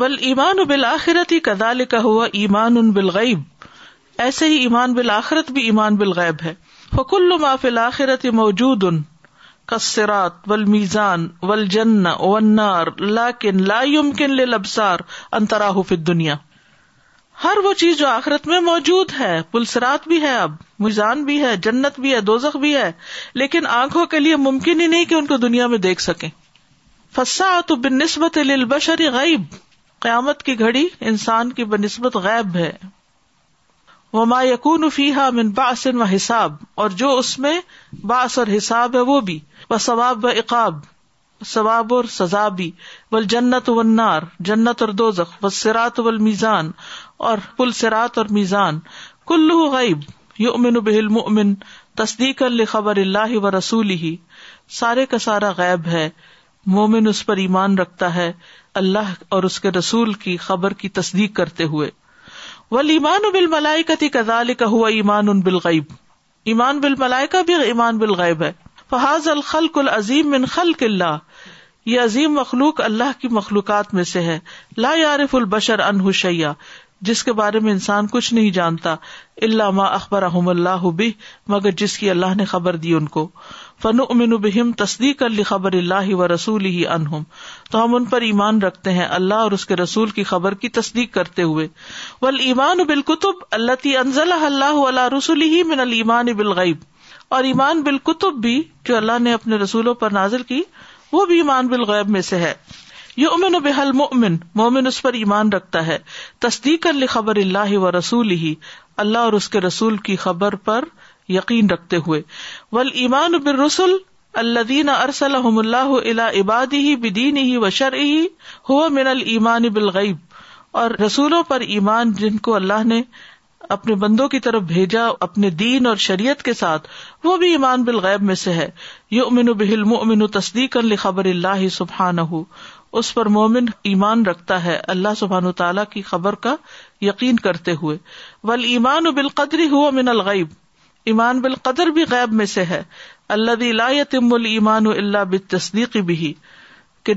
بل 0.00 0.14
ایمان 0.26 0.60
بالآخرت 0.68 1.32
ہی 1.32 1.38
کدال 1.46 1.84
کا 1.94 1.98
ہوا 2.02 2.26
ایمان 2.40 2.76
ان 2.78 2.90
بالغیب 2.98 3.64
ایسے 4.26 4.46
ہی 4.48 4.54
ایمان 4.66 4.92
بالآخرت 4.98 5.50
بھی 5.56 5.62
ایمان 5.70 5.96
بالغیب 6.02 6.42
ہے 6.44 6.52
فکل 6.96 7.32
ما 7.40 7.50
فی 7.62 7.68
الآخرت 7.68 8.24
موجود 8.38 8.84
ان 8.90 9.02
کسرات 9.72 10.38
ول 10.50 10.64
میزان 10.76 11.28
ول 11.50 11.66
جن 11.74 11.92
لا 13.18 13.28
کن 13.44 13.60
لا 13.72 13.82
لبسار 14.56 15.04
انتراہ 15.40 15.82
فت 15.88 16.06
دنیا 16.06 16.34
ہر 17.44 17.62
وہ 17.64 17.72
چیز 17.82 17.98
جو 17.98 18.08
آخرت 18.12 18.46
میں 18.54 18.60
موجود 18.72 19.12
ہے 19.18 19.32
پلسرات 19.52 20.08
بھی 20.14 20.20
ہے 20.22 20.34
اب 20.38 20.54
میزان 20.86 21.24
بھی 21.24 21.40
ہے 21.44 21.56
جنت 21.68 22.00
بھی 22.06 22.14
ہے 22.14 22.20
دوزخ 22.30 22.56
بھی 22.66 22.74
ہے 22.76 22.90
لیکن 23.42 23.66
آنکھوں 23.84 24.06
کے 24.14 24.18
لیے 24.28 24.36
ممکن 24.50 24.80
ہی 24.80 24.86
نہیں 24.94 25.04
کہ 25.12 25.14
ان 25.20 25.26
کو 25.26 25.36
دنیا 25.48 25.66
میں 25.74 25.78
دیکھ 25.88 26.02
سکے 26.08 26.28
فسا 27.18 27.52
تو 27.72 27.76
بن 27.88 27.98
نسبت 28.04 28.38
غیب 29.20 29.54
قیامت 30.04 30.42
کی 30.42 30.58
گھڑی 30.58 30.84
انسان 31.08 31.52
کی 31.52 31.64
بہ 31.72 31.76
نسبت 31.80 32.16
غیب 32.26 32.54
ہے 32.56 32.70
وہ 34.12 34.24
ما 34.30 34.42
یقون 34.42 34.88
باس 35.56 35.86
و 35.86 36.02
حساب 36.14 36.54
اور 36.84 36.90
جو 37.02 37.10
اس 37.18 37.38
میں 37.46 37.58
باس 38.12 38.38
اور 38.38 38.46
حساب 38.56 38.94
ہے 38.96 39.00
وہ 39.10 39.18
بھی 39.28 39.38
و 39.70 39.78
ثواب 39.86 40.24
و 40.24 40.28
اقاب 40.28 40.78
ثواب 41.50 41.92
اور 41.94 42.04
سزا 42.14 42.46
بھی 42.56 42.70
بل 43.12 43.24
جنت 43.34 43.68
و 43.68 43.82
نار 43.90 44.22
جنت 44.48 44.82
اور 44.82 44.88
دوزخ 45.02 45.36
و 45.44 45.48
سرات 45.58 46.00
و 46.00 46.10
میزان 46.26 46.70
اور 47.28 47.70
سرات 47.74 48.18
اور 48.18 48.26
میزان 48.38 48.78
کلو 49.26 49.64
غیب 49.76 50.00
یو 50.44 50.52
امن 50.54 50.76
و 50.76 50.80
بہم 50.88 51.18
امن 51.26 51.54
تصدیق 52.02 52.42
الخبر 52.42 52.96
اللہ 53.04 53.36
و 53.42 53.50
رسول 53.58 53.90
ہی 54.04 54.14
سارے 54.78 55.06
کا 55.12 55.18
سارا 55.28 55.50
غیب 55.56 55.86
ہے 55.96 56.08
مومن 56.76 57.06
اس 57.08 57.24
پر 57.26 57.36
ایمان 57.46 57.78
رکھتا 57.78 58.14
ہے 58.14 58.30
اللہ 58.78 59.12
اور 59.36 59.42
اس 59.42 59.58
کے 59.60 59.70
رسول 59.70 60.12
کی 60.24 60.36
خبر 60.46 60.72
کی 60.82 60.88
تصدیق 60.98 61.34
کرتے 61.36 61.64
ہوئے 61.72 61.90
ولیمان 62.70 63.22
کا 64.56 64.66
ہوا 64.70 64.88
ایمان 64.88 65.28
ان 65.28 65.40
غیب 65.64 65.84
ایمان 66.50 66.78
بل 66.80 66.94
ملائی 66.98 67.26
کا 67.32 67.40
بھی 67.46 67.54
ایمان 67.68 67.98
بالغیب 67.98 68.42
ہے 68.42 68.52
فہاز 68.90 69.26
الخل 69.28 69.66
العظیم 69.78 70.30
من 70.30 70.46
خل 70.52 70.72
اللہ 70.84 71.18
یہ 71.86 72.00
عظیم 72.00 72.32
مخلوق 72.34 72.80
اللہ 72.84 73.18
کی 73.20 73.28
مخلوقات 73.40 73.92
میں 73.94 74.04
سے 74.14 74.20
ہے 74.22 74.38
لا 74.76 74.92
یارف 74.98 75.34
البشر 75.34 75.78
ان 75.86 76.10
شیا 76.20 76.52
جس 77.08 77.22
کے 77.24 77.32
بارے 77.32 77.60
میں 77.66 77.72
انسان 77.72 78.06
کچھ 78.06 78.32
نہیں 78.34 78.50
جانتا 78.56 78.94
علامہ 79.42 79.82
اللہ 80.50 80.84
بھی 80.96 81.10
مگر 81.54 81.70
جس 81.82 81.96
کی 81.98 82.10
اللہ 82.10 82.34
نے 82.36 82.44
خبر 82.54 82.76
دی 82.86 82.92
ان 82.94 83.06
کو 83.14 83.28
فن 83.84 84.00
امن 84.08 84.30
بہم 84.44 84.70
تصدیق 84.80 85.18
کر 85.18 85.42
خبر 85.46 85.72
اللہ 85.76 86.12
و 86.14 86.26
رسول 86.28 86.64
ہی 86.72 86.86
انہم 86.96 87.22
تو 87.70 87.84
ہم 87.84 87.94
ان 87.94 88.04
پر 88.14 88.20
ایمان 88.26 88.60
رکھتے 88.62 88.92
ہیں 88.96 89.06
اللہ 89.18 89.44
اور 89.44 89.52
اس 89.58 89.64
کے 89.66 89.76
رسول 89.76 90.10
کی 90.18 90.24
خبر 90.32 90.54
کی 90.64 90.68
تصدیق 90.78 91.14
کرتے 91.14 91.42
ہوئے 91.52 91.66
ایمان 92.48 92.82
بال 92.88 93.00
قطب 93.12 93.44
اللہ 93.58 93.78
تی 93.82 93.96
انزل 93.96 94.32
اللہ 94.32 94.80
اللہ 94.88 95.08
رسول 95.16 95.42
ہی 95.52 95.62
من 95.70 95.80
المان 95.86 96.28
ابلغیب 96.34 96.82
اور 97.36 97.44
ایمان 97.52 97.82
بال 97.82 97.98
قطب 98.10 98.40
بھی 98.46 98.62
جو 98.88 98.96
اللہ 98.96 99.18
نے 99.26 99.32
اپنے 99.32 99.56
رسولوں 99.64 99.94
پر 100.02 100.10
نازل 100.18 100.42
کی 100.52 100.60
وہ 101.12 101.24
بھی 101.32 101.36
ایمان 101.36 101.68
بالغیب 101.68 102.08
میں 102.16 102.20
سے 102.32 102.36
ہے 102.44 102.52
یہ 103.16 103.28
امن 103.36 103.54
و 103.54 103.58
بحل 103.60 103.92
مومن 104.00 104.86
اس 104.86 105.00
پر 105.02 105.12
ایمان 105.22 105.48
رکھتا 105.52 105.86
ہے 105.86 105.98
تصدیق 106.46 106.82
کر 106.82 107.04
خبر 107.14 107.36
اللہ 107.44 107.76
و 107.78 107.90
رسول 107.98 108.30
ہی 108.44 108.54
اللہ 109.06 109.28
اور 109.28 109.32
اس 109.40 109.48
کے 109.48 109.60
رسول 109.60 109.96
کی 110.08 110.16
خبر 110.26 110.54
پر 110.68 110.84
یقین 111.34 111.68
رکھتے 111.70 111.96
ہوئے 112.06 112.20
ول 112.76 112.88
ایمان 113.02 113.38
بر 113.44 113.58
رسول 113.64 113.96
اللہ 114.42 114.62
دین 114.68 114.88
ارسل 114.94 115.34
اللہ 115.34 115.76
اللہ 115.76 116.38
عبادی 116.40 116.78
ہی 116.88 116.94
بدین 117.04 117.36
ہی 117.36 117.56
و 117.56 117.68
ہو 118.68 118.78
من 118.98 119.06
المان 119.14 119.68
بالغیب 119.78 120.16
اور 120.82 120.90
رسولوں 121.04 121.42
پر 121.52 121.60
ایمان 121.76 122.12
جن 122.18 122.36
کو 122.48 122.54
اللہ 122.54 122.84
نے 122.92 123.02
اپنے 123.76 123.94
بندوں 124.02 124.26
کی 124.28 124.38
طرف 124.44 124.62
بھیجا 124.68 125.06
اپنے 125.26 125.48
دین 125.62 125.86
اور 125.86 125.96
شریعت 126.04 126.42
کے 126.42 126.52
ساتھ 126.60 126.86
وہ 127.24 127.36
بھی 127.42 127.50
ایمان 127.56 127.82
بل 127.88 127.98
غیب 128.06 128.22
میں 128.30 128.34
سے 128.42 128.52
ہے 128.54 128.68
یو 129.16 129.26
امین 129.26 129.52
بہل 129.62 129.82
مومن 129.90 130.26
تصدیق 130.38 130.76
خبر 130.98 131.24
اللہ 131.32 131.66
سبحان 131.76 132.18
اس 133.00 133.12
پر 133.14 133.26
مومن 133.38 133.66
ایمان 133.90 134.24
رکھتا 134.26 134.62
ہے 134.64 134.80
اللہ 134.94 135.14
سبحان 135.18 135.50
تعالیٰ 135.62 135.84
کی 135.90 136.02
خبر 136.12 136.34
کا 136.46 136.54
یقین 137.08 137.36
کرتے 137.48 137.74
ہوئے 137.82 137.96
ول 138.50 138.64
ایمان 138.72 139.10
بال 139.20 139.28
قدری 139.42 139.68
ہو 139.76 139.90
من 140.00 140.08
الغیب 140.14 140.58
ایمان 141.08 141.40
بالقدر 141.40 141.86
بھی 141.96 142.04
غیب 142.10 142.32
میں 142.40 142.46
سے 142.54 142.64
ہے 142.70 142.82
اللہ 143.36 144.02
تم 144.10 144.34
ایمان 144.46 144.86
اللہ 144.96 145.24
بال 145.30 145.46
تصدیق 145.56 145.96
بھی 146.12 146.32